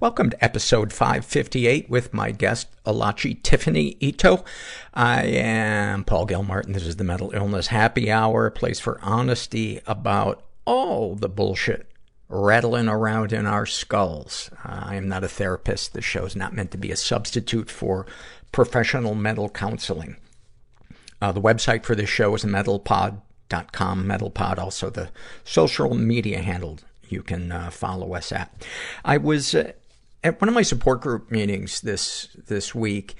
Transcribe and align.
Welcome 0.00 0.30
to 0.30 0.44
episode 0.44 0.92
558 0.92 1.90
with 1.90 2.14
my 2.14 2.30
guest, 2.30 2.68
Alachi 2.84 3.42
Tiffany 3.42 3.96
Ito. 3.98 4.44
I 4.94 5.24
am 5.24 6.04
Paul 6.04 6.24
Gilmartin. 6.24 6.72
This 6.72 6.86
is 6.86 6.94
the 6.94 7.02
Mental 7.02 7.32
Illness 7.34 7.66
Happy 7.66 8.08
Hour, 8.08 8.46
a 8.46 8.52
place 8.52 8.78
for 8.78 9.00
honesty 9.02 9.80
about 9.88 10.44
all 10.64 11.16
the 11.16 11.28
bullshit 11.28 11.90
rattling 12.28 12.86
around 12.86 13.32
in 13.32 13.44
our 13.44 13.66
skulls. 13.66 14.50
Uh, 14.64 14.84
I 14.84 14.94
am 14.94 15.08
not 15.08 15.24
a 15.24 15.28
therapist. 15.28 15.94
This 15.94 16.04
show 16.04 16.24
is 16.24 16.36
not 16.36 16.54
meant 16.54 16.70
to 16.70 16.78
be 16.78 16.92
a 16.92 16.96
substitute 16.96 17.68
for 17.68 18.06
professional 18.52 19.16
mental 19.16 19.48
counseling. 19.48 20.16
Uh, 21.20 21.32
the 21.32 21.42
website 21.42 21.82
for 21.82 21.96
this 21.96 22.08
show 22.08 22.32
is 22.36 22.44
mentalpod.com. 22.44 24.04
Mentalpod, 24.06 24.58
also 24.58 24.90
the 24.90 25.10
social 25.42 25.92
media 25.96 26.40
handle 26.40 26.78
you 27.10 27.22
can 27.22 27.50
uh, 27.50 27.70
follow 27.70 28.14
us 28.14 28.32
at. 28.32 28.66
I 29.04 29.16
was 29.16 29.54
uh, 29.54 29.72
at 30.22 30.40
one 30.40 30.48
of 30.48 30.54
my 30.54 30.62
support 30.62 31.00
group 31.00 31.30
meetings 31.30 31.80
this 31.80 32.28
this 32.46 32.74
week, 32.74 33.14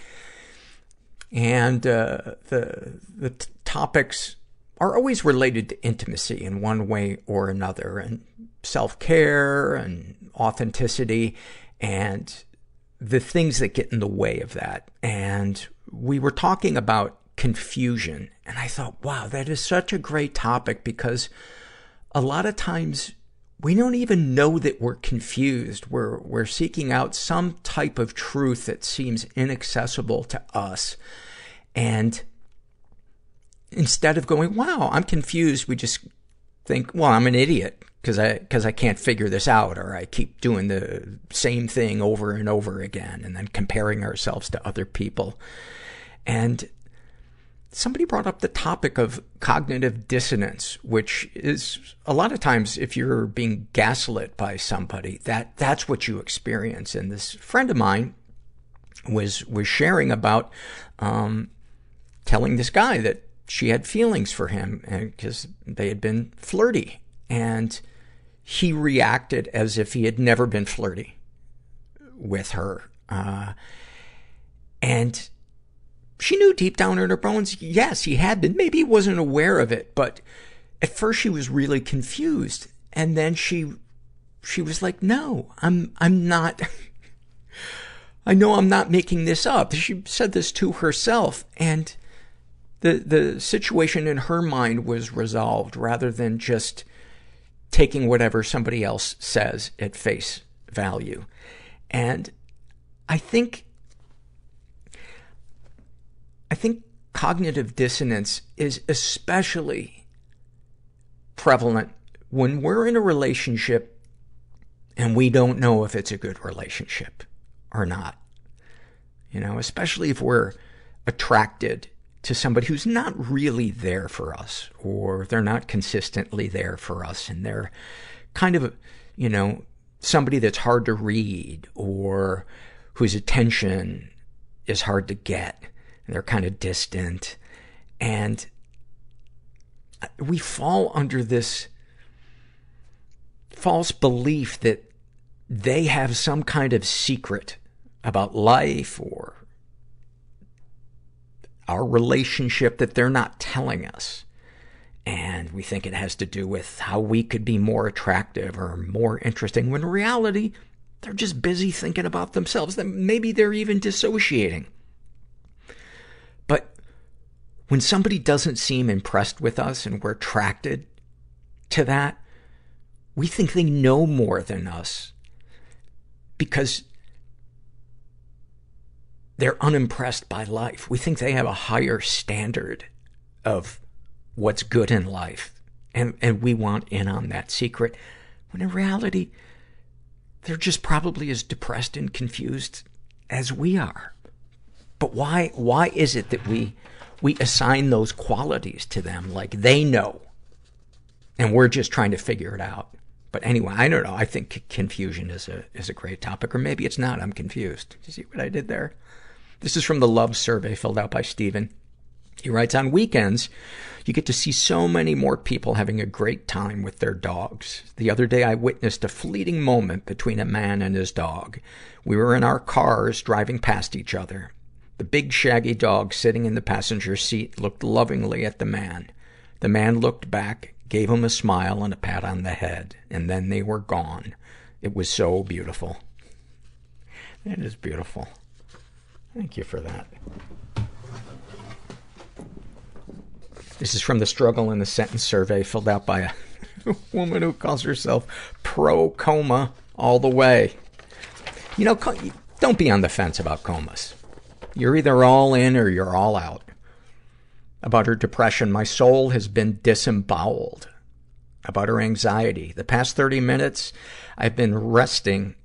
and 1.32 1.86
uh, 1.86 2.34
the 2.48 3.00
the 3.16 3.30
t- 3.30 3.50
topics 3.64 4.36
are 4.78 4.96
always 4.96 5.24
related 5.24 5.68
to 5.68 5.82
intimacy 5.84 6.42
in 6.42 6.60
one 6.60 6.88
way 6.88 7.18
or 7.26 7.48
another, 7.48 7.98
and 7.98 8.24
self 8.62 8.98
care 8.98 9.74
and 9.74 10.30
authenticity, 10.36 11.36
and 11.80 12.44
the 13.00 13.20
things 13.20 13.58
that 13.58 13.74
get 13.74 13.92
in 13.92 14.00
the 14.00 14.08
way 14.08 14.40
of 14.40 14.54
that. 14.54 14.88
And 15.02 15.66
we 15.90 16.18
were 16.18 16.30
talking 16.30 16.76
about 16.76 17.18
confusion, 17.36 18.30
and 18.44 18.58
I 18.58 18.66
thought, 18.66 19.02
wow, 19.04 19.28
that 19.28 19.48
is 19.48 19.64
such 19.64 19.92
a 19.92 19.98
great 19.98 20.34
topic 20.34 20.82
because 20.82 21.28
a 22.12 22.20
lot 22.20 22.46
of 22.46 22.56
times 22.56 23.12
we 23.60 23.74
don't 23.74 23.94
even 23.94 24.34
know 24.34 24.58
that 24.58 24.80
we're 24.80 24.94
confused. 24.94 25.86
We're, 25.86 26.18
we're 26.18 26.46
seeking 26.46 26.92
out 26.92 27.14
some 27.14 27.56
type 27.62 27.98
of 27.98 28.14
truth 28.14 28.66
that 28.66 28.84
seems 28.84 29.26
inaccessible 29.34 30.24
to 30.24 30.42
us. 30.54 30.96
And 31.74 32.22
instead 33.72 34.16
of 34.16 34.26
going, 34.26 34.54
wow, 34.54 34.88
I'm 34.92 35.02
confused, 35.02 35.66
we 35.66 35.74
just 35.74 36.00
think, 36.64 36.92
well, 36.94 37.10
I'm 37.10 37.26
an 37.26 37.34
idiot 37.34 37.82
because 38.00 38.18
I, 38.18 38.38
cause 38.38 38.64
I 38.64 38.70
can't 38.70 38.98
figure 38.98 39.28
this 39.28 39.48
out 39.48 39.76
or 39.76 39.96
I 39.96 40.04
keep 40.04 40.40
doing 40.40 40.68
the 40.68 41.18
same 41.30 41.66
thing 41.66 42.00
over 42.00 42.32
and 42.32 42.48
over 42.48 42.80
again 42.80 43.22
and 43.24 43.34
then 43.34 43.48
comparing 43.48 44.04
ourselves 44.04 44.48
to 44.50 44.66
other 44.66 44.84
people. 44.84 45.38
And 46.24 46.68
somebody 47.70 48.04
brought 48.04 48.26
up 48.26 48.40
the 48.40 48.48
topic 48.48 48.98
of 48.98 49.22
cognitive 49.40 50.08
dissonance, 50.08 50.78
which 50.82 51.30
is 51.34 51.94
a 52.06 52.14
lot 52.14 52.32
of 52.32 52.40
times 52.40 52.78
if 52.78 52.96
you're 52.96 53.26
being 53.26 53.68
gaslit 53.72 54.36
by 54.36 54.56
somebody, 54.56 55.20
that, 55.24 55.56
that's 55.56 55.88
what 55.88 56.08
you 56.08 56.18
experience. 56.18 56.94
And 56.94 57.10
this 57.10 57.34
friend 57.34 57.70
of 57.70 57.76
mine 57.76 58.14
was, 59.08 59.44
was 59.46 59.68
sharing 59.68 60.10
about, 60.10 60.50
um, 60.98 61.50
telling 62.24 62.56
this 62.56 62.70
guy 62.70 62.98
that 62.98 63.22
she 63.48 63.68
had 63.68 63.86
feelings 63.86 64.32
for 64.32 64.48
him 64.48 64.82
because 64.88 65.48
they 65.66 65.88
had 65.88 66.00
been 66.00 66.32
flirty. 66.36 67.00
And 67.30 67.78
he 68.42 68.72
reacted 68.72 69.48
as 69.52 69.76
if 69.76 69.92
he 69.92 70.04
had 70.04 70.18
never 70.18 70.46
been 70.46 70.64
flirty 70.64 71.18
with 72.16 72.52
her. 72.52 72.90
Uh, 73.08 73.52
and 74.80 75.28
she 76.20 76.36
knew 76.36 76.52
deep 76.52 76.76
down 76.76 76.98
in 76.98 77.10
her 77.10 77.16
bones, 77.16 77.60
yes, 77.62 78.02
he 78.02 78.16
had 78.16 78.40
been. 78.40 78.56
Maybe 78.56 78.78
he 78.78 78.84
wasn't 78.84 79.18
aware 79.18 79.58
of 79.58 79.70
it, 79.70 79.94
but 79.94 80.20
at 80.82 80.96
first 80.96 81.20
she 81.20 81.28
was 81.28 81.48
really 81.48 81.80
confused. 81.80 82.68
And 82.92 83.16
then 83.16 83.34
she, 83.34 83.72
she 84.42 84.62
was 84.62 84.82
like, 84.82 85.02
no, 85.02 85.52
I'm, 85.62 85.92
I'm 85.98 86.26
not, 86.26 86.60
I 88.26 88.34
know 88.34 88.54
I'm 88.54 88.68
not 88.68 88.90
making 88.90 89.24
this 89.24 89.46
up. 89.46 89.72
She 89.72 90.02
said 90.06 90.32
this 90.32 90.50
to 90.52 90.72
herself 90.72 91.44
and 91.56 91.94
the, 92.80 92.94
the 92.94 93.40
situation 93.40 94.06
in 94.06 94.16
her 94.16 94.42
mind 94.42 94.84
was 94.84 95.12
resolved 95.12 95.76
rather 95.76 96.10
than 96.12 96.38
just 96.38 96.84
taking 97.70 98.08
whatever 98.08 98.42
somebody 98.42 98.84
else 98.84 99.16
says 99.18 99.72
at 99.78 99.96
face 99.96 100.42
value. 100.70 101.24
And 101.90 102.30
I 103.08 103.18
think 103.18 103.64
I 106.50 106.54
think 106.54 106.82
cognitive 107.12 107.74
dissonance 107.74 108.42
is 108.56 108.82
especially 108.88 110.06
prevalent 111.36 111.90
when 112.30 112.62
we're 112.62 112.86
in 112.86 112.96
a 112.96 113.00
relationship 113.00 114.00
and 114.96 115.14
we 115.14 115.30
don't 115.30 115.58
know 115.58 115.84
if 115.84 115.94
it's 115.94 116.12
a 116.12 116.18
good 116.18 116.44
relationship 116.44 117.22
or 117.72 117.86
not. 117.86 118.16
You 119.30 119.40
know, 119.40 119.58
especially 119.58 120.10
if 120.10 120.20
we're 120.20 120.52
attracted 121.06 121.88
to 122.22 122.34
somebody 122.34 122.66
who's 122.66 122.86
not 122.86 123.30
really 123.30 123.70
there 123.70 124.08
for 124.08 124.34
us 124.38 124.70
or 124.78 125.26
they're 125.26 125.42
not 125.42 125.68
consistently 125.68 126.48
there 126.48 126.76
for 126.76 127.04
us 127.04 127.28
and 127.28 127.46
they're 127.46 127.70
kind 128.34 128.56
of, 128.56 128.76
you 129.16 129.28
know, 129.28 129.64
somebody 130.00 130.38
that's 130.38 130.58
hard 130.58 130.84
to 130.86 130.94
read 130.94 131.68
or 131.74 132.46
whose 132.94 133.14
attention 133.14 134.10
is 134.66 134.82
hard 134.82 135.08
to 135.08 135.14
get 135.14 135.67
they're 136.14 136.22
kind 136.22 136.44
of 136.44 136.58
distant. 136.58 137.36
And 138.00 138.46
we 140.18 140.38
fall 140.38 140.92
under 140.94 141.24
this 141.24 141.68
false 143.50 143.90
belief 143.90 144.60
that 144.60 144.90
they 145.50 145.84
have 145.84 146.16
some 146.16 146.42
kind 146.42 146.72
of 146.72 146.86
secret 146.86 147.56
about 148.04 148.34
life 148.34 149.00
or 149.00 149.34
our 151.66 151.84
relationship 151.84 152.78
that 152.78 152.94
they're 152.94 153.10
not 153.10 153.40
telling 153.40 153.84
us. 153.86 154.24
And 155.04 155.50
we 155.52 155.62
think 155.62 155.86
it 155.86 155.94
has 155.94 156.14
to 156.16 156.26
do 156.26 156.46
with 156.46 156.78
how 156.80 157.00
we 157.00 157.22
could 157.22 157.44
be 157.44 157.58
more 157.58 157.86
attractive 157.86 158.58
or 158.58 158.76
more 158.76 159.18
interesting, 159.20 159.70
when 159.70 159.82
in 159.82 159.88
reality, 159.88 160.52
they're 161.00 161.12
just 161.12 161.40
busy 161.40 161.70
thinking 161.70 162.06
about 162.06 162.34
themselves. 162.34 162.76
Maybe 162.76 163.32
they're 163.32 163.52
even 163.52 163.78
dissociating. 163.78 164.66
When 167.68 167.80
somebody 167.80 168.18
doesn't 168.18 168.56
seem 168.56 168.90
impressed 168.90 169.40
with 169.40 169.58
us 169.58 169.86
and 169.86 170.02
we're 170.02 170.12
attracted 170.12 170.86
to 171.70 171.84
that, 171.84 172.18
We 173.18 173.26
think 173.26 173.52
they 173.52 173.64
know 173.64 174.06
more 174.06 174.42
than 174.42 174.68
us 174.68 175.12
because 176.38 176.84
they're 179.38 179.60
unimpressed 179.60 180.28
by 180.28 180.44
life. 180.44 180.88
We 180.88 180.98
think 180.98 181.18
they 181.18 181.32
have 181.32 181.44
a 181.44 181.52
higher 181.52 181.98
standard 181.98 182.84
of 183.44 183.80
what's 184.36 184.62
good 184.62 184.92
in 184.92 185.04
life. 185.04 185.52
And, 185.92 186.16
and 186.22 186.40
we 186.40 186.54
want 186.54 186.88
in 186.90 187.08
on 187.08 187.28
that 187.30 187.50
secret. 187.50 187.96
When 188.52 188.62
in 188.62 188.68
reality, 188.68 189.30
they're 190.42 190.56
just 190.56 190.84
probably 190.84 191.28
as 191.28 191.42
depressed 191.42 191.96
and 191.96 192.14
confused 192.14 192.84
as 193.28 193.52
we 193.52 193.76
are. 193.76 194.14
But 195.00 195.12
why, 195.12 195.50
why 195.56 195.88
is 195.88 196.14
it 196.14 196.30
that 196.30 196.46
we, 196.46 196.76
we 197.20 197.36
assign 197.40 197.90
those 197.90 198.12
qualities 198.12 198.86
to 198.86 199.02
them 199.02 199.32
like 199.32 199.50
they 199.52 199.84
know? 199.84 200.20
And 201.38 201.52
we're 201.52 201.68
just 201.68 201.92
trying 201.92 202.10
to 202.10 202.16
figure 202.16 202.54
it 202.54 202.60
out. 202.60 202.88
But 203.30 203.44
anyway, 203.44 203.74
I 203.76 203.88
don't 203.88 204.04
know. 204.04 204.14
I 204.14 204.24
think 204.24 204.64
confusion 204.68 205.30
is 205.30 205.48
a, 205.48 205.64
is 205.74 205.88
a 205.88 205.94
great 205.94 206.20
topic. 206.20 206.54
Or 206.54 206.58
maybe 206.58 206.86
it's 206.86 206.98
not. 206.98 207.20
I'm 207.20 207.32
confused. 207.32 207.90
Did 207.90 208.06
you 208.06 208.12
see 208.12 208.26
what 208.30 208.40
I 208.40 208.48
did 208.48 208.68
there? 208.68 208.94
This 209.60 209.76
is 209.76 209.84
from 209.84 210.00
the 210.00 210.08
love 210.08 210.36
survey 210.36 210.74
filled 210.74 210.98
out 210.98 211.10
by 211.10 211.22
Stephen. 211.22 211.70
He 212.42 212.50
writes, 212.50 212.74
on 212.74 212.92
weekends, 212.92 213.48
you 214.04 214.14
get 214.14 214.26
to 214.26 214.32
see 214.32 214.52
so 214.52 214.86
many 214.86 215.14
more 215.14 215.36
people 215.36 215.74
having 215.74 216.00
a 216.00 216.06
great 216.06 216.46
time 216.46 216.82
with 216.82 217.00
their 217.00 217.14
dogs. 217.14 217.82
The 217.96 218.10
other 218.10 218.26
day 218.26 218.44
I 218.44 218.54
witnessed 218.54 219.04
a 219.04 219.08
fleeting 219.08 219.60
moment 219.60 220.06
between 220.06 220.38
a 220.38 220.44
man 220.44 220.80
and 220.80 220.94
his 220.94 221.10
dog. 221.10 221.58
We 222.04 222.16
were 222.16 222.34
in 222.34 222.44
our 222.44 222.60
cars 222.60 223.20
driving 223.20 223.58
past 223.58 223.96
each 223.96 224.14
other. 224.14 224.52
The 224.98 225.04
big 225.04 225.32
shaggy 225.32 225.74
dog 225.74 226.12
sitting 226.12 226.44
in 226.44 226.56
the 226.56 226.60
passenger 226.60 227.14
seat 227.14 227.60
looked 227.60 227.84
lovingly 227.84 228.44
at 228.44 228.58
the 228.58 228.64
man. 228.64 229.10
The 229.60 229.68
man 229.68 230.00
looked 230.00 230.28
back, 230.28 230.74
gave 230.88 231.08
him 231.08 231.22
a 231.22 231.30
smile 231.30 231.84
and 231.84 231.94
a 231.94 231.96
pat 231.96 232.24
on 232.24 232.42
the 232.42 232.50
head, 232.50 232.96
and 233.08 233.30
then 233.30 233.48
they 233.48 233.62
were 233.62 233.78
gone. 233.78 234.34
It 234.82 234.96
was 234.96 235.08
so 235.08 235.44
beautiful. 235.44 235.98
It 237.44 237.60
is 237.60 237.76
beautiful. 237.76 238.28
Thank 239.34 239.56
you 239.56 239.62
for 239.62 239.78
that. 239.80 240.08
This 243.78 243.94
is 243.94 244.02
from 244.02 244.18
the 244.18 244.26
struggle 244.26 244.72
in 244.72 244.80
the 244.80 244.86
sentence 244.86 245.22
survey 245.22 245.62
filled 245.62 245.88
out 245.88 246.06
by 246.06 246.20
a 246.86 246.94
woman 247.12 247.42
who 247.42 247.52
calls 247.52 247.82
herself 247.82 248.26
pro 248.64 249.10
coma 249.10 249.72
all 249.94 250.18
the 250.18 250.28
way. 250.28 250.74
You 251.76 251.84
know, 251.84 251.98
don't 252.58 252.76
be 252.78 252.90
on 252.90 253.02
the 253.02 253.08
fence 253.08 253.38
about 253.38 253.62
comas. 253.62 254.14
You're 254.78 254.96
either 254.96 255.24
all 255.24 255.54
in 255.54 255.76
or 255.76 255.88
you're 255.88 256.16
all 256.16 256.36
out. 256.36 256.62
About 257.82 258.06
her 258.06 258.14
depression, 258.14 258.70
my 258.70 258.84
soul 258.84 259.30
has 259.30 259.48
been 259.48 259.80
disemboweled. 259.82 260.88
About 261.64 261.88
her 261.88 262.00
anxiety, 262.00 262.72
the 262.74 262.84
past 262.84 263.16
30 263.16 263.40
minutes, 263.40 263.92
I've 264.38 264.54
been 264.54 264.78
resting, 264.78 265.56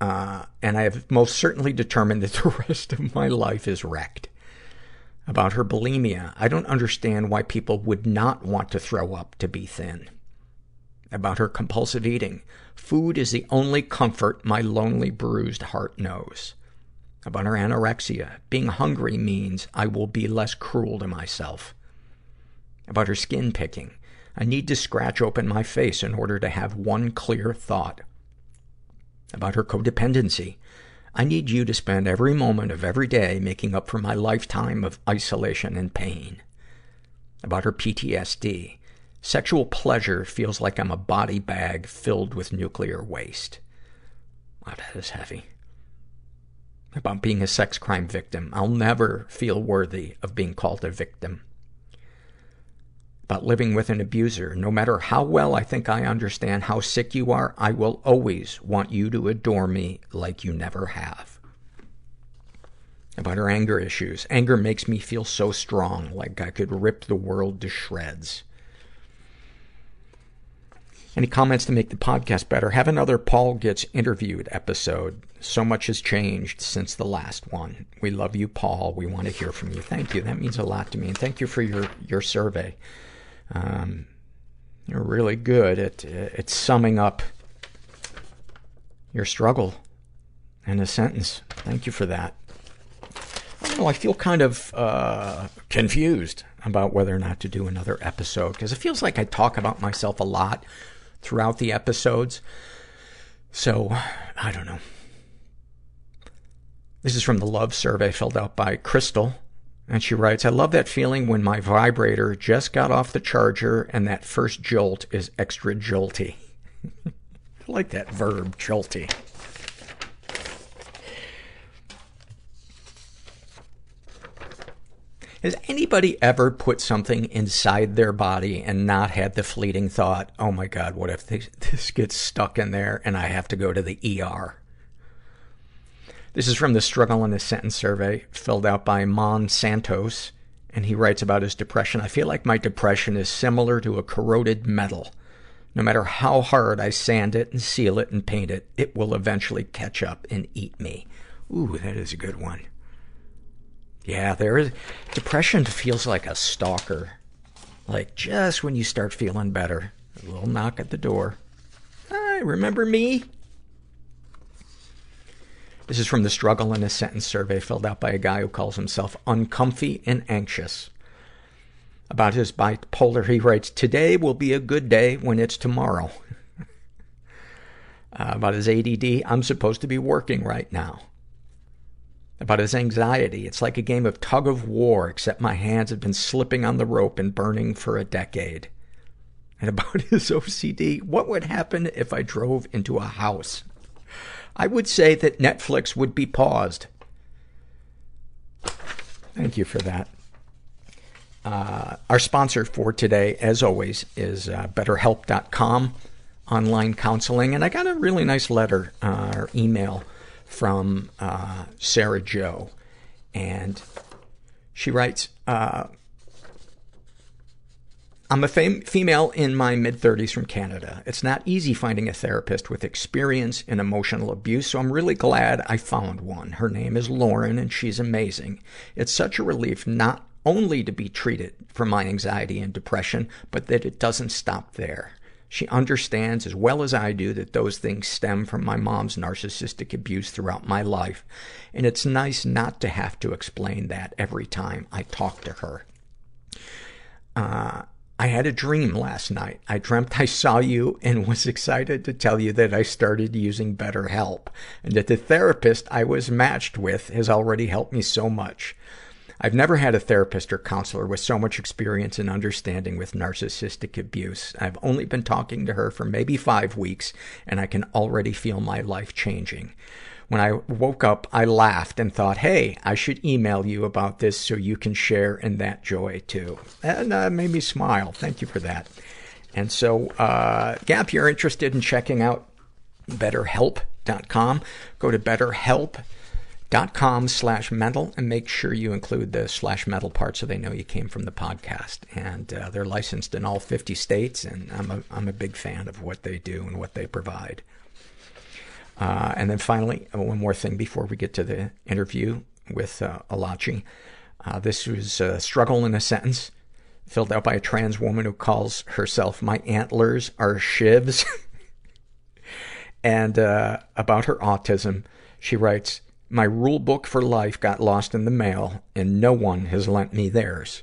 uh, 0.00 0.44
and 0.60 0.76
I 0.76 0.82
have 0.82 1.10
most 1.10 1.36
certainly 1.36 1.72
determined 1.72 2.22
that 2.22 2.32
the 2.42 2.64
rest 2.68 2.92
of 2.92 3.14
my 3.14 3.28
life 3.28 3.68
is 3.68 3.84
wrecked 3.84 4.28
about 5.26 5.54
her 5.54 5.64
bulimia. 5.64 6.32
I 6.36 6.48
don't 6.48 6.66
understand 6.66 7.30
why 7.30 7.42
people 7.42 7.78
would 7.80 8.06
not 8.06 8.44
want 8.44 8.70
to 8.72 8.80
throw 8.80 9.14
up 9.14 9.36
to 9.38 9.48
be 9.48 9.66
thin. 9.66 10.08
About 11.10 11.38
her 11.38 11.48
compulsive 11.48 12.06
eating. 12.06 12.42
Food 12.74 13.18
is 13.18 13.30
the 13.30 13.46
only 13.50 13.82
comfort 13.82 14.44
my 14.44 14.60
lonely, 14.60 15.10
bruised 15.10 15.62
heart 15.62 15.98
knows. 15.98 16.54
About 17.26 17.44
her 17.44 17.54
anorexia. 17.54 18.36
Being 18.50 18.68
hungry 18.68 19.18
means 19.18 19.66
I 19.74 19.88
will 19.88 20.06
be 20.06 20.28
less 20.28 20.54
cruel 20.54 21.00
to 21.00 21.08
myself. 21.08 21.74
About 22.86 23.08
her 23.08 23.16
skin 23.16 23.50
picking. 23.50 23.94
I 24.36 24.44
need 24.44 24.68
to 24.68 24.76
scratch 24.76 25.20
open 25.20 25.48
my 25.48 25.64
face 25.64 26.04
in 26.04 26.14
order 26.14 26.38
to 26.38 26.48
have 26.48 26.76
one 26.76 27.10
clear 27.10 27.52
thought. 27.52 28.02
About 29.34 29.56
her 29.56 29.64
codependency. 29.64 30.58
I 31.16 31.24
need 31.24 31.50
you 31.50 31.64
to 31.64 31.74
spend 31.74 32.06
every 32.06 32.32
moment 32.32 32.70
of 32.70 32.84
every 32.84 33.08
day 33.08 33.40
making 33.40 33.74
up 33.74 33.88
for 33.88 33.98
my 33.98 34.14
lifetime 34.14 34.84
of 34.84 35.00
isolation 35.08 35.76
and 35.76 35.92
pain. 35.92 36.42
About 37.42 37.64
her 37.64 37.72
PTSD. 37.72 38.78
Sexual 39.20 39.66
pleasure 39.66 40.24
feels 40.24 40.60
like 40.60 40.78
I'm 40.78 40.92
a 40.92 40.96
body 40.96 41.40
bag 41.40 41.88
filled 41.88 42.34
with 42.34 42.52
nuclear 42.52 43.02
waste. 43.02 43.58
Wow, 44.64 44.74
that 44.76 44.94
is 44.94 45.10
heavy. 45.10 45.46
About 46.96 47.22
being 47.22 47.42
a 47.42 47.46
sex 47.46 47.78
crime 47.78 48.08
victim. 48.08 48.50
I'll 48.52 48.66
never 48.66 49.26
feel 49.28 49.62
worthy 49.62 50.16
of 50.22 50.34
being 50.34 50.54
called 50.54 50.84
a 50.84 50.90
victim 50.90 51.42
about 53.26 53.44
living 53.44 53.74
with 53.74 53.90
an 53.90 54.00
abuser. 54.00 54.54
No 54.54 54.70
matter 54.70 54.98
how 54.98 55.24
well 55.24 55.56
I 55.56 55.64
think 55.64 55.88
I 55.88 56.04
understand 56.04 56.62
how 56.62 56.78
sick 56.78 57.12
you 57.12 57.32
are, 57.32 57.56
I 57.58 57.72
will 57.72 58.00
always 58.04 58.62
want 58.62 58.92
you 58.92 59.10
to 59.10 59.26
adore 59.26 59.66
me 59.66 59.98
like 60.12 60.44
you 60.44 60.52
never 60.52 60.86
have. 60.86 61.40
About 63.18 63.36
her 63.36 63.50
anger 63.50 63.80
issues. 63.80 64.28
Anger 64.30 64.56
makes 64.56 64.86
me 64.86 64.98
feel 64.98 65.24
so 65.24 65.50
strong, 65.50 66.12
like 66.14 66.40
I 66.40 66.50
could 66.50 66.70
rip 66.70 67.06
the 67.06 67.16
world 67.16 67.60
to 67.62 67.68
shreds. 67.68 68.44
Any 71.16 71.26
comments 71.26 71.64
to 71.64 71.72
make 71.72 71.88
the 71.88 71.96
podcast 71.96 72.50
better? 72.50 72.70
Have 72.70 72.88
another 72.88 73.16
Paul 73.16 73.54
Gets 73.54 73.86
Interviewed 73.94 74.50
episode. 74.52 75.22
So 75.40 75.64
much 75.64 75.86
has 75.86 76.02
changed 76.02 76.60
since 76.60 76.94
the 76.94 77.06
last 77.06 77.50
one. 77.50 77.86
We 78.02 78.10
love 78.10 78.36
you, 78.36 78.48
Paul. 78.48 78.92
We 78.94 79.06
want 79.06 79.24
to 79.26 79.32
hear 79.32 79.50
from 79.50 79.72
you. 79.72 79.80
Thank 79.80 80.14
you. 80.14 80.20
That 80.20 80.38
means 80.38 80.58
a 80.58 80.62
lot 80.62 80.90
to 80.90 80.98
me. 80.98 81.08
And 81.08 81.16
thank 81.16 81.40
you 81.40 81.46
for 81.46 81.62
your, 81.62 81.88
your 82.06 82.20
survey. 82.20 82.76
Um, 83.54 84.06
you're 84.84 85.02
really 85.02 85.36
good 85.36 85.78
at, 85.78 86.04
at 86.04 86.50
summing 86.50 86.98
up 86.98 87.22
your 89.14 89.24
struggle 89.24 89.72
in 90.66 90.80
a 90.80 90.86
sentence. 90.86 91.40
Thank 91.48 91.86
you 91.86 91.92
for 91.92 92.04
that. 92.04 92.34
I 93.62 93.68
don't 93.68 93.78
know, 93.78 93.86
I 93.86 93.94
feel 93.94 94.12
kind 94.12 94.42
of, 94.42 94.70
uh, 94.74 95.48
confused 95.70 96.42
about 96.64 96.92
whether 96.92 97.16
or 97.16 97.18
not 97.18 97.40
to 97.40 97.48
do 97.48 97.66
another 97.66 97.96
episode, 98.02 98.52
because 98.52 98.72
it 98.72 98.76
feels 98.76 99.00
like 99.02 99.18
I 99.18 99.24
talk 99.24 99.56
about 99.56 99.80
myself 99.80 100.20
a 100.20 100.24
lot 100.24 100.62
throughout 101.22 101.58
the 101.58 101.72
episodes. 101.72 102.40
So, 103.52 103.88
I 104.36 104.52
don't 104.52 104.66
know. 104.66 104.78
This 107.02 107.14
is 107.14 107.22
from 107.22 107.38
the 107.38 107.46
love 107.46 107.72
survey 107.74 108.10
filled 108.10 108.36
out 108.36 108.56
by 108.56 108.76
Crystal. 108.76 109.34
And 109.88 110.02
she 110.02 110.14
writes, 110.14 110.44
I 110.44 110.48
love 110.48 110.72
that 110.72 110.88
feeling 110.88 111.28
when 111.28 111.42
my 111.42 111.60
vibrator 111.60 112.34
just 112.34 112.72
got 112.72 112.90
off 112.90 113.12
the 113.12 113.20
charger 113.20 113.82
and 113.92 114.06
that 114.08 114.24
first 114.24 114.60
jolt 114.60 115.06
is 115.12 115.30
extra 115.38 115.74
jolty. 115.74 116.34
I 117.06 117.12
like 117.68 117.90
that 117.90 118.10
verb, 118.10 118.58
jolty. 118.58 119.08
Has 125.42 125.54
anybody 125.68 126.20
ever 126.22 126.50
put 126.50 126.80
something 126.80 127.26
inside 127.26 127.94
their 127.94 128.12
body 128.12 128.62
and 128.62 128.86
not 128.86 129.10
had 129.10 129.34
the 129.34 129.42
fleeting 129.42 129.88
thought, 129.88 130.30
oh 130.38 130.50
my 130.50 130.66
god, 130.66 130.94
what 130.94 131.10
if 131.10 131.26
this, 131.26 131.48
this 131.70 131.90
gets 131.90 132.16
stuck 132.16 132.58
in 132.58 132.70
there 132.70 133.02
and 133.04 133.16
I 133.16 133.26
have 133.26 133.48
to 133.48 133.56
go 133.56 133.72
to 133.72 133.82
the 133.82 133.98
ER? 134.22 134.56
This 136.32 136.48
is 136.48 136.56
from 136.56 136.72
the 136.74 136.80
Struggle 136.80 137.24
in 137.24 137.32
a 137.32 137.38
Sentence 137.38 137.74
survey, 137.74 138.24
filled 138.30 138.66
out 138.66 138.84
by 138.84 139.04
Mon 139.04 139.48
Santos. 139.48 140.32
And 140.70 140.84
he 140.84 140.94
writes 140.94 141.22
about 141.22 141.40
his 141.40 141.54
depression. 141.54 142.02
I 142.02 142.08
feel 142.08 142.26
like 142.26 142.44
my 142.44 142.58
depression 142.58 143.16
is 143.16 143.30
similar 143.30 143.80
to 143.80 143.96
a 143.96 144.02
corroded 144.02 144.66
metal. 144.66 145.12
No 145.74 145.82
matter 145.82 146.04
how 146.04 146.42
hard 146.42 146.78
I 146.78 146.90
sand 146.90 147.34
it 147.34 147.50
and 147.52 147.62
seal 147.62 147.98
it 147.98 148.10
and 148.10 148.26
paint 148.26 148.50
it, 148.50 148.68
it 148.76 148.94
will 148.94 149.14
eventually 149.14 149.64
catch 149.64 150.02
up 150.02 150.26
and 150.30 150.46
eat 150.52 150.78
me. 150.78 151.06
Ooh, 151.50 151.78
that 151.82 151.96
is 151.96 152.12
a 152.12 152.18
good 152.18 152.36
one. 152.36 152.66
Yeah, 154.06 154.36
there 154.36 154.56
is, 154.56 154.70
depression 155.12 155.64
feels 155.64 156.06
like 156.06 156.26
a 156.26 156.36
stalker. 156.36 157.14
Like 157.88 158.14
just 158.14 158.62
when 158.62 158.76
you 158.76 158.84
start 158.84 159.12
feeling 159.12 159.50
better, 159.50 159.92
a 160.22 160.30
little 160.30 160.48
knock 160.48 160.78
at 160.78 160.90
the 160.90 160.96
door. 160.96 161.38
Hi, 162.10 162.38
remember 162.38 162.86
me? 162.86 163.24
This 165.88 165.98
is 165.98 166.06
from 166.06 166.22
the 166.22 166.30
Struggle 166.30 166.72
in 166.72 166.84
a 166.84 166.88
Sentence 166.88 167.26
survey 167.26 167.58
filled 167.58 167.84
out 167.84 167.98
by 168.00 168.10
a 168.10 168.18
guy 168.18 168.40
who 168.40 168.48
calls 168.48 168.76
himself 168.76 169.16
uncomfy 169.26 170.02
and 170.06 170.24
anxious. 170.28 170.90
About 172.08 172.34
his 172.34 172.52
bipolar, 172.52 173.26
he 173.26 173.40
writes, 173.40 173.70
Today 173.70 174.16
will 174.16 174.34
be 174.34 174.52
a 174.52 174.60
good 174.60 174.88
day 174.88 175.16
when 175.16 175.40
it's 175.40 175.56
tomorrow. 175.56 176.12
uh, 178.12 178.32
about 178.34 178.54
his 178.54 178.68
ADD, 178.68 179.22
I'm 179.26 179.42
supposed 179.42 179.80
to 179.80 179.88
be 179.88 179.98
working 179.98 180.44
right 180.44 180.72
now. 180.72 181.00
About 182.38 182.58
his 182.58 182.74
anxiety, 182.74 183.46
it's 183.46 183.62
like 183.62 183.78
a 183.78 183.82
game 183.82 184.04
of 184.04 184.20
tug 184.20 184.46
of 184.46 184.68
war, 184.68 185.08
except 185.08 185.40
my 185.40 185.54
hands 185.54 185.90
have 185.90 186.00
been 186.00 186.12
slipping 186.12 186.64
on 186.64 186.76
the 186.76 186.84
rope 186.84 187.18
and 187.18 187.34
burning 187.34 187.74
for 187.74 187.96
a 187.96 188.04
decade. 188.04 188.68
And 189.60 189.70
about 189.70 190.02
his 190.10 190.30
OCD, 190.30 191.02
what 191.02 191.28
would 191.28 191.44
happen 191.44 191.88
if 191.94 192.12
I 192.12 192.22
drove 192.22 192.66
into 192.72 192.98
a 192.98 193.04
house? 193.04 193.64
I 194.54 194.66
would 194.66 194.86
say 194.86 195.14
that 195.14 195.38
Netflix 195.38 195.96
would 195.96 196.14
be 196.14 196.26
paused. 196.26 196.86
Thank 199.34 199.56
you 199.56 199.64
for 199.64 199.78
that. 199.78 200.08
Uh, 201.44 201.96
our 202.10 202.18
sponsor 202.18 202.64
for 202.64 202.92
today, 202.92 203.36
as 203.36 203.62
always, 203.62 204.04
is 204.16 204.48
uh, 204.48 204.66
BetterHelp.com. 204.74 205.94
online 206.50 206.94
counseling. 206.94 207.54
And 207.54 207.64
I 207.64 207.68
got 207.68 207.86
a 207.86 207.94
really 207.94 208.24
nice 208.24 208.50
letter 208.50 208.92
uh, 209.02 209.32
or 209.34 209.50
email 209.54 210.02
from 210.46 211.10
uh, 211.20 211.66
Sarah 211.78 212.22
Joe. 212.22 212.70
And 213.34 213.82
she 214.72 214.90
writes, 214.90 215.28
uh, 215.46 215.88
I'm 218.28 218.42
a 218.42 218.48
female 218.48 219.30
in 219.36 219.54
my 219.54 219.76
mid 219.76 220.00
30s 220.00 220.32
from 220.32 220.46
Canada. 220.46 221.02
It's 221.06 221.22
not 221.22 221.42
easy 221.44 221.74
finding 221.74 222.08
a 222.08 222.12
therapist 222.12 222.70
with 222.70 222.82
experience 222.82 223.62
in 223.68 223.78
emotional 223.78 224.32
abuse, 224.32 224.66
so 224.66 224.80
I'm 224.80 224.92
really 224.92 225.14
glad 225.14 225.62
I 225.66 225.76
found 225.76 226.20
one. 226.20 226.52
Her 226.52 226.68
name 226.68 226.96
is 226.96 227.08
Lauren, 227.08 227.56
and 227.56 227.72
she's 227.72 228.00
amazing. 228.00 228.60
It's 228.96 229.12
such 229.12 229.38
a 229.38 229.44
relief 229.44 229.86
not 229.86 230.26
only 230.44 230.82
to 230.82 230.92
be 230.92 231.08
treated 231.08 231.54
for 231.68 231.84
my 231.86 232.04
anxiety 232.04 232.58
and 232.58 232.72
depression, 232.72 233.28
but 233.52 233.68
that 233.68 233.84
it 233.84 234.00
doesn't 234.00 234.30
stop 234.30 234.74
there. 234.74 235.12
She 235.48 235.68
understands 235.68 236.46
as 236.46 236.54
well 236.54 236.82
as 236.82 236.92
I 236.92 237.12
do 237.12 237.32
that 237.34 237.52
those 237.52 237.78
things 237.78 238.08
stem 238.08 238.46
from 238.46 238.64
my 238.64 238.76
mom's 238.76 239.16
narcissistic 239.16 239.94
abuse 239.94 240.30
throughout 240.30 240.68
my 240.68 240.82
life, 240.82 241.24
and 241.72 241.86
it's 241.86 242.04
nice 242.04 242.44
not 242.44 242.80
to 242.80 242.88
have 242.88 243.18
to 243.20 243.32
explain 243.32 243.88
that 243.88 244.14
every 244.18 244.46
time 244.46 244.86
I 244.90 245.02
talk 245.02 245.42
to 245.42 245.52
her. 245.52 245.86
Uh, 247.34 247.82
I 248.18 248.28
had 248.28 248.46
a 248.46 248.52
dream 248.52 248.94
last 248.94 249.30
night. 249.30 249.60
I 249.68 249.78
dreamt 249.78 250.18
I 250.18 250.24
saw 250.24 250.58
you 250.58 250.98
and 251.02 251.26
was 251.26 251.46
excited 251.46 252.02
to 252.04 252.14
tell 252.14 252.40
you 252.40 252.52
that 252.54 252.72
I 252.72 252.82
started 252.82 253.36
using 253.36 253.76
BetterHelp 253.76 254.46
and 254.82 254.94
that 254.94 255.06
the 255.06 255.16
therapist 255.16 255.86
I 255.90 256.04
was 256.04 256.30
matched 256.30 256.78
with 256.78 257.10
has 257.10 257.28
already 257.28 257.66
helped 257.66 257.92
me 257.92 258.00
so 258.00 258.30
much. 258.30 258.74
I've 259.40 259.54
never 259.54 259.76
had 259.76 259.94
a 259.94 260.00
therapist 260.00 260.52
or 260.52 260.58
counselor 260.58 261.06
with 261.06 261.20
so 261.20 261.38
much 261.38 261.58
experience 261.58 262.18
and 262.18 262.30
understanding 262.30 262.96
with 262.96 263.12
narcissistic 263.12 263.98
abuse. 263.98 264.54
I've 264.58 264.78
only 264.82 265.04
been 265.04 265.22
talking 265.22 265.66
to 265.66 265.74
her 265.74 265.90
for 265.90 266.04
maybe 266.04 266.36
five 266.36 266.76
weeks 266.76 267.12
and 267.46 267.60
I 267.60 267.66
can 267.66 267.84
already 267.94 268.32
feel 268.32 268.60
my 268.60 268.80
life 268.80 269.14
changing. 269.14 269.72
When 270.28 270.40
I 270.40 270.52
woke 270.52 271.04
up, 271.04 271.26
I 271.32 271.44
laughed 271.44 272.00
and 272.00 272.12
thought, 272.12 272.38
hey, 272.38 272.76
I 272.82 272.94
should 272.94 273.24
email 273.24 273.64
you 273.64 273.84
about 273.84 274.18
this 274.18 274.40
so 274.40 274.56
you 274.56 274.76
can 274.76 274.92
share 274.92 275.36
in 275.36 275.58
that 275.58 275.84
joy 275.84 276.22
too. 276.26 276.58
And 276.82 277.12
uh, 277.12 277.30
made 277.30 277.50
me 277.50 277.60
smile. 277.60 278.10
Thank 278.10 278.40
you 278.40 278.48
for 278.48 278.58
that. 278.60 278.88
And 279.54 279.70
so, 279.70 280.08
uh, 280.18 280.76
yeah, 280.86 281.00
if 281.00 281.12
you're 281.12 281.28
interested 281.28 281.74
in 281.74 281.80
checking 281.80 282.22
out 282.22 282.48
betterhelp.com, 283.08 284.62
go 284.98 285.10
to 285.10 285.18
betterhelp.com 285.18 286.04
slash 287.28 287.70
mental 287.70 288.12
and 288.16 288.28
make 288.28 288.48
sure 288.48 288.72
you 288.72 288.92
include 288.92 289.32
the 289.32 289.48
slash 289.48 289.86
mental 289.86 290.10
part 290.10 290.36
so 290.36 290.46
they 290.46 290.58
know 290.58 290.72
you 290.72 290.84
came 290.84 291.08
from 291.08 291.22
the 291.22 291.32
podcast. 291.32 292.00
And 292.14 292.52
uh, 292.52 292.70
they're 292.70 292.84
licensed 292.84 293.34
in 293.34 293.44
all 293.44 293.60
50 293.60 293.94
states, 293.94 294.44
and 294.44 294.70
I'm 294.72 294.90
a, 294.90 295.02
I'm 295.10 295.28
a 295.28 295.32
big 295.32 295.56
fan 295.56 295.88
of 295.88 296.02
what 296.02 296.22
they 296.22 296.38
do 296.38 296.62
and 296.62 296.78
what 296.78 296.94
they 296.94 297.06
provide. 297.06 297.62
Uh, 298.98 299.34
and 299.36 299.50
then 299.50 299.58
finally, 299.58 300.08
uh, 300.14 300.20
one 300.20 300.38
more 300.38 300.54
thing 300.54 300.76
before 300.76 301.06
we 301.06 301.16
get 301.16 301.34
to 301.34 301.44
the 301.44 301.70
interview 301.86 302.40
with 302.70 303.02
uh, 303.02 303.20
Alachi. 303.30 303.82
Uh, 304.44 304.58
this 304.58 304.86
was 304.86 305.20
a 305.20 305.40
struggle 305.40 305.84
in 305.84 305.94
a 305.94 306.00
sentence 306.00 306.50
filled 307.06 307.32
out 307.32 307.44
by 307.44 307.54
a 307.54 307.60
trans 307.60 308.00
woman 308.00 308.24
who 308.24 308.32
calls 308.32 308.82
herself 308.88 309.42
My 309.42 309.58
Antlers 309.58 310.30
Are 310.38 310.56
Shivs. 310.56 311.24
and 313.04 313.38
uh, 313.38 313.78
about 313.96 314.24
her 314.24 314.36
autism, 314.36 315.04
she 315.38 315.56
writes, 315.56 316.00
My 316.28 316.44
rule 316.44 316.78
book 316.80 317.06
for 317.06 317.22
life 317.22 317.60
got 317.60 317.80
lost 317.80 318.14
in 318.14 318.24
the 318.24 318.30
mail, 318.30 318.82
and 318.94 319.20
no 319.20 319.32
one 319.32 319.66
has 319.66 319.88
lent 319.88 320.12
me 320.12 320.28
theirs. 320.28 320.82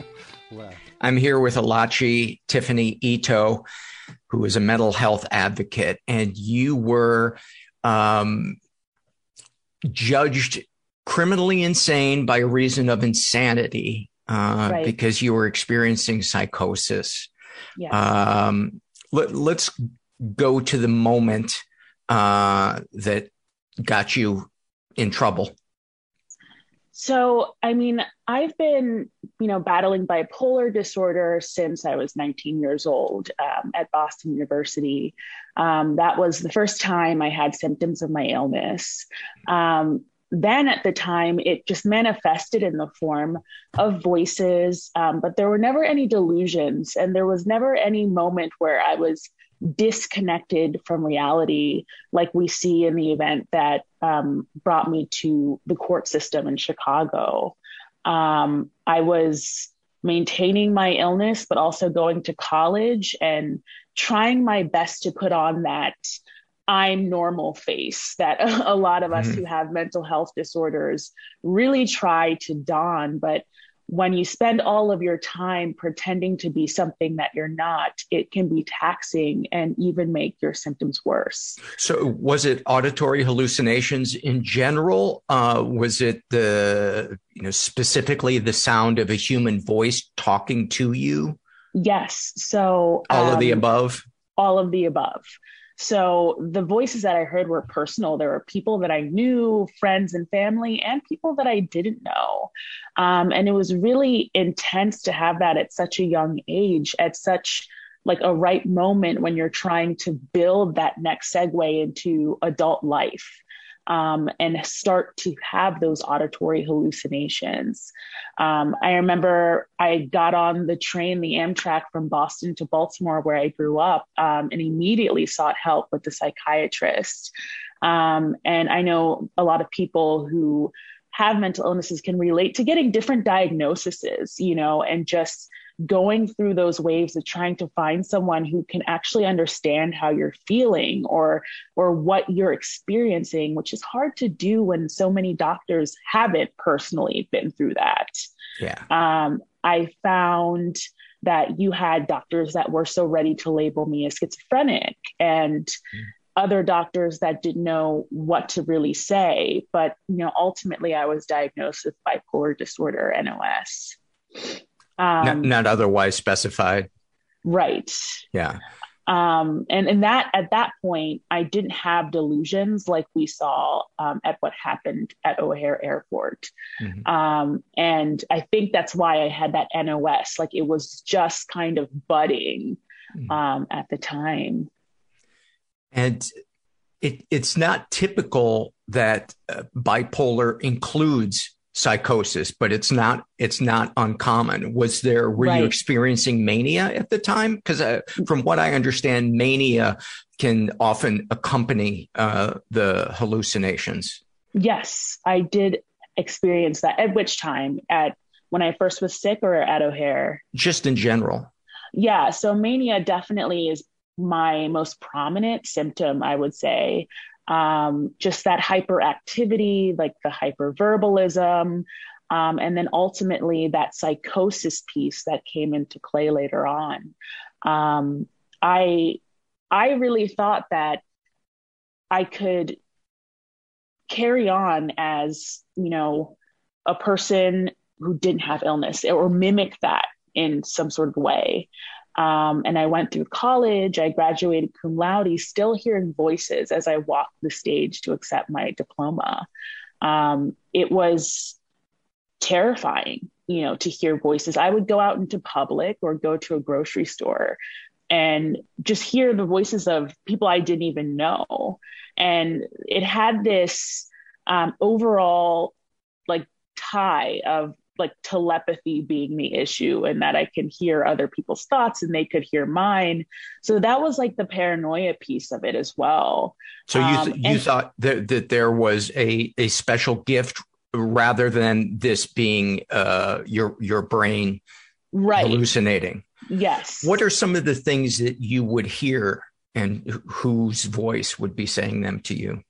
I'm 1.01 1.17
here 1.17 1.39
with 1.39 1.55
Alachi 1.55 2.39
Tiffany 2.47 2.97
Ito, 3.01 3.65
who 4.29 4.45
is 4.45 4.55
a 4.55 4.59
mental 4.59 4.93
health 4.93 5.25
advocate, 5.31 5.99
and 6.07 6.37
you 6.37 6.75
were 6.75 7.37
um, 7.83 8.57
judged 9.89 10.63
criminally 11.05 11.63
insane 11.63 12.25
by 12.25 12.37
reason 12.37 12.89
of 12.89 13.03
insanity 13.03 14.09
uh, 14.27 14.69
right. 14.71 14.85
because 14.85 15.21
you 15.21 15.33
were 15.33 15.47
experiencing 15.47 16.21
psychosis. 16.21 17.29
Yes. 17.75 17.93
Um, 17.93 18.81
let, 19.11 19.31
us 19.31 19.71
go 20.35 20.59
to 20.59 20.77
the 20.77 20.87
moment 20.87 21.53
uh, 22.07 22.81
that 22.93 23.29
got 23.83 24.15
you 24.15 24.49
in 24.95 25.09
trouble. 25.09 25.55
So, 27.01 27.55
I 27.63 27.73
mean, 27.73 27.99
I've 28.27 28.55
been, 28.59 29.09
you 29.39 29.47
know, 29.47 29.59
battling 29.59 30.05
bipolar 30.05 30.71
disorder 30.71 31.39
since 31.41 31.83
I 31.83 31.95
was 31.95 32.15
19 32.15 32.61
years 32.61 32.85
old 32.85 33.31
um, 33.39 33.71
at 33.73 33.89
Boston 33.89 34.35
University. 34.35 35.15
Um, 35.57 35.95
that 35.95 36.19
was 36.19 36.37
the 36.37 36.51
first 36.51 36.79
time 36.79 37.19
I 37.19 37.31
had 37.31 37.55
symptoms 37.55 38.03
of 38.03 38.11
my 38.11 38.25
illness. 38.25 39.07
Um, 39.47 40.05
then 40.29 40.67
at 40.67 40.83
the 40.83 40.91
time, 40.91 41.39
it 41.39 41.65
just 41.65 41.87
manifested 41.87 42.61
in 42.61 42.77
the 42.77 42.91
form 42.99 43.39
of 43.79 44.03
voices, 44.03 44.91
um, 44.93 45.21
but 45.21 45.35
there 45.37 45.49
were 45.49 45.57
never 45.57 45.83
any 45.83 46.05
delusions, 46.05 46.95
and 46.95 47.15
there 47.15 47.25
was 47.25 47.47
never 47.47 47.75
any 47.75 48.05
moment 48.05 48.53
where 48.59 48.79
I 48.79 48.93
was 48.93 49.27
disconnected 49.75 50.81
from 50.85 51.03
reality, 51.03 51.85
like 52.11 52.29
we 52.35 52.47
see 52.47 52.85
in 52.85 52.93
the 52.93 53.11
event 53.11 53.47
that 53.51 53.85
um, 54.01 54.47
brought 54.63 54.89
me 54.89 55.07
to 55.11 55.59
the 55.65 55.75
court 55.75 56.07
system 56.07 56.47
in 56.47 56.57
Chicago. 56.57 57.55
Um, 58.05 58.71
I 58.87 59.01
was 59.01 59.69
maintaining 60.03 60.73
my 60.73 60.93
illness, 60.93 61.45
but 61.47 61.57
also 61.57 61.89
going 61.89 62.23
to 62.23 62.33
college 62.33 63.15
and 63.21 63.61
trying 63.95 64.43
my 64.43 64.63
best 64.63 65.03
to 65.03 65.11
put 65.11 65.31
on 65.31 65.63
that 65.63 65.95
I'm 66.67 67.09
normal 67.09 67.53
face 67.53 68.15
that 68.17 68.37
a 68.65 68.75
lot 68.75 69.03
of 69.03 69.11
us 69.11 69.27
mm-hmm. 69.27 69.39
who 69.39 69.45
have 69.45 69.71
mental 69.71 70.03
health 70.03 70.31
disorders 70.35 71.11
really 71.43 71.85
try 71.85 72.37
to 72.41 72.53
don. 72.53 73.19
But 73.19 73.43
when 73.87 74.13
you 74.13 74.23
spend 74.23 74.61
all 74.61 74.91
of 74.91 75.01
your 75.01 75.17
time 75.17 75.73
pretending 75.73 76.37
to 76.37 76.49
be 76.49 76.65
something 76.67 77.17
that 77.17 77.31
you're 77.35 77.47
not, 77.47 78.01
it 78.09 78.31
can 78.31 78.47
be 78.47 78.63
taxing 78.63 79.47
and 79.51 79.75
even 79.77 80.13
make 80.13 80.37
your 80.41 80.53
symptoms 80.53 81.01
worse. 81.03 81.57
So, 81.77 82.05
was 82.05 82.45
it 82.45 82.61
auditory 82.65 83.23
hallucinations 83.23 84.15
in 84.15 84.43
general? 84.43 85.23
Uh, 85.27 85.63
was 85.65 86.01
it 86.01 86.21
the, 86.29 87.17
you 87.33 87.43
know, 87.43 87.51
specifically 87.51 88.37
the 88.37 88.53
sound 88.53 88.99
of 88.99 89.09
a 89.09 89.15
human 89.15 89.59
voice 89.59 90.09
talking 90.15 90.69
to 90.69 90.93
you? 90.93 91.37
Yes. 91.73 92.33
So, 92.37 93.03
all 93.09 93.27
um, 93.27 93.33
of 93.33 93.39
the 93.39 93.51
um, 93.51 93.59
above? 93.59 94.03
All 94.37 94.57
of 94.57 94.71
the 94.71 94.85
above. 94.85 95.25
So 95.81 96.37
the 96.39 96.61
voices 96.61 97.01
that 97.01 97.15
I 97.15 97.23
heard 97.23 97.49
were 97.49 97.63
personal. 97.63 98.15
There 98.15 98.29
were 98.29 98.45
people 98.45 98.77
that 98.79 98.91
I 98.91 99.01
knew, 99.01 99.67
friends 99.79 100.13
and 100.13 100.29
family, 100.29 100.79
and 100.79 101.03
people 101.03 101.33
that 101.37 101.47
I 101.47 101.61
didn't 101.61 102.03
know. 102.03 102.51
Um, 102.97 103.31
and 103.31 103.47
it 103.47 103.53
was 103.53 103.73
really 103.73 104.29
intense 104.35 105.01
to 105.03 105.11
have 105.11 105.39
that 105.39 105.57
at 105.57 105.73
such 105.73 105.99
a 105.99 106.05
young 106.05 106.39
age, 106.47 106.93
at 106.99 107.15
such 107.15 107.67
like 108.05 108.19
a 108.21 108.33
right 108.33 108.63
moment 108.63 109.21
when 109.21 109.35
you're 109.35 109.49
trying 109.49 109.95
to 109.95 110.11
build 110.11 110.75
that 110.75 110.99
next 110.99 111.33
segue 111.33 111.83
into 111.83 112.37
adult 112.43 112.83
life. 112.83 113.41
Um, 113.87 114.29
and 114.39 114.65
start 114.65 115.17
to 115.17 115.35
have 115.49 115.79
those 115.79 116.01
auditory 116.03 116.63
hallucinations. 116.63 117.91
Um, 118.37 118.75
I 118.81 118.93
remember 118.93 119.67
I 119.79 120.09
got 120.11 120.33
on 120.33 120.67
the 120.67 120.77
train, 120.77 121.21
the 121.21 121.33
Amtrak 121.33 121.83
from 121.91 122.07
Boston 122.07 122.55
to 122.55 122.65
Baltimore, 122.65 123.21
where 123.21 123.35
I 123.35 123.49
grew 123.49 123.79
up, 123.79 124.07
um, 124.17 124.49
and 124.51 124.61
immediately 124.61 125.25
sought 125.25 125.55
help 125.61 125.87
with 125.91 126.03
the 126.03 126.11
psychiatrist. 126.11 127.31
Um, 127.81 128.35
and 128.45 128.69
I 128.69 128.81
know 128.81 129.29
a 129.37 129.43
lot 129.43 129.61
of 129.61 129.71
people 129.71 130.27
who 130.27 130.71
have 131.11 131.39
mental 131.39 131.65
illnesses 131.65 132.01
can 132.01 132.17
relate 132.17 132.55
to 132.55 132.63
getting 132.63 132.91
different 132.91 133.25
diagnoses, 133.25 134.35
you 134.39 134.55
know, 134.55 134.81
and 134.83 135.05
just 135.05 135.49
going 135.85 136.27
through 136.27 136.53
those 136.53 136.79
waves 136.79 137.15
of 137.15 137.25
trying 137.25 137.55
to 137.55 137.67
find 137.75 138.05
someone 138.05 138.45
who 138.45 138.63
can 138.63 138.81
actually 138.87 139.25
understand 139.25 139.95
how 139.95 140.09
you're 140.09 140.35
feeling 140.47 141.05
or 141.05 141.43
or 141.75 141.93
what 141.93 142.29
you're 142.29 142.53
experiencing 142.53 143.55
which 143.55 143.73
is 143.73 143.81
hard 143.81 144.15
to 144.17 144.27
do 144.27 144.63
when 144.63 144.89
so 144.89 145.11
many 145.11 145.33
doctors 145.33 145.95
haven't 146.05 146.49
personally 146.57 147.27
been 147.31 147.51
through 147.51 147.73
that. 147.73 148.09
Yeah. 148.59 148.83
Um, 148.89 149.41
i 149.63 149.89
found 150.03 150.77
that 151.23 151.59
you 151.59 151.71
had 151.71 152.07
doctors 152.07 152.53
that 152.53 152.71
were 152.71 152.85
so 152.85 153.05
ready 153.05 153.35
to 153.35 153.51
label 153.51 153.85
me 153.85 154.05
as 154.07 154.15
schizophrenic 154.15 154.97
and 155.19 155.67
mm. 155.67 156.03
other 156.35 156.63
doctors 156.63 157.19
that 157.19 157.43
didn't 157.43 157.63
know 157.63 158.07
what 158.09 158.49
to 158.49 158.63
really 158.63 158.93
say 158.93 159.65
but 159.71 159.95
you 160.07 160.17
know 160.17 160.31
ultimately 160.35 160.93
i 160.93 161.05
was 161.05 161.25
diagnosed 161.25 161.85
with 161.85 161.95
bipolar 162.07 162.57
disorder 162.57 163.13
nos 163.23 163.95
um, 165.01 165.25
not, 165.25 165.37
not 165.37 165.67
otherwise 165.67 166.15
specified. 166.15 166.89
Right. 167.43 167.91
Yeah. 168.31 168.59
Um, 169.07 169.65
and 169.69 169.89
in 169.89 170.01
that 170.01 170.29
at 170.33 170.51
that 170.51 170.73
point, 170.81 171.23
I 171.29 171.43
didn't 171.43 171.71
have 171.71 172.11
delusions 172.11 172.87
like 172.87 173.07
we 173.15 173.25
saw 173.25 173.81
um, 173.97 174.21
at 174.23 174.37
what 174.41 174.53
happened 174.61 175.13
at 175.25 175.39
O'Hare 175.39 175.83
Airport, 175.83 176.45
mm-hmm. 176.79 177.11
um, 177.11 177.63
and 177.75 178.23
I 178.29 178.41
think 178.51 178.71
that's 178.71 178.93
why 178.93 179.23
I 179.23 179.27
had 179.27 179.53
that 179.53 179.67
NOS. 179.75 180.37
Like 180.37 180.51
it 180.53 180.67
was 180.67 181.01
just 181.01 181.47
kind 181.47 181.79
of 181.79 181.89
budding 182.07 182.77
mm-hmm. 183.17 183.31
um, 183.31 183.67
at 183.71 183.87
the 183.89 183.97
time. 183.97 184.69
And 185.91 186.25
it 187.01 187.25
it's 187.31 187.57
not 187.57 187.89
typical 187.89 188.73
that 188.89 189.33
uh, 189.49 189.63
bipolar 189.75 190.61
includes 190.61 191.55
psychosis, 191.73 192.51
but 192.51 192.71
it's 192.71 192.91
not 192.91 193.25
it's 193.37 193.61
not 193.61 193.93
uncommon. 193.97 194.73
Was 194.73 195.01
there 195.01 195.29
were 195.29 195.47
right. 195.47 195.59
you 195.59 195.65
experiencing 195.65 196.45
mania 196.45 196.93
at 196.93 197.09
the 197.09 197.17
time? 197.17 197.55
Because 197.55 197.81
uh, 197.81 198.01
from 198.25 198.43
what 198.43 198.59
I 198.59 198.73
understand, 198.73 199.33
mania 199.33 199.97
can 200.37 200.71
often 200.79 201.27
accompany 201.31 202.09
uh, 202.15 202.55
the 202.71 203.13
hallucinations. 203.13 204.21
Yes, 204.53 205.17
I 205.25 205.41
did 205.41 205.79
experience 206.17 206.81
that. 206.81 206.99
At 206.99 207.13
which 207.13 207.39
time? 207.39 207.79
At 207.89 208.17
when 208.49 208.61
I 208.61 208.73
first 208.73 209.01
was 209.01 209.19
sick, 209.19 209.39
or 209.41 209.55
at 209.55 209.81
O'Hare? 209.81 210.43
Just 210.53 210.85
in 210.85 210.95
general. 210.95 211.51
Yeah, 211.93 212.31
so 212.31 212.53
mania 212.53 213.01
definitely 213.01 213.69
is 213.69 213.83
my 214.17 214.67
most 214.67 214.99
prominent 214.99 215.65
symptom, 215.65 216.21
I 216.21 216.35
would 216.35 216.53
say 216.53 217.07
um, 217.51 218.15
just 218.17 218.45
that 218.45 218.61
hyperactivity, 218.61 219.97
like 219.97 220.13
the 220.23 220.29
hyperverbalism, 220.29 221.83
um, 222.29 222.59
and 222.59 222.77
then 222.77 222.87
ultimately 222.93 223.67
that 223.67 223.93
psychosis 223.93 224.83
piece 224.91 225.25
that 225.25 225.43
came 225.43 225.73
into 225.73 225.99
play 225.99 226.29
later 226.31 226.65
on. 226.65 227.13
Um, 227.63 228.27
I 228.61 229.15
I 229.69 229.91
really 229.91 230.29
thought 230.29 230.67
that 230.71 231.01
I 232.09 232.23
could 232.23 232.77
carry 234.07 234.47
on 234.47 234.93
as 234.97 235.61
you 235.75 235.89
know 235.89 236.37
a 236.85 236.95
person 236.95 237.71
who 237.99 238.17
didn't 238.17 238.43
have 238.43 238.63
illness 238.63 239.03
or 239.03 239.29
mimic 239.29 239.77
that 239.81 240.05
in 240.33 240.63
some 240.63 240.89
sort 240.89 241.09
of 241.09 241.17
way. 241.17 241.67
Um, 242.15 242.63
and 242.65 242.77
I 242.77 242.87
went 242.87 243.11
through 243.11 243.25
college. 243.25 243.99
I 243.99 244.09
graduated 244.09 244.73
cum 244.81 244.97
laude, 244.97 245.39
still 245.39 245.73
hearing 245.73 246.13
voices 246.13 246.71
as 246.71 246.87
I 246.87 246.97
walked 246.97 247.35
the 247.41 247.49
stage 247.49 248.01
to 248.01 248.13
accept 248.13 248.49
my 248.49 248.71
diploma. 248.71 249.47
Um, 250.01 250.55
it 250.73 250.91
was 250.91 251.57
terrifying, 252.39 253.29
you 253.47 253.61
know, 253.61 253.75
to 253.77 253.89
hear 253.89 254.17
voices. 254.17 254.57
I 254.57 254.69
would 254.69 254.87
go 254.87 254.99
out 254.99 255.17
into 255.17 255.39
public 255.39 255.97
or 256.01 256.15
go 256.15 256.37
to 256.37 256.55
a 256.55 256.59
grocery 256.59 257.05
store 257.05 257.57
and 258.09 258.57
just 258.81 259.03
hear 259.03 259.33
the 259.33 259.45
voices 259.45 259.87
of 259.87 260.13
people 260.25 260.47
I 260.47 260.59
didn't 260.59 260.83
even 260.83 261.15
know. 261.15 261.79
And 262.17 262.67
it 262.87 263.03
had 263.03 263.43
this 263.43 264.09
um, 264.45 264.73
overall 264.81 265.73
like 266.27 266.45
tie 266.75 267.41
of 267.45 267.75
like 268.01 268.13
telepathy 268.23 269.01
being 269.01 269.37
the 269.37 269.53
issue 269.53 270.05
and 270.05 270.21
that 270.21 270.35
I 270.35 270.45
can 270.45 270.69
hear 270.69 271.05
other 271.05 271.27
people's 271.27 271.65
thoughts 271.65 272.03
and 272.03 272.13
they 272.13 272.25
could 272.25 272.43
hear 272.43 272.65
mine. 272.65 273.25
So 273.61 273.79
that 273.79 274.01
was 274.01 274.17
like 274.17 274.35
the 274.35 274.45
paranoia 274.45 275.13
piece 275.13 275.51
of 275.51 275.63
it 275.63 275.75
as 275.75 275.93
well. 275.95 276.55
So 276.87 276.99
you 276.99 277.15
th- 277.15 277.35
um, 277.35 277.41
you 277.41 277.49
and- 277.51 277.61
thought 277.61 277.93
that, 277.99 278.27
that 278.27 278.49
there 278.49 278.71
was 278.71 279.11
a 279.15 279.53
a 279.57 279.67
special 279.69 280.15
gift 280.15 280.61
rather 280.93 281.49
than 281.49 281.97
this 281.99 282.25
being 282.27 282.81
uh 282.89 283.43
your 283.45 283.77
your 283.79 284.01
brain 284.01 284.59
right. 285.13 285.45
hallucinating. 285.45 286.23
Yes. 286.49 287.03
What 287.03 287.21
are 287.21 287.29
some 287.29 287.55
of 287.55 287.63
the 287.65 287.75
things 287.75 288.17
that 288.17 288.41
you 288.41 288.63
would 288.63 288.87
hear 288.87 289.43
and 289.73 290.21
whose 290.25 290.83
voice 290.83 291.39
would 291.39 291.55
be 291.55 291.65
saying 291.65 292.01
them 292.01 292.19
to 292.21 292.33
you? 292.33 292.63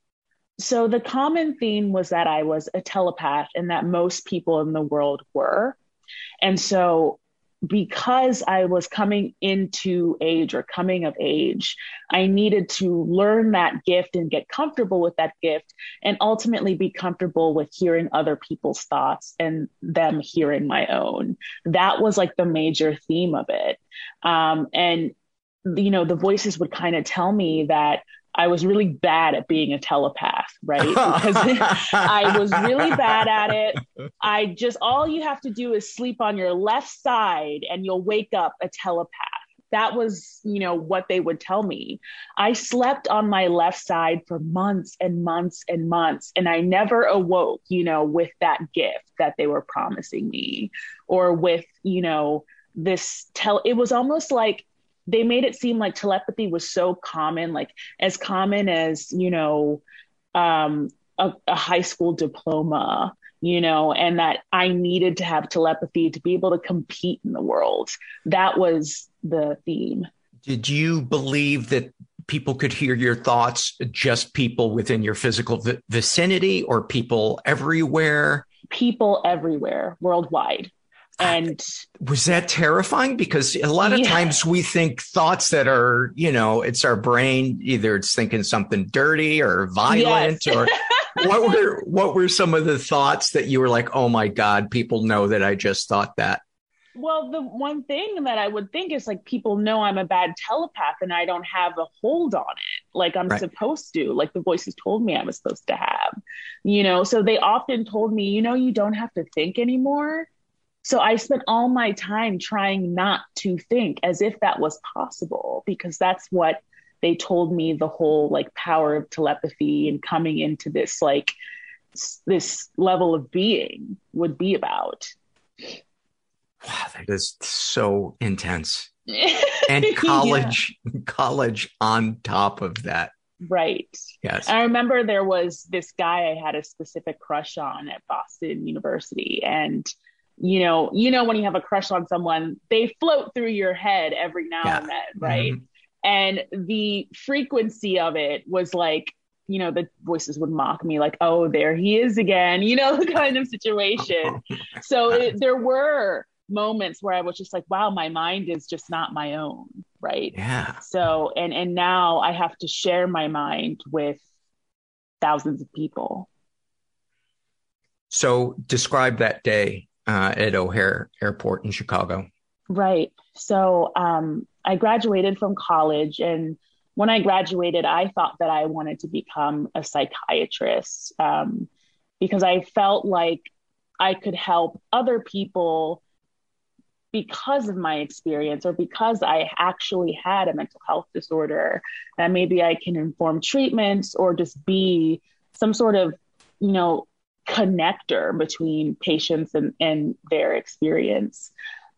So 0.62 0.88
the 0.88 1.00
common 1.00 1.56
theme 1.58 1.92
was 1.92 2.10
that 2.10 2.28
I 2.28 2.44
was 2.44 2.70
a 2.74 2.82
telepath 2.82 3.50
and 3.56 3.70
that 3.70 3.86
most 3.86 4.26
people 4.26 4.62
in 4.62 4.74
the 4.74 4.82
world 4.82 5.24
were. 5.34 5.76
And 6.42 6.60
so 6.60 7.20
because 7.66 8.42
I 8.48 8.66
was 8.66 8.88
coming 8.88 9.36
into 9.40 10.18
age 10.20 10.56
or 10.56 10.64
coming 10.64 11.06
of 11.06 11.16
age, 11.20 11.76
I 12.10 12.26
needed 12.26 12.70
to 12.70 13.04
learn 13.04 13.52
that 13.52 13.84
gift 13.86 14.16
and 14.16 14.32
get 14.32 14.50
comfortable 14.50 15.00
with 15.00 15.16
that 15.18 15.34
gift 15.42 15.72
and 16.02 16.18
ultimately 16.22 16.74
be 16.76 16.90
comfortable 16.90 17.54
with 17.54 17.70
hearing 17.72 18.10
other 18.12 18.36
people's 18.36 18.84
thoughts 18.84 19.36
and 19.40 19.70
them 19.82 20.22
hearing 20.22 20.66
my 20.66 20.88
own. 20.88 21.38
That 21.66 22.02
was 22.02 22.18
like 22.18 22.36
the 22.36 22.46
major 22.46 22.98
theme 23.08 23.36
of 23.36 23.46
it. 23.50 23.78
Um, 24.24 24.68
and, 24.74 25.12
you 25.64 25.92
know, 25.92 26.06
the 26.06 26.16
voices 26.16 26.58
would 26.58 26.72
kind 26.72 26.96
of 26.96 27.04
tell 27.04 27.32
me 27.32 27.66
that 27.70 28.02
I 28.34 28.48
was 28.48 28.66
really 28.66 28.88
bad 28.88 29.36
at 29.36 29.48
being 29.48 29.74
a 29.74 29.80
telepath, 29.80 30.54
right? 30.64 30.88
Because 30.88 31.36
I 31.94 32.38
was 32.38 32.52
really 32.52 32.90
bad 32.96 33.28
at 33.28 33.54
it. 33.54 34.12
I 34.22 34.46
just, 34.48 34.78
all 34.82 35.08
you 35.08 35.24
have 35.24 35.42
to 35.42 35.50
do 35.50 35.74
is 35.74 35.94
sleep 35.94 36.22
on 36.22 36.38
your 36.38 36.54
left 36.54 36.90
side 36.90 37.66
and 37.70 37.86
you'll 37.86 38.02
wake 38.04 38.30
up 38.34 38.54
a 38.62 38.70
telepath. 38.70 39.12
That 39.72 39.96
was, 39.96 40.40
you 40.44 40.60
know, 40.60 40.76
what 40.76 41.06
they 41.08 41.20
would 41.20 41.40
tell 41.40 41.64
me. 41.64 42.00
I 42.38 42.54
slept 42.54 43.08
on 43.08 43.30
my 43.30 43.48
left 43.48 43.80
side 43.86 44.22
for 44.28 44.40
months 44.40 44.98
and 45.00 45.24
months 45.24 45.64
and 45.70 45.88
months, 45.88 46.34
and 46.36 46.48
I 46.48 46.60
never 46.60 47.04
awoke, 47.04 47.62
you 47.70 47.86
know, 47.86 48.04
with 48.04 48.32
that 48.42 48.60
gift 48.74 49.10
that 49.18 49.36
they 49.38 49.48
were 49.48 49.66
promising 49.66 50.30
me 50.30 50.72
or 51.08 51.34
with, 51.34 51.66
you 51.84 52.02
know, 52.02 52.44
this 52.76 53.30
tell. 53.34 53.62
It 53.64 53.74
was 53.74 53.94
almost 53.94 54.32
like 54.32 54.66
they 55.08 55.24
made 55.24 55.44
it 55.44 55.56
seem 55.56 55.78
like 55.78 55.96
telepathy 55.96 56.48
was 56.48 56.70
so 56.70 56.96
common, 56.96 57.54
like 57.54 57.72
as 58.00 58.18
common 58.18 58.70
as, 58.70 59.12
you 59.12 59.32
know, 59.32 59.82
um, 60.36 60.90
a, 61.18 61.34
a 61.48 61.56
high 61.56 61.82
school 61.82 62.14
diploma, 62.14 63.14
you 63.42 63.62
know, 63.62 63.92
and 63.92 64.20
that 64.20 64.40
I 64.52 64.70
needed 64.70 65.18
to 65.18 65.24
have 65.24 65.50
telepathy 65.50 66.10
to 66.12 66.22
be 66.22 66.34
able 66.34 66.52
to 66.52 66.60
compete 66.60 67.20
in 67.26 67.34
the 67.34 67.42
world. 67.42 67.90
That 68.26 68.58
was 68.58 69.10
the 69.24 69.58
theme. 69.66 70.08
Did 70.44 70.70
you 70.70 71.02
believe 71.02 71.70
that 71.70 71.94
people 72.28 72.56
could 72.56 72.74
hear 72.74 72.96
your 72.96 73.16
thoughts, 73.16 73.78
just 73.92 74.34
people 74.34 74.72
within 74.72 75.04
your 75.04 75.16
physical 75.16 75.58
vi- 75.58 75.80
vicinity 75.90 76.64
or 76.64 76.84
people 76.84 77.42
everywhere? 77.46 78.46
People 78.70 79.22
everywhere, 79.26 79.98
worldwide. 80.00 80.72
And 81.20 81.64
was 82.00 82.26
that 82.26 82.48
terrifying? 82.48 83.16
Because 83.16 83.56
a 83.56 83.68
lot 83.68 83.94
of 83.94 84.00
yeah. 84.00 84.10
times 84.10 84.46
we 84.46 84.62
think 84.62 85.02
thoughts 85.02 85.50
that 85.50 85.68
are, 85.68 86.12
you 86.16 86.32
know, 86.32 86.62
it's 86.62 86.84
our 86.84 86.96
brain, 86.96 87.60
either 87.62 87.96
it's 87.96 88.16
thinking 88.16 88.44
something 88.44 88.88
dirty 88.88 89.42
or 89.42 89.68
violent 89.68 90.46
yes. 90.46 90.56
or 90.56 90.68
what 91.28 91.42
were 91.42 91.84
what 91.86 92.16
were 92.16 92.28
some 92.28 92.54
of 92.54 92.66
the 92.66 92.80
thoughts 92.80 93.32
that 93.32 93.48
you 93.48 93.60
were 93.60 93.70
like, 93.70 93.96
oh 93.96 94.10
my 94.10 94.28
God, 94.28 94.72
people 94.72 95.04
know 95.04 95.28
that 95.28 95.44
I 95.44 95.56
just 95.56 95.88
thought 95.88 96.16
that? 96.18 96.42
Well, 96.94 97.32
the 97.32 97.42
one 97.42 97.84
thing 97.84 98.24
that 98.24 98.38
I 98.38 98.48
would 98.48 98.72
think 98.72 98.92
is 98.92 99.08
like 99.08 99.24
people 99.24 99.56
know 99.56 99.82
I'm 99.82 99.98
a 99.98 100.06
bad 100.06 100.34
telepath 100.36 100.96
and 101.02 101.14
I 101.14 101.26
don't 101.26 101.46
have 101.46 101.78
a 101.78 101.86
hold 102.02 102.36
on 102.36 102.42
it 102.42 102.98
like 102.98 103.16
I'm 103.16 103.30
right. 103.30 103.40
supposed 103.40 103.94
to, 103.94 104.12
like 104.12 104.34
the 104.34 104.42
voices 104.42 104.76
told 104.76 105.04
me 105.04 105.16
I 105.16 105.24
was 105.24 105.38
supposed 105.38 105.68
to 105.68 105.76
have, 105.76 106.22
you 106.64 106.84
know. 106.84 107.04
So 107.04 107.24
they 107.24 107.38
often 107.38 107.86
told 107.86 108.12
me, 108.14 108.30
you 108.30 108.42
know, 108.42 108.56
you 108.56 108.72
don't 108.72 108.94
have 108.94 109.14
to 109.14 109.24
think 109.34 109.58
anymore. 109.58 110.28
So 110.84 111.00
I 111.00 111.16
spent 111.18 111.44
all 111.48 111.70
my 111.70 111.92
time 111.92 112.40
trying 112.40 112.94
not 112.94 113.22
to 113.38 113.58
think 113.58 114.00
as 114.04 114.22
if 114.22 114.40
that 114.40 114.60
was 114.60 114.80
possible 114.94 115.64
because 115.66 115.98
that's 115.98 116.28
what 116.32 116.62
they 117.02 117.16
told 117.16 117.54
me 117.54 117.74
the 117.74 117.88
whole 117.88 118.30
like 118.30 118.54
power 118.56 118.96
of 118.96 119.10
telepathy 119.10 119.90
and 119.90 120.02
coming 120.02 120.40
into 120.40 120.70
this 120.70 121.02
like 121.02 121.34
this 122.26 122.70
level 122.78 123.14
of 123.14 123.32
being 123.32 123.98
would 124.14 124.38
be 124.38 124.56
about. 124.56 125.08
Wow, 125.60 126.86
that 126.94 127.06
is 127.08 127.38
so 127.42 128.16
intense. 128.20 128.90
and 129.70 129.86
college, 129.96 130.78
yeah. 130.86 131.02
college 131.06 131.76
on 131.82 132.20
top 132.24 132.62
of 132.62 132.84
that. 132.84 133.12
Right. 133.50 133.90
Yes. 134.22 134.48
I 134.48 134.62
remember 134.62 135.04
there 135.04 135.24
was 135.24 135.64
this 135.64 135.92
guy 135.98 136.30
I 136.30 136.36
had 136.36 136.54
a 136.56 136.64
specific 136.64 137.20
crush 137.20 137.58
on 137.58 137.90
at 137.90 138.04
Boston 138.08 138.68
University. 138.68 139.42
And, 139.44 139.88
you 140.38 140.60
know, 140.60 140.90
you 140.94 141.12
know, 141.12 141.24
when 141.24 141.38
you 141.38 141.44
have 141.44 141.56
a 141.56 141.62
crush 141.62 141.92
on 141.92 142.08
someone, 142.08 142.60
they 142.70 142.96
float 143.00 143.34
through 143.34 143.50
your 143.50 143.74
head 143.74 144.14
every 144.14 144.48
now 144.48 144.62
yeah. 144.66 144.78
and 144.80 144.90
then, 144.90 145.04
right? 145.18 145.54
Mm-hmm. 145.54 145.64
And 146.04 146.46
the 146.52 147.08
frequency 147.16 148.00
of 148.00 148.16
it 148.16 148.44
was 148.48 148.74
like, 148.74 149.14
you 149.48 149.60
know, 149.60 149.72
the 149.72 149.88
voices 150.02 150.40
would 150.40 150.50
mock 150.50 150.84
me, 150.84 151.00
like, 151.00 151.18
oh, 151.22 151.48
there 151.48 151.76
he 151.76 152.00
is 152.00 152.18
again, 152.18 152.62
you 152.64 152.76
know, 152.76 152.98
the 152.98 153.12
kind 153.12 153.38
of 153.38 153.48
situation. 153.48 154.42
so 154.82 155.12
it, 155.12 155.40
there 155.40 155.58
were 155.58 156.26
moments 156.50 157.02
where 157.02 157.14
I 157.14 157.22
was 157.22 157.38
just 157.38 157.54
like, 157.54 157.66
wow, 157.70 157.90
my 157.90 158.10
mind 158.10 158.50
is 158.50 158.66
just 158.66 158.90
not 158.90 159.14
my 159.14 159.36
own. 159.36 159.68
Right. 160.00 160.34
Yeah. 160.36 160.80
So, 160.80 161.32
and, 161.36 161.54
and 161.54 161.76
now 161.76 162.20
I 162.20 162.32
have 162.32 162.58
to 162.58 162.68
share 162.68 163.08
my 163.08 163.28
mind 163.28 163.82
with 163.92 164.20
thousands 165.22 165.62
of 165.62 165.72
people. 165.72 166.28
So 168.10 168.56
describe 168.66 169.20
that 169.20 169.44
day 169.44 169.88
uh, 170.08 170.34
at 170.36 170.56
O'Hare 170.56 171.10
Airport 171.22 171.66
in 171.66 171.72
Chicago. 171.72 172.28
Right. 172.70 173.12
So 173.36 173.92
um, 173.96 174.48
I 174.64 174.76
graduated 174.76 175.38
from 175.38 175.56
college. 175.56 176.20
And 176.20 176.58
when 176.96 177.10
I 177.10 177.20
graduated, 177.20 177.86
I 177.86 178.12
thought 178.14 178.36
that 178.40 178.50
I 178.50 178.66
wanted 178.66 179.00
to 179.00 179.08
become 179.08 179.70
a 179.76 179.84
psychiatrist 179.84 181.14
um, 181.20 181.68
because 182.20 182.44
I 182.44 182.62
felt 182.62 183.06
like 183.06 183.42
I 184.00 184.14
could 184.14 184.36
help 184.36 184.82
other 184.92 185.20
people 185.20 186.02
because 187.12 187.68
of 187.68 187.76
my 187.76 187.98
experience 187.98 188.66
or 188.66 188.74
because 188.74 189.22
I 189.22 189.50
actually 189.58 190.18
had 190.24 190.48
a 190.48 190.54
mental 190.54 190.80
health 190.88 191.08
disorder 191.14 191.82
that 192.18 192.32
maybe 192.32 192.64
I 192.64 192.76
can 192.82 192.96
inform 192.96 193.42
treatments 193.42 194.16
or 194.16 194.34
just 194.34 194.64
be 194.66 195.22
some 195.54 195.74
sort 195.74 195.96
of, 195.96 196.14
you 196.60 196.72
know, 196.72 197.08
connector 197.48 198.38
between 198.38 198.96
patients 198.96 199.54
and, 199.56 199.74
and 199.80 200.16
their 200.30 200.54
experience. 200.54 201.52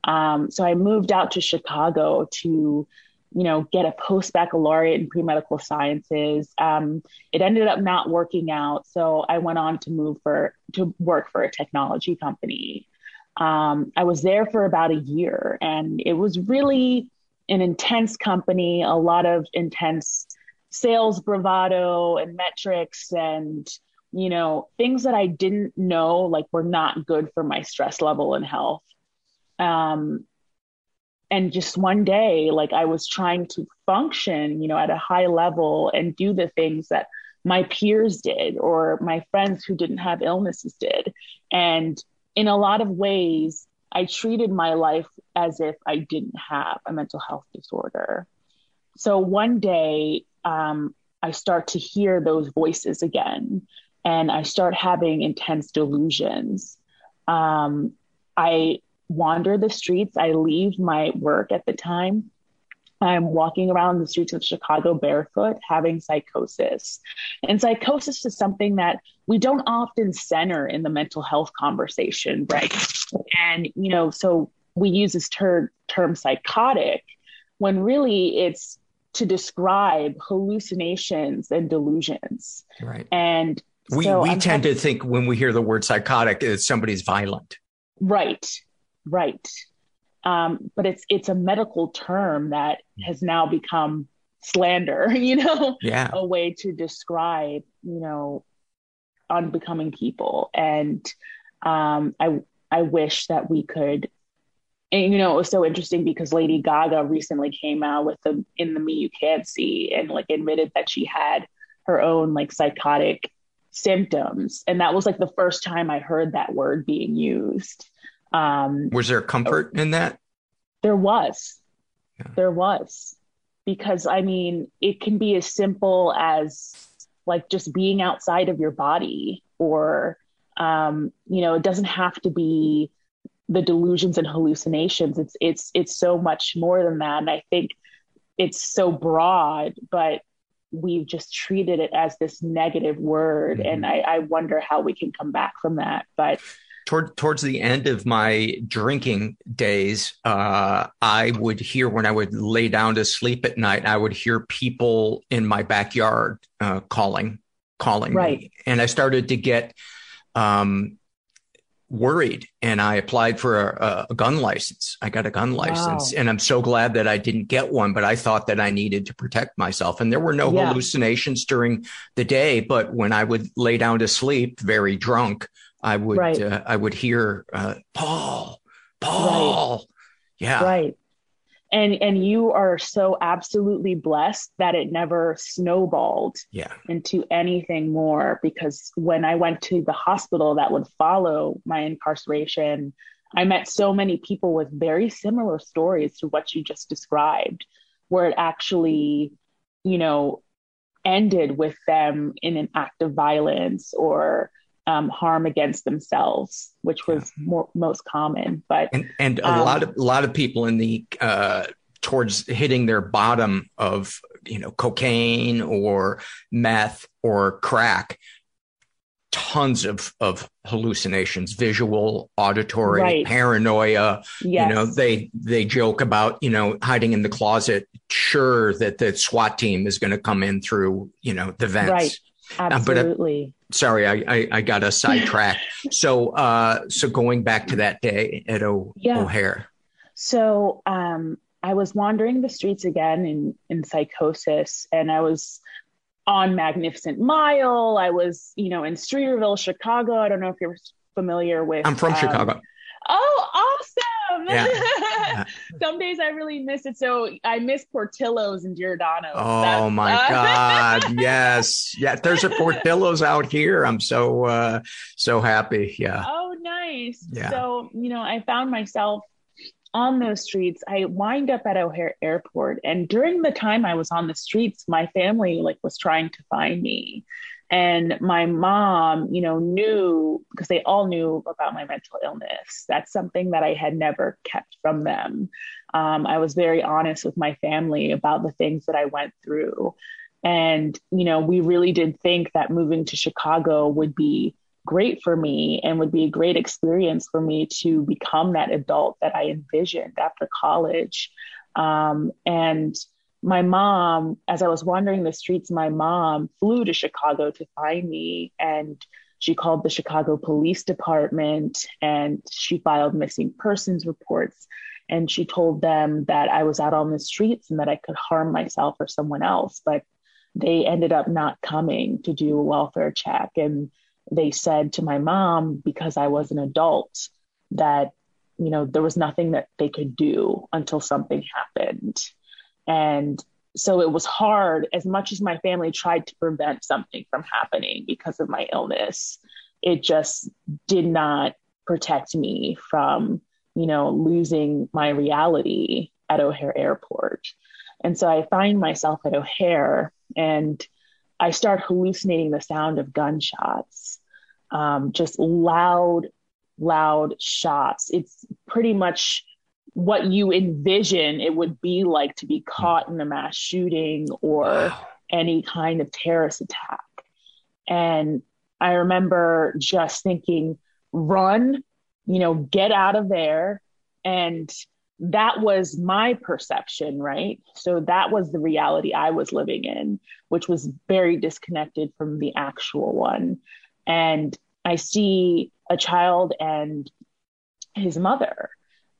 Um, 0.03 0.51
so 0.51 0.63
I 0.63 0.75
moved 0.75 1.11
out 1.11 1.31
to 1.31 1.41
Chicago 1.41 2.27
to, 2.41 2.87
you 3.35 3.43
know, 3.43 3.67
get 3.71 3.85
a 3.85 3.93
post 3.93 4.33
baccalaureate 4.33 4.99
in 4.99 5.09
pre 5.09 5.21
medical 5.21 5.59
sciences. 5.59 6.53
Um, 6.57 7.03
it 7.31 7.41
ended 7.41 7.67
up 7.67 7.79
not 7.79 8.09
working 8.09 8.51
out, 8.51 8.85
so 8.87 9.25
I 9.27 9.37
went 9.39 9.57
on 9.57 9.79
to 9.79 9.91
move 9.91 10.17
for 10.23 10.53
to 10.73 10.93
work 10.99 11.31
for 11.31 11.43
a 11.43 11.51
technology 11.51 12.15
company. 12.15 12.87
Um, 13.37 13.91
I 13.95 14.03
was 14.03 14.21
there 14.21 14.45
for 14.45 14.65
about 14.65 14.91
a 14.91 14.95
year 14.95 15.57
and 15.59 15.99
it 16.05 16.13
was 16.13 16.37
really 16.37 17.09
an 17.49 17.61
intense 17.61 18.15
company, 18.15 18.83
a 18.83 18.93
lot 18.93 19.25
of 19.25 19.47
intense 19.53 20.27
sales 20.69 21.19
bravado 21.19 22.17
and 22.17 22.35
metrics 22.35 23.11
and, 23.11 23.67
you 24.13 24.29
know, 24.29 24.69
things 24.77 25.03
that 25.03 25.13
I 25.13 25.27
didn't 25.27 25.77
know 25.77 26.21
like 26.21 26.45
were 26.51 26.63
not 26.63 27.05
good 27.05 27.29
for 27.33 27.43
my 27.43 27.63
stress 27.63 28.01
level 28.01 28.35
and 28.35 28.45
health. 28.45 28.83
Um, 29.59 30.25
and 31.31 31.51
just 31.51 31.77
one 31.77 32.03
day, 32.03 32.51
like 32.51 32.73
I 32.73 32.85
was 32.85 33.07
trying 33.07 33.47
to 33.47 33.65
function, 33.87 34.61
you 34.61 34.67
know, 34.67 34.77
at 34.77 34.91
a 34.91 34.97
high 34.97 35.25
level 35.25 35.89
and 35.93 36.15
do 36.15 36.33
the 36.33 36.49
things 36.55 36.89
that 36.89 37.07
my 37.43 37.63
peers 37.63 38.21
did 38.21 38.57
or 38.57 38.99
my 39.01 39.25
friends 39.31 39.65
who 39.65 39.75
didn't 39.75 39.97
have 39.97 40.21
illnesses 40.21 40.75
did. 40.79 41.11
And 41.51 41.97
in 42.35 42.47
a 42.47 42.57
lot 42.57 42.81
of 42.81 42.89
ways, 42.89 43.67
I 43.91 44.05
treated 44.05 44.51
my 44.51 44.75
life 44.75 45.07
as 45.35 45.59
if 45.59 45.75
I 45.85 45.97
didn't 45.97 46.35
have 46.49 46.79
a 46.85 46.93
mental 46.93 47.19
health 47.19 47.45
disorder. 47.53 48.27
So 48.97 49.17
one 49.17 49.59
day, 49.59 50.25
um, 50.45 50.93
I 51.21 51.31
start 51.31 51.67
to 51.67 51.79
hear 51.79 52.21
those 52.21 52.49
voices 52.49 53.01
again, 53.01 53.65
and 54.05 54.31
I 54.31 54.43
start 54.43 54.75
having 54.75 55.21
intense 55.21 55.71
delusions. 55.71 56.77
Um, 57.27 57.93
I 58.35 58.79
wander 59.07 59.57
the 59.57 59.69
streets. 59.69 60.17
I 60.17 60.31
leave 60.31 60.79
my 60.79 61.11
work 61.15 61.51
at 61.51 61.65
the 61.65 61.73
time 61.73 62.31
I'm 63.03 63.33
walking 63.33 63.69
around 63.69 63.99
the 63.99 64.07
streets 64.07 64.33
of 64.33 64.43
Chicago 64.43 64.93
barefoot 64.93 65.57
having 65.67 65.99
psychosis. 65.99 66.99
And 67.47 67.59
psychosis 67.59 68.25
is 68.25 68.37
something 68.37 68.77
that 68.77 68.99
we 69.27 69.37
don't 69.37 69.63
often 69.67 70.13
center 70.13 70.67
in 70.67 70.83
the 70.83 70.89
mental 70.89 71.21
health 71.21 71.51
conversation, 71.57 72.45
right? 72.49 72.73
And, 73.37 73.67
you 73.75 73.89
know, 73.89 74.09
so 74.09 74.51
we 74.75 74.89
use 74.89 75.13
this 75.13 75.29
ter- 75.29 75.71
term 75.87 76.15
psychotic 76.15 77.03
when 77.57 77.79
really 77.79 78.39
it's 78.39 78.79
to 79.13 79.25
describe 79.25 80.15
hallucinations 80.19 81.51
and 81.51 81.69
delusions. 81.69 82.63
Right. 82.81 83.07
And 83.11 83.61
we, 83.95 84.05
so 84.05 84.21
we 84.21 84.29
I'm 84.31 84.39
tend 84.39 84.63
to 84.63 84.75
think 84.75 85.03
when 85.03 85.25
we 85.25 85.37
hear 85.37 85.53
the 85.53 85.61
word 85.61 85.83
psychotic, 85.83 86.39
that 86.41 86.61
somebody's 86.61 87.01
violent. 87.01 87.57
Right. 87.99 88.45
Right. 89.05 89.47
Um, 90.23 90.71
but 90.75 90.85
it's 90.85 91.03
it's 91.09 91.27
a 91.29 91.35
medical 91.35 91.89
term 91.89 92.51
that 92.51 92.79
has 93.05 93.21
now 93.21 93.45
become 93.45 94.07
slander, 94.41 95.11
you 95.13 95.37
know, 95.37 95.77
yeah. 95.81 96.09
a 96.13 96.25
way 96.25 96.55
to 96.59 96.71
describe, 96.71 97.63
you 97.83 97.99
know, 97.99 98.45
unbecoming 99.29 99.91
people. 99.91 100.49
And 100.53 101.05
um, 101.61 102.15
I 102.19 102.39
I 102.71 102.83
wish 102.83 103.27
that 103.27 103.49
we 103.49 103.63
could 103.63 104.09
and 104.93 105.11
you 105.11 105.17
know 105.17 105.33
it 105.33 105.37
was 105.37 105.49
so 105.49 105.65
interesting 105.65 106.05
because 106.05 106.31
Lady 106.31 106.61
Gaga 106.61 107.03
recently 107.03 107.49
came 107.49 107.83
out 107.83 108.05
with 108.05 108.19
the 108.23 108.45
in 108.55 108.73
the 108.73 108.79
me 108.79 108.93
you 108.93 109.09
can't 109.09 109.45
see 109.45 109.91
and 109.93 110.09
like 110.09 110.27
admitted 110.29 110.71
that 110.75 110.89
she 110.89 111.03
had 111.03 111.47
her 111.87 112.01
own 112.01 112.33
like 112.33 112.51
psychotic 112.51 113.29
symptoms 113.73 114.63
and 114.67 114.79
that 114.81 114.93
was 114.93 115.05
like 115.05 115.17
the 115.17 115.31
first 115.35 115.63
time 115.63 115.89
I 115.89 115.99
heard 115.99 116.33
that 116.33 116.53
word 116.53 116.85
being 116.85 117.15
used 117.15 117.89
um, 118.33 118.89
was 118.91 119.07
there 119.07 119.21
comfort 119.21 119.73
in 119.75 119.91
that? 119.91 120.19
There 120.81 120.95
was. 120.95 121.55
Yeah. 122.19 122.31
There 122.35 122.51
was. 122.51 123.15
Because 123.65 124.07
I 124.07 124.21
mean, 124.21 124.69
it 124.81 124.99
can 124.99 125.17
be 125.17 125.35
as 125.35 125.45
simple 125.45 126.13
as 126.17 126.75
like 127.25 127.47
just 127.49 127.73
being 127.73 128.01
outside 128.01 128.49
of 128.49 128.59
your 128.59 128.71
body, 128.71 129.43
or, 129.57 130.17
um, 130.57 131.13
you 131.27 131.41
know, 131.41 131.53
it 131.53 131.61
doesn't 131.61 131.85
have 131.85 132.15
to 132.21 132.29
be 132.29 132.91
the 133.47 133.61
delusions 133.61 134.17
and 134.17 134.27
hallucinations. 134.27 135.17
It's, 135.17 135.37
it's, 135.39 135.71
it's 135.73 135.95
so 135.95 136.17
much 136.17 136.55
more 136.57 136.83
than 136.83 136.97
that. 136.97 137.19
And 137.19 137.29
I 137.29 137.43
think 137.49 137.71
it's 138.37 138.61
so 138.61 138.91
broad, 138.91 139.75
but 139.89 140.21
we've 140.73 141.05
just 141.05 141.33
treated 141.33 141.79
it 141.79 141.91
as 141.93 142.17
this 142.17 142.41
negative 142.41 142.97
word. 142.97 143.59
Mm-hmm. 143.59 143.69
And 143.69 143.85
I, 143.85 143.99
I 143.99 144.19
wonder 144.19 144.59
how 144.59 144.81
we 144.81 144.93
can 144.93 145.11
come 145.11 145.31
back 145.31 145.53
from 145.61 145.77
that. 145.77 146.05
But 146.17 146.41
toward 146.85 147.15
towards 147.15 147.41
the 147.41 147.61
end 147.61 147.87
of 147.87 148.05
my 148.05 148.57
drinking 148.67 149.37
days, 149.55 150.13
uh, 150.25 150.87
I 151.01 151.31
would 151.31 151.59
hear 151.59 151.87
when 151.87 152.05
I 152.05 152.11
would 152.11 152.33
lay 152.33 152.67
down 152.67 152.95
to 152.95 153.05
sleep 153.05 153.45
at 153.45 153.57
night, 153.57 153.85
I 153.85 153.95
would 153.95 154.13
hear 154.13 154.41
people 154.41 155.23
in 155.29 155.45
my 155.45 155.63
backyard 155.63 156.39
uh, 156.59 156.81
calling, 156.81 157.39
calling 157.79 158.13
right. 158.13 158.39
me, 158.39 158.51
and 158.65 158.81
I 158.81 158.87
started 158.87 159.29
to 159.29 159.37
get 159.37 159.73
um, 160.35 160.97
worried, 161.93 162.47
and 162.63 162.81
I 162.81 162.95
applied 162.95 163.39
for 163.39 163.69
a, 163.69 164.07
a, 164.09 164.15
gun 164.15 164.41
license. 164.41 164.97
I 165.01 165.09
got 165.09 165.27
a 165.27 165.31
gun 165.31 165.53
license, 165.53 166.11
wow. 166.11 166.19
and 166.19 166.27
I'm 166.27 166.39
so 166.39 166.61
glad 166.61 166.95
that 166.95 167.07
I 167.07 167.19
didn't 167.19 167.47
get 167.47 167.71
one. 167.71 167.93
But 167.93 168.03
I 168.03 168.15
thought 168.15 168.47
that 168.47 168.59
I 168.59 168.71
needed 168.71 169.05
to 169.05 169.15
protect 169.15 169.57
myself, 169.57 170.01
and 170.01 170.11
there 170.11 170.19
were 170.19 170.33
no 170.33 170.51
yeah. 170.51 170.67
hallucinations 170.67 171.45
during 171.45 171.85
the 172.15 172.25
day. 172.25 172.61
But 172.61 172.93
when 172.93 173.13
I 173.13 173.23
would 173.23 173.47
lay 173.55 173.77
down 173.77 173.99
to 173.99 174.07
sleep, 174.07 174.59
very 174.59 174.97
drunk. 174.97 175.47
I 175.81 175.97
would 175.97 176.17
right. 176.17 176.41
uh, 176.41 176.63
I 176.65 176.75
would 176.75 176.93
hear 176.93 177.45
uh, 177.53 177.75
Paul, 177.93 178.59
Paul, 178.99 179.77
right. 179.77 179.87
yeah, 180.39 180.63
right. 180.63 180.97
And 181.73 181.95
and 182.03 182.23
you 182.23 182.51
are 182.51 182.77
so 182.77 183.17
absolutely 183.19 183.95
blessed 183.95 184.51
that 184.59 184.75
it 184.75 184.91
never 184.91 185.35
snowballed 185.39 186.37
yeah. 186.51 186.71
into 186.87 187.25
anything 187.31 187.91
more. 187.91 188.39
Because 188.43 188.91
when 188.95 189.25
I 189.25 189.35
went 189.35 189.61
to 189.63 189.81
the 189.81 189.91
hospital 189.91 190.55
that 190.55 190.71
would 190.71 190.87
follow 190.99 191.59
my 191.65 191.79
incarceration, 191.79 192.93
I 193.35 193.45
met 193.45 193.67
so 193.67 193.91
many 193.91 194.17
people 194.17 194.53
with 194.53 194.69
very 194.71 195.09
similar 195.09 195.57
stories 195.57 196.19
to 196.19 196.27
what 196.27 196.53
you 196.53 196.63
just 196.63 196.89
described, 196.89 197.65
where 198.07 198.27
it 198.27 198.35
actually, 198.37 199.31
you 199.83 199.97
know, 199.97 200.43
ended 201.03 201.57
with 201.57 201.75
them 201.87 202.33
in 202.43 202.55
an 202.55 202.69
act 202.75 203.01
of 203.01 203.13
violence 203.13 203.95
or 203.95 204.51
um, 204.87 205.09
harm 205.09 205.45
against 205.45 205.85
themselves, 205.85 206.71
which 206.81 207.07
was 207.07 207.31
yeah. 207.37 207.45
more, 207.45 207.69
most 207.73 208.03
common. 208.05 208.63
But 208.67 208.89
and, 208.93 209.09
and 209.19 209.39
a 209.39 209.49
um, 209.49 209.59
lot 209.59 209.83
of 209.83 209.95
a 209.97 210.01
lot 210.01 210.23
of 210.23 210.33
people 210.33 210.65
in 210.65 210.77
the 210.77 211.05
uh, 211.21 211.65
towards 212.01 212.45
hitting 212.47 212.85
their 212.85 213.01
bottom 213.01 213.69
of 213.77 214.19
you 214.47 214.59
know, 214.59 214.71
cocaine 214.71 215.61
or 215.61 216.19
meth 216.51 217.07
or 217.21 217.59
crack, 217.59 218.19
tons 219.31 219.85
of, 219.85 220.13
of 220.19 220.49
hallucinations, 220.65 221.53
visual, 221.53 222.29
auditory, 222.37 223.01
right. 223.01 223.25
paranoia. 223.25 224.21
Yes. 224.41 224.67
You 224.67 224.75
know, 224.75 224.85
they, 224.85 225.31
they 225.33 225.65
joke 225.65 226.01
about, 226.01 226.39
you 226.41 226.49
know, 226.49 226.77
hiding 226.81 227.13
in 227.13 227.21
the 227.21 227.29
closet, 227.29 227.87
sure 228.09 228.77
that 228.79 228.97
the 228.97 229.15
SWAT 229.15 229.57
team 229.57 229.87
is 229.87 229.97
going 229.97 230.11
to 230.11 230.19
come 230.19 230.43
in 230.43 230.61
through, 230.61 231.09
you 231.21 231.33
know, 231.33 231.53
the 231.57 231.67
vents. 231.67 231.91
Right. 231.91 232.19
Absolutely. 232.59 233.45
Uh, 233.45 233.47
but, 233.47 233.47
uh, 233.47 233.51
sorry, 233.73 234.07
I, 234.07 234.23
I, 234.27 234.47
I 234.51 234.61
got 234.61 234.83
a 234.83 234.91
sidetrack. 234.91 235.57
so, 235.91 236.29
uh, 236.29 236.89
so 236.89 237.09
going 237.09 237.43
back 237.43 237.67
to 237.67 237.77
that 237.77 238.01
day 238.01 238.43
at 238.47 238.63
o- 238.63 238.93
yeah. 238.95 239.19
O'Hare. 239.19 239.67
So, 240.15 240.81
um, 240.85 241.37
I 241.61 241.75
was 241.75 241.95
wandering 241.95 242.41
the 242.41 242.49
streets 242.49 242.83
again 242.83 243.25
in, 243.25 243.55
in 243.69 243.83
psychosis 243.85 244.85
and 244.91 245.09
I 245.09 245.21
was 245.21 245.61
on 246.27 246.55
Magnificent 246.55 247.19
Mile. 247.19 247.97
I 247.97 248.09
was, 248.09 248.51
you 248.55 248.69
know, 248.69 248.83
in 248.83 248.95
Streeterville, 248.95 249.57
Chicago. 249.57 250.15
I 250.15 250.29
don't 250.29 250.41
know 250.41 250.49
if 250.49 250.57
you're 250.59 250.77
familiar 251.15 251.63
with. 251.63 251.85
I'm 251.85 251.95
from 251.95 252.13
um, 252.13 252.19
Chicago. 252.19 252.61
Oh, 253.09 253.49
awesome! 253.53 253.99
Yeah. 254.47 255.43
Some 255.81 255.99
days 255.99 256.19
I 256.19 256.29
really 256.29 256.59
miss 256.59 256.87
it. 256.87 256.97
So 256.97 257.29
I 257.43 257.59
miss 257.59 257.85
Portillo's 257.85 258.65
and 258.65 258.75
Giordano's. 258.75 259.33
Oh 259.35 259.61
That's, 259.61 259.93
my 259.93 260.13
uh, 260.13 260.29
God! 261.01 261.19
yes, 261.19 261.95
yeah. 261.99 262.15
There's 262.15 262.43
a 262.43 262.49
Portillo's 262.49 263.21
out 263.21 263.51
here. 263.51 263.85
I'm 263.85 263.99
so 263.99 264.45
uh, 264.45 264.79
so 265.15 265.39
happy. 265.39 265.95
Yeah. 265.99 266.23
Oh, 266.25 266.55
nice. 266.59 267.27
Yeah. 267.31 267.51
So 267.51 267.89
you 267.93 268.09
know, 268.09 268.21
I 268.21 268.43
found 268.45 268.71
myself 268.71 269.23
on 269.93 270.19
those 270.19 270.41
streets, 270.41 270.83
I 270.87 271.05
wind 271.05 271.49
up 271.49 271.65
at 271.65 271.77
O'Hare 271.77 272.15
Airport. 272.21 272.79
And 272.83 273.07
during 273.07 273.41
the 273.41 273.51
time 273.51 273.85
I 273.85 273.93
was 273.93 274.09
on 274.11 274.27
the 274.27 274.35
streets, 274.35 274.85
my 274.87 275.07
family 275.07 275.59
like 275.61 275.77
was 275.83 275.97
trying 275.97 276.29
to 276.29 276.43
find 276.49 276.81
me. 276.81 277.25
And 277.73 278.21
my 278.21 278.45
mom, 278.45 279.33
you 279.33 279.41
know, 279.41 279.57
knew 279.57 280.45
because 280.51 280.67
they 280.67 280.83
all 280.83 281.07
knew 281.07 281.43
about 281.47 281.73
my 281.73 281.85
mental 281.85 282.19
illness. 282.23 282.85
That's 282.87 283.11
something 283.11 283.49
that 283.49 283.63
I 283.63 283.73
had 283.73 283.97
never 283.97 284.37
kept 284.43 284.77
from 284.83 285.03
them. 285.03 285.49
Um, 285.91 286.27
I 286.27 286.37
was 286.37 286.53
very 286.53 286.83
honest 286.83 287.25
with 287.25 287.35
my 287.35 287.55
family 287.55 288.11
about 288.11 288.43
the 288.43 288.51
things 288.51 288.85
that 288.85 288.95
I 288.95 289.05
went 289.05 289.33
through. 289.43 289.95
And, 290.43 290.95
you 291.09 291.25
know, 291.25 291.39
we 291.39 291.61
really 291.61 291.93
did 291.93 292.19
think 292.19 292.51
that 292.53 292.69
moving 292.69 293.05
to 293.05 293.15
Chicago 293.15 293.87
would 293.87 294.13
be 294.13 294.53
great 294.85 295.23
for 295.23 295.35
me 295.35 295.81
and 295.83 295.97
would 295.97 296.11
be 296.11 296.25
a 296.25 296.29
great 296.29 296.57
experience 296.57 297.27
for 297.31 297.41
me 297.41 297.65
to 297.81 298.03
become 298.03 298.53
that 298.53 298.71
adult 298.71 299.17
that 299.19 299.35
I 299.35 299.45
envisioned 299.45 300.19
after 300.19 300.47
college. 300.61 301.31
Um, 301.75 302.33
and 302.45 302.95
my 303.43 303.61
mom, 303.61 304.37
as 304.47 304.61
I 304.61 304.67
was 304.69 304.83
wandering 304.83 305.23
the 305.23 305.33
streets, 305.33 305.69
my 305.69 305.89
mom 305.89 306.49
flew 306.59 306.85
to 306.85 306.93
Chicago 306.93 307.51
to 307.51 307.65
find 307.75 308.09
me 308.09 308.53
and 308.57 309.05
she 309.39 309.53
called 309.53 309.83
the 309.83 309.89
Chicago 309.89 310.37
Police 310.37 310.83
Department 310.85 311.85
and 312.01 312.41
she 312.49 312.77
filed 312.77 313.13
missing 313.13 313.53
persons 313.57 314.05
reports. 314.05 314.67
And 315.09 315.29
she 315.29 315.45
told 315.45 315.81
them 315.81 316.23
that 316.25 316.47
I 316.47 316.63
was 316.63 316.79
out 316.79 316.93
on 316.93 317.11
the 317.11 317.19
streets 317.19 317.69
and 317.69 317.81
that 317.81 317.89
I 317.89 317.97
could 317.97 318.15
harm 318.15 318.53
myself 318.53 318.95
or 319.01 319.07
someone 319.09 319.43
else. 319.43 319.81
But 319.85 320.03
they 320.55 320.85
ended 320.85 321.11
up 321.11 321.27
not 321.27 321.59
coming 321.61 322.21
to 322.23 322.33
do 322.33 322.57
a 322.57 322.63
welfare 322.63 323.11
check. 323.11 323.49
And 323.57 323.91
they 324.31 324.51
said 324.51 324.93
to 324.93 325.01
my 325.01 325.17
mom, 325.17 325.81
because 325.83 326.15
I 326.15 326.27
was 326.27 326.51
an 326.51 326.59
adult, 326.59 327.27
that, 327.71 328.11
you 328.57 328.69
know, 328.69 328.85
there 328.85 329.01
was 329.01 329.17
nothing 329.17 329.51
that 329.51 329.67
they 329.77 329.89
could 329.89 330.15
do 330.15 330.67
until 330.71 331.01
something 331.01 331.43
happened. 331.75 332.23
And 332.87 333.43
so 333.75 334.01
it 334.01 334.11
was 334.11 334.25
hard 334.25 334.87
as 334.93 335.05
much 335.05 335.31
as 335.31 335.41
my 335.41 335.57
family 335.57 335.91
tried 335.91 336.27
to 336.27 336.35
prevent 336.35 336.83
something 336.83 337.25
from 337.29 337.43
happening 337.43 338.03
because 338.05 338.39
of 338.39 338.49
my 338.49 338.67
illness. 338.71 339.39
It 339.81 340.03
just 340.03 340.49
did 340.87 341.05
not 341.05 341.53
protect 341.85 342.35
me 342.35 342.77
from, 342.89 343.41
you 343.75 343.87
know, 343.87 344.11
losing 344.11 344.89
my 344.93 345.09
reality 345.09 346.11
at 346.29 346.39
O'Hare 346.39 346.77
Airport. 346.77 347.47
And 348.03 348.17
so 348.17 348.27
I 348.27 348.45
find 348.47 348.79
myself 348.79 349.21
at 349.25 349.35
O'Hare 349.35 350.11
and 350.35 350.85
I 351.39 351.51
start 351.51 351.81
hallucinating 351.81 352.51
the 352.51 352.61
sound 352.61 352.99
of 352.99 353.11
gunshots, 353.11 354.19
um, 354.71 355.11
just 355.11 355.39
loud, 355.39 356.27
loud 356.77 357.35
shots. 357.39 358.09
It's 358.11 358.45
pretty 358.67 358.93
much 358.93 359.43
what 359.93 360.25
you 360.25 360.51
envision 360.51 361.39
it 361.39 361.55
would 361.55 361.79
be 361.79 362.03
like 362.03 362.35
to 362.35 362.45
be 362.45 362.59
hmm. 362.59 362.71
caught 362.71 363.07
in 363.07 363.19
a 363.21 363.25
mass 363.25 363.55
shooting 363.55 364.27
or 364.41 364.63
wow. 364.63 365.07
any 365.31 365.61
kind 365.61 366.01
of 366.01 366.11
terrorist 366.11 366.61
attack. 366.61 367.01
And 367.87 368.41
I 368.79 368.93
remember 368.93 369.75
just 369.77 370.23
thinking, 370.23 370.77
run, 371.11 371.83
you 372.25 372.39
know, 372.39 372.53
get 372.53 372.91
out 372.91 373.15
of 373.15 373.29
there. 373.29 373.81
And 374.25 374.73
that 375.19 375.61
was 375.61 375.97
my 375.97 376.33
perception, 376.33 377.21
right? 377.21 377.61
So 377.75 378.01
that 378.01 378.31
was 378.31 378.51
the 378.51 378.59
reality 378.59 379.13
I 379.13 379.29
was 379.29 379.53
living 379.53 379.85
in, 379.85 380.19
which 380.49 380.67
was 380.67 380.89
very 381.07 381.37
disconnected 381.37 382.11
from 382.17 382.39
the 382.39 382.53
actual 382.55 383.13
one. 383.13 383.59
And 384.07 384.57
I 384.83 384.95
see 384.95 385.71
a 385.89 385.97
child 385.97 386.53
and 386.59 387.09
his 387.95 388.17
mother, 388.17 388.69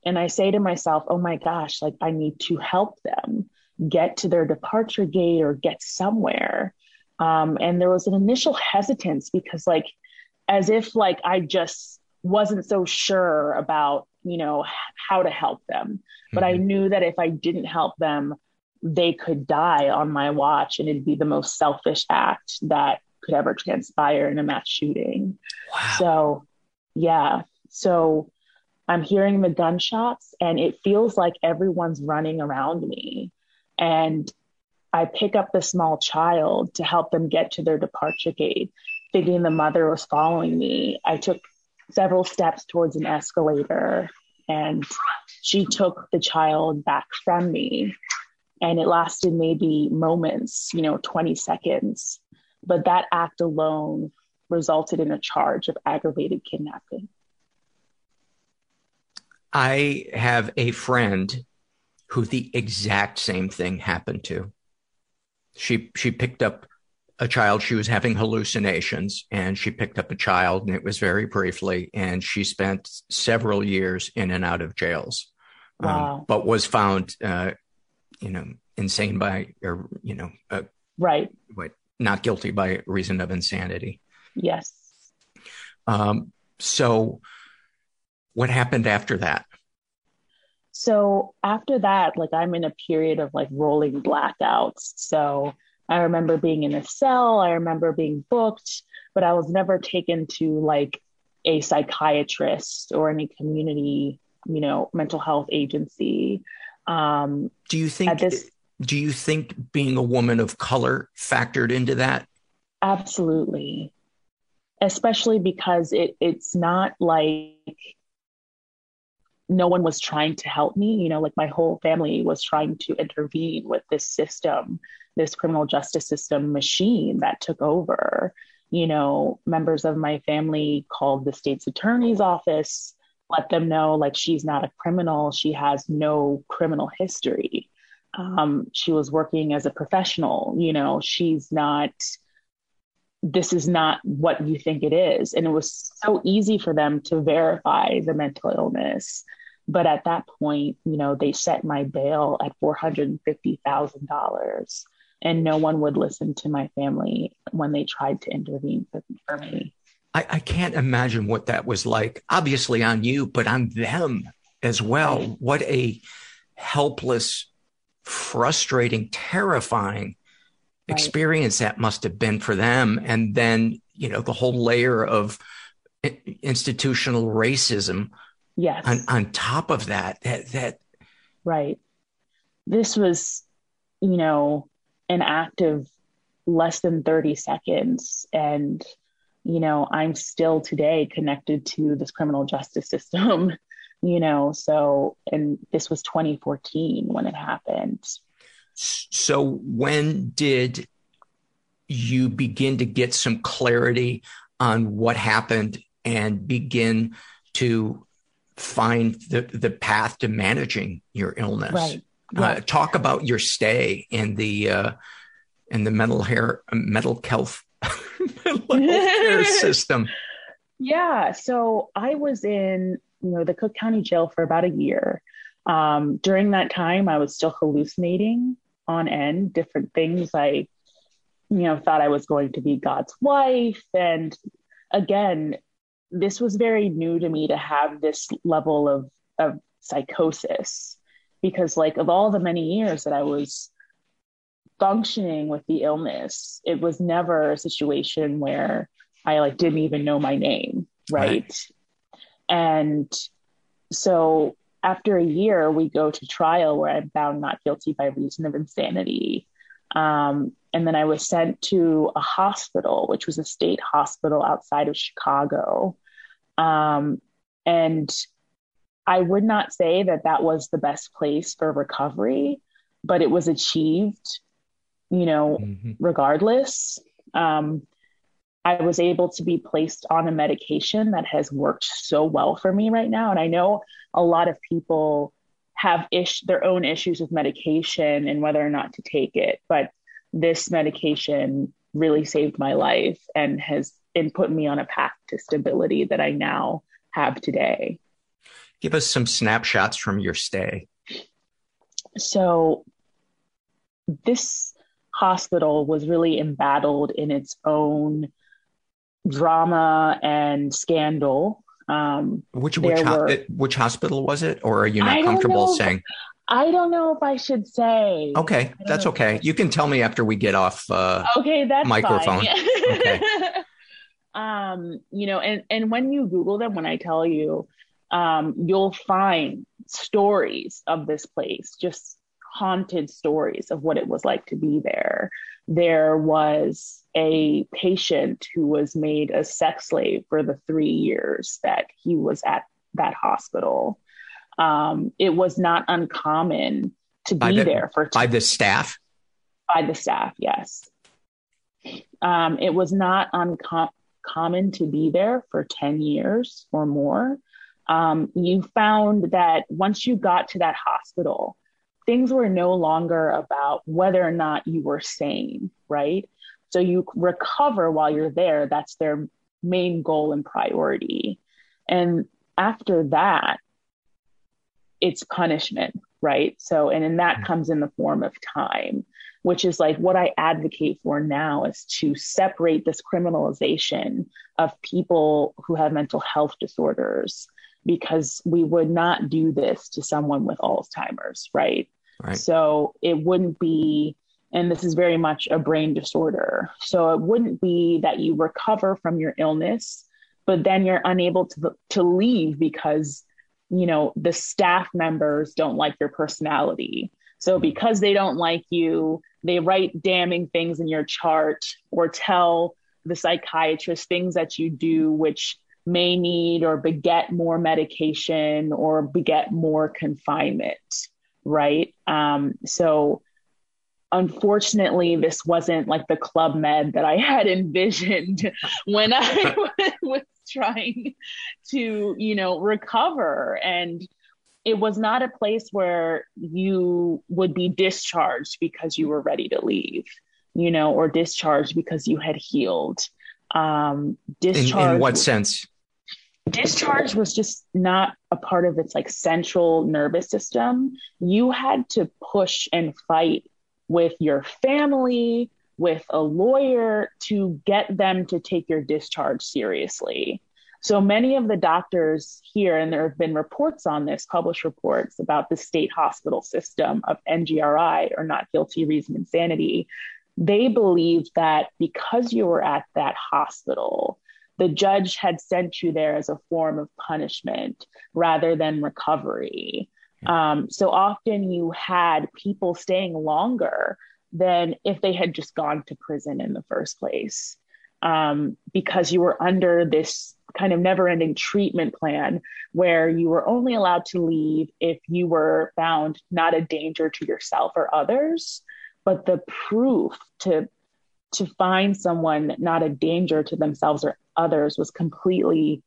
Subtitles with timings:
[0.06, 3.48] and I say to myself, oh my gosh, like I need to help them
[3.88, 6.74] get to their departure gate or get somewhere.
[7.18, 9.86] Um, and there was an initial hesitance because, like,
[10.48, 14.64] as if like I just wasn't so sure about you know
[15.08, 16.00] how to help them
[16.32, 16.54] but mm-hmm.
[16.54, 18.34] i knew that if i didn't help them
[18.82, 23.34] they could die on my watch and it'd be the most selfish act that could
[23.34, 25.38] ever transpire in a mass shooting
[25.72, 25.94] wow.
[25.98, 26.44] so
[26.94, 28.30] yeah so
[28.88, 33.30] i'm hearing the gunshots and it feels like everyone's running around me.
[33.78, 34.30] And
[34.92, 38.72] i pick up the small child to help them get to their departure gate
[39.12, 40.98] thinking the mother was following me.
[41.04, 41.38] I took
[41.92, 44.10] several steps towards an escalator
[44.48, 44.84] and
[45.40, 47.94] she took the child back from me.
[48.60, 52.20] And it lasted maybe moments you know 20 seconds.
[52.66, 54.10] But that act alone
[54.50, 57.08] resulted in a charge of aggravated kidnapping
[59.54, 61.44] i have a friend
[62.08, 64.52] who the exact same thing happened to
[65.56, 66.66] she she picked up
[67.18, 67.62] a child.
[67.62, 71.90] She was having hallucinations and she picked up a child and it was very briefly.
[71.94, 75.32] And she spent several years in and out of jails,
[75.80, 76.14] um, wow.
[76.16, 77.52] um, but was found, uh,
[78.20, 78.44] you know,
[78.76, 80.62] insane by, or, you know, uh,
[80.98, 81.30] right.
[81.54, 84.00] What, not guilty by reason of insanity.
[84.34, 84.72] Yes.
[85.86, 87.20] Um, so
[88.34, 89.46] what happened after that?
[90.72, 94.92] So after that, like I'm in a period of like rolling blackouts.
[94.96, 95.54] So
[95.88, 97.38] I remember being in a cell.
[97.38, 98.82] I remember being booked,
[99.14, 101.00] but I was never taken to like
[101.44, 106.42] a psychiatrist or any community, you know, mental health agency.
[106.86, 108.18] Um, do you think?
[108.18, 112.26] This, do you think being a woman of color factored into that?
[112.82, 113.92] Absolutely,
[114.80, 117.76] especially because it it's not like
[119.48, 120.94] no one was trying to help me.
[120.96, 124.80] You know, like my whole family was trying to intervene with this system
[125.16, 128.34] this criminal justice system machine that took over.
[128.70, 132.94] You know, members of my family called the state's attorney's office,
[133.30, 137.70] let them know like she's not a criminal, she has no criminal history.
[138.18, 141.92] Um, she was working as a professional, you know, she's not
[143.24, 145.32] this is not what you think it is.
[145.32, 149.24] And it was so easy for them to verify the mental illness.
[149.66, 154.84] But at that point, you know, they set my bail at $450,000
[155.22, 159.38] and no one would listen to my family when they tried to intervene for, for
[159.38, 159.72] me.
[160.12, 164.24] I, I, can't imagine what that was like, obviously on you, but on them
[164.62, 165.38] as well.
[165.40, 165.98] What a
[166.56, 167.50] helpless,
[168.02, 170.16] frustrating, terrifying
[170.88, 170.98] right.
[170.98, 173.00] experience that must have been for them.
[173.04, 175.38] And then, you know, the whole layer of
[176.42, 178.10] institutional racism.
[178.56, 178.84] Yes.
[178.86, 180.78] On, on top of that, that, that.
[181.44, 181.78] Right.
[182.66, 183.42] This was,
[184.00, 184.68] you know,
[185.08, 185.88] an act of
[186.46, 188.26] less than 30 seconds.
[188.32, 188.84] And,
[189.44, 193.52] you know, I'm still today connected to this criminal justice system,
[194.02, 198.04] you know, so, and this was 2014 when it happened.
[198.74, 200.88] So when did
[201.88, 204.22] you begin to get some clarity
[204.58, 207.14] on what happened and begin
[207.54, 208.06] to
[208.56, 211.72] find the, the path to managing your illness?
[211.72, 212.02] Right.
[212.36, 214.92] Uh, talk about your stay in the uh,
[215.68, 217.62] in the mental hair mental health
[218.44, 220.08] mental care system.
[220.80, 225.22] Yeah, so I was in you know the Cook County Jail for about a year.
[225.66, 230.30] Um, during that time, I was still hallucinating on end, different things.
[230.34, 230.68] I,
[231.50, 233.82] you know, thought I was going to be God's wife.
[233.92, 234.36] And
[234.92, 235.56] again,
[236.10, 240.96] this was very new to me to have this level of, of psychosis
[241.42, 243.70] because, like, of all the many years that I was
[244.78, 248.88] functioning with the illness, it was never a situation where
[249.24, 250.86] I like didn't even know my name.
[251.10, 251.30] Right.
[251.30, 252.20] right.
[252.48, 253.12] And
[253.92, 258.44] so after a year, we go to trial where I'm found not guilty by reason
[258.44, 259.48] of insanity.
[259.96, 264.88] Um, and then I was sent to a hospital, which was a state hospital outside
[264.88, 265.96] of Chicago.
[266.58, 267.22] Um,
[267.64, 268.14] and
[269.06, 272.60] I would not say that that was the best place for recovery,
[273.02, 274.40] but it was achieved,
[275.10, 275.92] you know, mm-hmm.
[275.98, 276.98] regardless.
[277.32, 277.86] Um,
[278.64, 282.72] I was able to be placed on a medication that has worked so well for
[282.72, 283.30] me right now.
[283.30, 283.82] And I know
[284.14, 285.34] a lot of people
[285.74, 289.90] have ish their own issues with medication and whether or not to take it, but
[290.32, 295.38] this medication really saved my life and has been put me on a path to
[295.38, 297.98] stability that I now have today.
[298.80, 300.88] Give us some snapshots from your stay.
[302.16, 302.84] So,
[304.24, 304.72] this
[305.10, 308.32] hospital was really embattled in its own
[309.28, 311.62] drama and scandal.
[311.86, 316.02] Um, which which, ho- were, which hospital was it, or are you not comfortable saying?
[316.46, 318.32] I don't know if I should say.
[318.36, 319.38] Okay, that's okay.
[319.42, 320.90] You can tell me after we get off.
[320.90, 322.46] Uh, okay, that's microphone.
[322.90, 323.20] okay.
[324.34, 327.66] um, you know, and and when you Google them, when I tell you,
[328.10, 332.16] um, you'll find stories of this place, just
[332.52, 335.30] haunted stories of what it was like to be there.
[335.66, 341.86] There was a patient who was made a sex slave for the three years that
[342.02, 343.98] he was at that hospital.
[344.58, 346.92] Um, it was not uncommon
[347.26, 348.98] to be the, there for by the staff.
[349.72, 350.88] By the staff, yes.
[352.20, 357.38] Um, it was not uncommon to be there for 10 years or more.
[357.88, 361.56] Um, you found that once you got to that hospital,
[362.06, 366.28] things were no longer about whether or not you were sane, right?
[366.70, 368.66] So you recover while you're there.
[368.66, 369.28] That's their
[369.62, 371.38] main goal and priority.
[371.88, 372.26] And
[372.58, 373.58] after that,
[375.00, 376.56] it's punishment, right?
[376.58, 377.44] So, and then that mm-hmm.
[377.44, 379.04] comes in the form of time,
[379.42, 384.26] which is like what I advocate for now is to separate this criminalization
[384.58, 387.46] of people who have mental health disorders
[387.84, 391.88] because we would not do this to someone with Alzheimer's, right?
[392.22, 392.36] right.
[392.36, 394.16] So it wouldn't be
[394.54, 396.70] and this is very much a brain disorder.
[396.78, 400.06] So it wouldn't be that you recover from your illness,
[400.46, 403.24] but then you're unable to, to leave because,
[403.68, 407.10] you know, the staff members don't like your personality.
[407.38, 412.76] So because they don't like you, they write damning things in your chart or tell
[413.04, 419.52] the psychiatrist things that you do, which may need or beget more medication or beget
[419.52, 420.78] more confinement.
[421.44, 421.94] Right.
[422.06, 423.22] Um, so
[424.14, 428.50] unfortunately, this wasn't like the club med that I had envisioned
[428.86, 429.54] when I
[430.02, 431.14] was trying
[431.70, 433.58] to, you know, recover.
[433.62, 434.06] And
[434.64, 439.64] it was not a place where you would be discharged because you were ready to
[439.64, 440.04] leave,
[440.54, 443.00] you know, or discharged because you had healed.
[443.54, 444.88] Um, discharge.
[444.88, 445.66] In, in what sense?
[446.48, 450.92] Discharge was just not a part of its like central nervous system.
[451.18, 453.44] You had to push and fight
[453.88, 460.40] with your family, with a lawyer to get them to take your discharge seriously.
[460.80, 465.18] So many of the doctors here, and there have been reports on this, published reports
[465.18, 469.88] about the state hospital system of NGRI or not guilty, reason, insanity.
[470.36, 474.18] They believed that because you were at that hospital,
[474.58, 479.88] the judge had sent you there as a form of punishment rather than recovery.
[480.26, 483.98] Um, so often you had people staying longer
[484.32, 487.56] than if they had just gone to prison in the first place
[488.02, 492.40] um, because you were under this kind of never ending treatment plan
[492.72, 497.26] where you were only allowed to leave if you were found not a danger to
[497.26, 498.62] yourself or others.
[499.04, 500.68] But the proof to
[501.32, 505.82] to find someone not a danger to themselves or others was completely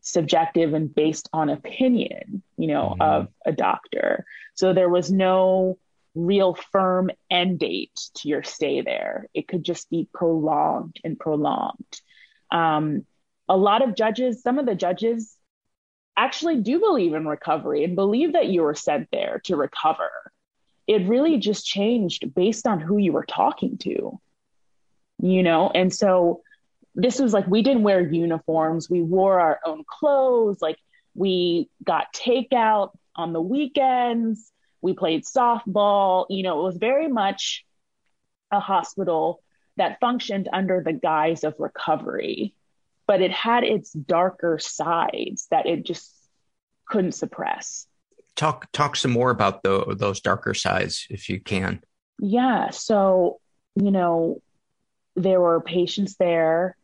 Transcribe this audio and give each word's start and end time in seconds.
subjective 0.00 0.74
and 0.74 0.94
based 0.94 1.28
on 1.32 1.48
opinion, 1.48 2.42
you 2.58 2.68
know, 2.68 2.90
mm-hmm. 2.90 3.02
of 3.02 3.28
a 3.46 3.52
doctor. 3.52 4.26
So 4.54 4.72
there 4.72 4.90
was 4.90 5.10
no 5.10 5.78
real 6.14 6.54
firm 6.54 7.10
end 7.30 7.58
date 7.58 7.98
to 8.14 8.28
your 8.28 8.42
stay 8.42 8.82
there. 8.82 9.28
It 9.34 9.48
could 9.48 9.64
just 9.64 9.90
be 9.90 10.08
prolonged 10.12 11.00
and 11.02 11.18
prolonged. 11.18 12.00
Um, 12.50 13.04
a 13.48 13.56
lot 13.56 13.82
of 13.82 13.96
judges, 13.96 14.42
some 14.42 14.58
of 14.58 14.66
the 14.66 14.74
judges 14.74 15.36
actually 16.16 16.60
do 16.60 16.78
believe 16.78 17.14
in 17.14 17.26
recovery 17.26 17.82
and 17.82 17.96
believe 17.96 18.34
that 18.34 18.46
you 18.46 18.62
were 18.62 18.74
sent 18.74 19.08
there 19.10 19.40
to 19.44 19.56
recover. 19.56 20.10
It 20.86 21.08
really 21.08 21.38
just 21.38 21.66
changed 21.66 22.32
based 22.34 22.66
on 22.66 22.78
who 22.78 22.98
you 22.98 23.12
were 23.12 23.24
talking 23.24 23.78
to, 23.78 24.20
you 25.20 25.42
know? 25.42 25.70
And 25.74 25.92
so 25.92 26.42
this 26.94 27.18
was 27.18 27.32
like 27.32 27.46
we 27.46 27.62
didn't 27.62 27.82
wear 27.82 28.00
uniforms. 28.00 28.88
We 28.88 29.02
wore 29.02 29.40
our 29.40 29.60
own 29.64 29.84
clothes. 29.86 30.60
Like 30.60 30.78
we 31.14 31.68
got 31.82 32.12
takeout 32.14 32.90
on 33.16 33.32
the 33.32 33.40
weekends. 33.40 34.50
We 34.80 34.92
played 34.92 35.24
softball. 35.24 36.26
You 36.28 36.42
know 36.42 36.60
it 36.60 36.64
was 36.64 36.76
very 36.76 37.08
much 37.08 37.64
a 38.50 38.60
hospital 38.60 39.42
that 39.76 39.98
functioned 40.00 40.48
under 40.52 40.82
the 40.84 40.92
guise 40.92 41.42
of 41.42 41.54
recovery 41.58 42.54
but 43.06 43.20
it 43.20 43.30
had 43.30 43.64
its 43.64 43.92
darker 43.92 44.58
sides 44.58 45.46
that 45.50 45.66
it 45.66 45.84
just 45.84 46.12
couldn't 46.86 47.12
suppress. 47.12 47.86
Talk 48.36 48.70
talk 48.72 48.96
some 48.96 49.12
more 49.12 49.30
about 49.30 49.62
the, 49.62 49.94
those 49.96 50.20
darker 50.20 50.54
sides 50.54 51.06
if 51.10 51.28
you 51.28 51.40
can. 51.40 51.82
Yeah. 52.18 52.70
So 52.70 53.40
you 53.76 53.90
know 53.90 54.42
there 55.16 55.40
were 55.40 55.60
patients 55.60 56.16
there 56.16 56.76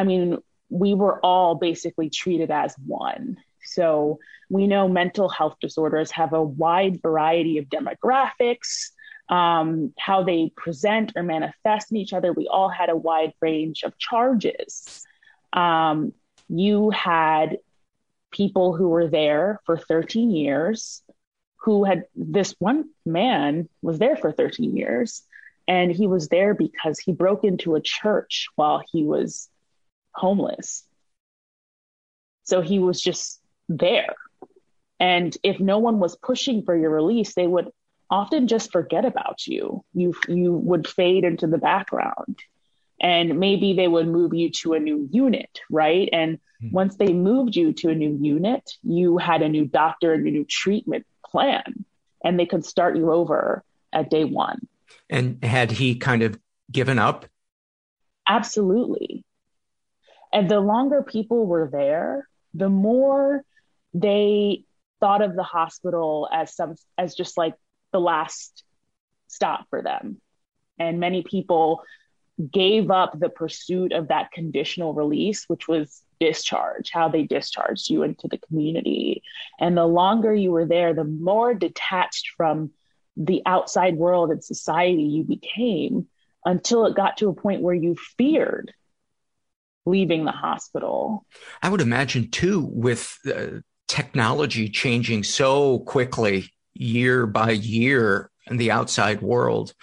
I 0.00 0.04
mean, 0.04 0.38
we 0.70 0.94
were 0.94 1.20
all 1.20 1.56
basically 1.56 2.08
treated 2.08 2.50
as 2.50 2.74
one. 2.86 3.36
So 3.62 4.18
we 4.48 4.66
know 4.66 4.88
mental 4.88 5.28
health 5.28 5.56
disorders 5.60 6.10
have 6.12 6.32
a 6.32 6.42
wide 6.42 7.02
variety 7.02 7.58
of 7.58 7.66
demographics, 7.66 8.92
um, 9.28 9.92
how 9.98 10.22
they 10.22 10.52
present 10.56 11.12
or 11.16 11.22
manifest 11.22 11.90
in 11.90 11.98
each 11.98 12.14
other. 12.14 12.32
We 12.32 12.48
all 12.48 12.70
had 12.70 12.88
a 12.88 12.96
wide 12.96 13.34
range 13.42 13.82
of 13.82 13.98
charges. 13.98 15.04
Um, 15.52 16.14
you 16.48 16.88
had 16.88 17.58
people 18.30 18.74
who 18.74 18.88
were 18.88 19.06
there 19.06 19.60
for 19.66 19.76
13 19.76 20.30
years 20.30 21.02
who 21.56 21.84
had 21.84 22.04
this 22.16 22.54
one 22.58 22.88
man 23.04 23.68
was 23.82 23.98
there 23.98 24.16
for 24.16 24.32
13 24.32 24.78
years 24.78 25.24
and 25.68 25.92
he 25.92 26.06
was 26.06 26.28
there 26.28 26.54
because 26.54 26.98
he 26.98 27.12
broke 27.12 27.44
into 27.44 27.74
a 27.74 27.82
church 27.82 28.48
while 28.56 28.82
he 28.90 29.04
was 29.04 29.50
homeless. 30.20 30.84
So 32.44 32.60
he 32.60 32.78
was 32.78 33.00
just 33.00 33.40
there. 33.68 34.14
And 34.98 35.36
if 35.42 35.58
no 35.60 35.78
one 35.78 35.98
was 35.98 36.16
pushing 36.16 36.62
for 36.62 36.76
your 36.76 36.90
release, 36.90 37.34
they 37.34 37.46
would 37.46 37.70
often 38.10 38.48
just 38.48 38.72
forget 38.72 39.04
about 39.04 39.46
you. 39.46 39.84
You 39.94 40.14
you 40.28 40.52
would 40.52 40.86
fade 40.86 41.24
into 41.24 41.46
the 41.46 41.58
background. 41.58 42.38
And 43.00 43.40
maybe 43.40 43.72
they 43.72 43.88
would 43.88 44.08
move 44.08 44.34
you 44.34 44.50
to 44.60 44.74
a 44.74 44.78
new 44.78 45.08
unit, 45.10 45.60
right? 45.70 46.06
And 46.12 46.36
mm-hmm. 46.36 46.70
once 46.72 46.96
they 46.96 47.14
moved 47.14 47.56
you 47.56 47.72
to 47.72 47.88
a 47.88 47.94
new 47.94 48.18
unit, 48.20 48.70
you 48.82 49.16
had 49.16 49.40
a 49.40 49.48
new 49.48 49.64
doctor 49.64 50.12
and 50.12 50.26
a 50.26 50.30
new 50.30 50.44
treatment 50.44 51.06
plan, 51.24 51.86
and 52.22 52.38
they 52.38 52.44
could 52.44 52.66
start 52.66 52.96
you 52.96 53.10
over 53.10 53.64
at 53.90 54.10
day 54.10 54.24
one. 54.24 54.68
And 55.08 55.42
had 55.42 55.70
he 55.70 55.94
kind 55.94 56.22
of 56.22 56.38
given 56.70 56.98
up? 56.98 57.24
Absolutely. 58.28 59.24
And 60.32 60.48
the 60.50 60.60
longer 60.60 61.02
people 61.02 61.46
were 61.46 61.68
there, 61.70 62.28
the 62.54 62.68
more 62.68 63.44
they 63.94 64.64
thought 65.00 65.22
of 65.22 65.34
the 65.34 65.42
hospital 65.42 66.28
as 66.32 66.54
some 66.54 66.76
as 66.98 67.14
just 67.14 67.36
like 67.36 67.54
the 67.92 68.00
last 68.00 68.64
stop 69.26 69.66
for 69.70 69.82
them. 69.82 70.20
And 70.78 71.00
many 71.00 71.22
people 71.22 71.82
gave 72.50 72.90
up 72.90 73.18
the 73.18 73.28
pursuit 73.28 73.92
of 73.92 74.08
that 74.08 74.32
conditional 74.32 74.94
release, 74.94 75.44
which 75.46 75.68
was 75.68 76.02
discharge, 76.20 76.90
how 76.90 77.08
they 77.08 77.24
discharged 77.24 77.90
you 77.90 78.02
into 78.02 78.28
the 78.28 78.38
community. 78.38 79.22
And 79.58 79.76
the 79.76 79.86
longer 79.86 80.34
you 80.34 80.52
were 80.52 80.66
there, 80.66 80.94
the 80.94 81.04
more 81.04 81.54
detached 81.54 82.30
from 82.36 82.70
the 83.16 83.42
outside 83.44 83.96
world 83.96 84.30
and 84.30 84.42
society 84.42 85.02
you 85.02 85.24
became 85.24 86.06
until 86.44 86.86
it 86.86 86.96
got 86.96 87.18
to 87.18 87.28
a 87.28 87.34
point 87.34 87.62
where 87.62 87.74
you 87.74 87.96
feared 88.16 88.72
leaving 89.86 90.24
the 90.24 90.32
hospital. 90.32 91.26
I 91.62 91.68
would 91.68 91.80
imagine 91.80 92.30
too, 92.30 92.60
with 92.60 93.18
uh, 93.26 93.60
technology 93.88 94.68
changing 94.68 95.24
so 95.24 95.80
quickly 95.80 96.52
year 96.74 97.26
by 97.26 97.50
year 97.50 98.30
in 98.46 98.56
the 98.56 98.70
outside 98.70 99.20
world. 99.22 99.74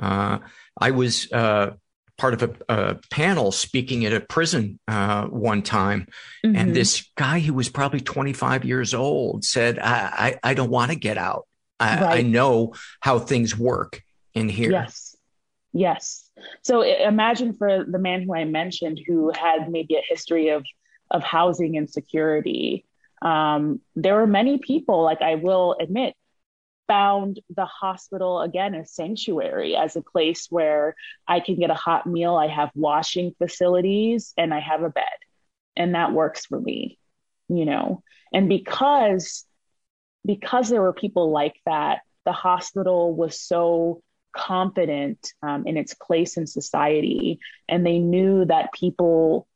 Uh, 0.00 0.38
I 0.80 0.92
was 0.92 1.30
uh, 1.32 1.72
part 2.16 2.34
of 2.34 2.42
a, 2.42 2.74
a, 2.74 2.94
panel 3.10 3.50
speaking 3.50 4.04
at 4.04 4.12
a 4.12 4.20
prison 4.20 4.78
uh, 4.86 5.26
one 5.26 5.62
time, 5.62 6.06
mm-hmm. 6.44 6.54
and 6.54 6.74
this 6.74 7.10
guy 7.16 7.40
who 7.40 7.52
was 7.54 7.68
probably 7.68 8.00
25 8.00 8.64
years 8.64 8.94
old 8.94 9.44
said, 9.44 9.78
"I, 9.78 10.36
I, 10.44 10.50
I 10.50 10.54
don't 10.54 10.70
want 10.70 10.92
to 10.92 10.96
get 10.96 11.18
out. 11.18 11.48
I, 11.80 12.00
right. 12.00 12.18
I 12.18 12.22
know 12.22 12.74
how 13.00 13.18
things 13.18 13.58
work 13.58 14.02
in 14.34 14.48
here." 14.48 14.70
Yes, 14.70 15.16
yes 15.72 16.27
so 16.62 16.82
imagine 16.82 17.52
for 17.52 17.84
the 17.84 17.98
man 17.98 18.22
who 18.22 18.34
I 18.34 18.44
mentioned 18.44 19.00
who 19.06 19.32
had 19.32 19.70
maybe 19.70 19.96
a 19.96 20.02
history 20.08 20.48
of 20.48 20.64
of 21.10 21.22
housing 21.22 21.74
insecurity. 21.74 22.84
Um, 23.22 23.80
there 23.96 24.14
were 24.14 24.26
many 24.26 24.58
people, 24.58 25.02
like 25.02 25.22
I 25.22 25.36
will 25.36 25.76
admit, 25.80 26.14
found 26.86 27.40
the 27.54 27.66
hospital 27.66 28.40
again 28.40 28.74
a 28.74 28.84
sanctuary 28.86 29.76
as 29.76 29.96
a 29.96 30.02
place 30.02 30.46
where 30.50 30.96
I 31.26 31.40
can 31.40 31.56
get 31.56 31.70
a 31.70 31.74
hot 31.74 32.06
meal, 32.06 32.34
I 32.34 32.48
have 32.48 32.70
washing 32.74 33.34
facilities, 33.38 34.32
and 34.36 34.52
I 34.52 34.60
have 34.60 34.82
a 34.82 34.90
bed. 34.90 35.04
And 35.76 35.94
that 35.94 36.12
works 36.12 36.46
for 36.46 36.60
me, 36.60 36.98
you 37.48 37.64
know. 37.64 38.02
And 38.32 38.48
because 38.48 39.44
because 40.24 40.68
there 40.68 40.82
were 40.82 40.92
people 40.92 41.30
like 41.30 41.54
that, 41.64 42.00
the 42.24 42.32
hospital 42.32 43.14
was 43.14 43.40
so 43.40 44.02
confident 44.32 45.32
um, 45.42 45.66
in 45.66 45.76
its 45.76 45.94
place 45.94 46.36
in 46.36 46.46
society 46.46 47.40
and 47.68 47.84
they 47.84 47.98
knew 47.98 48.44
that 48.44 48.72
people 48.72 49.46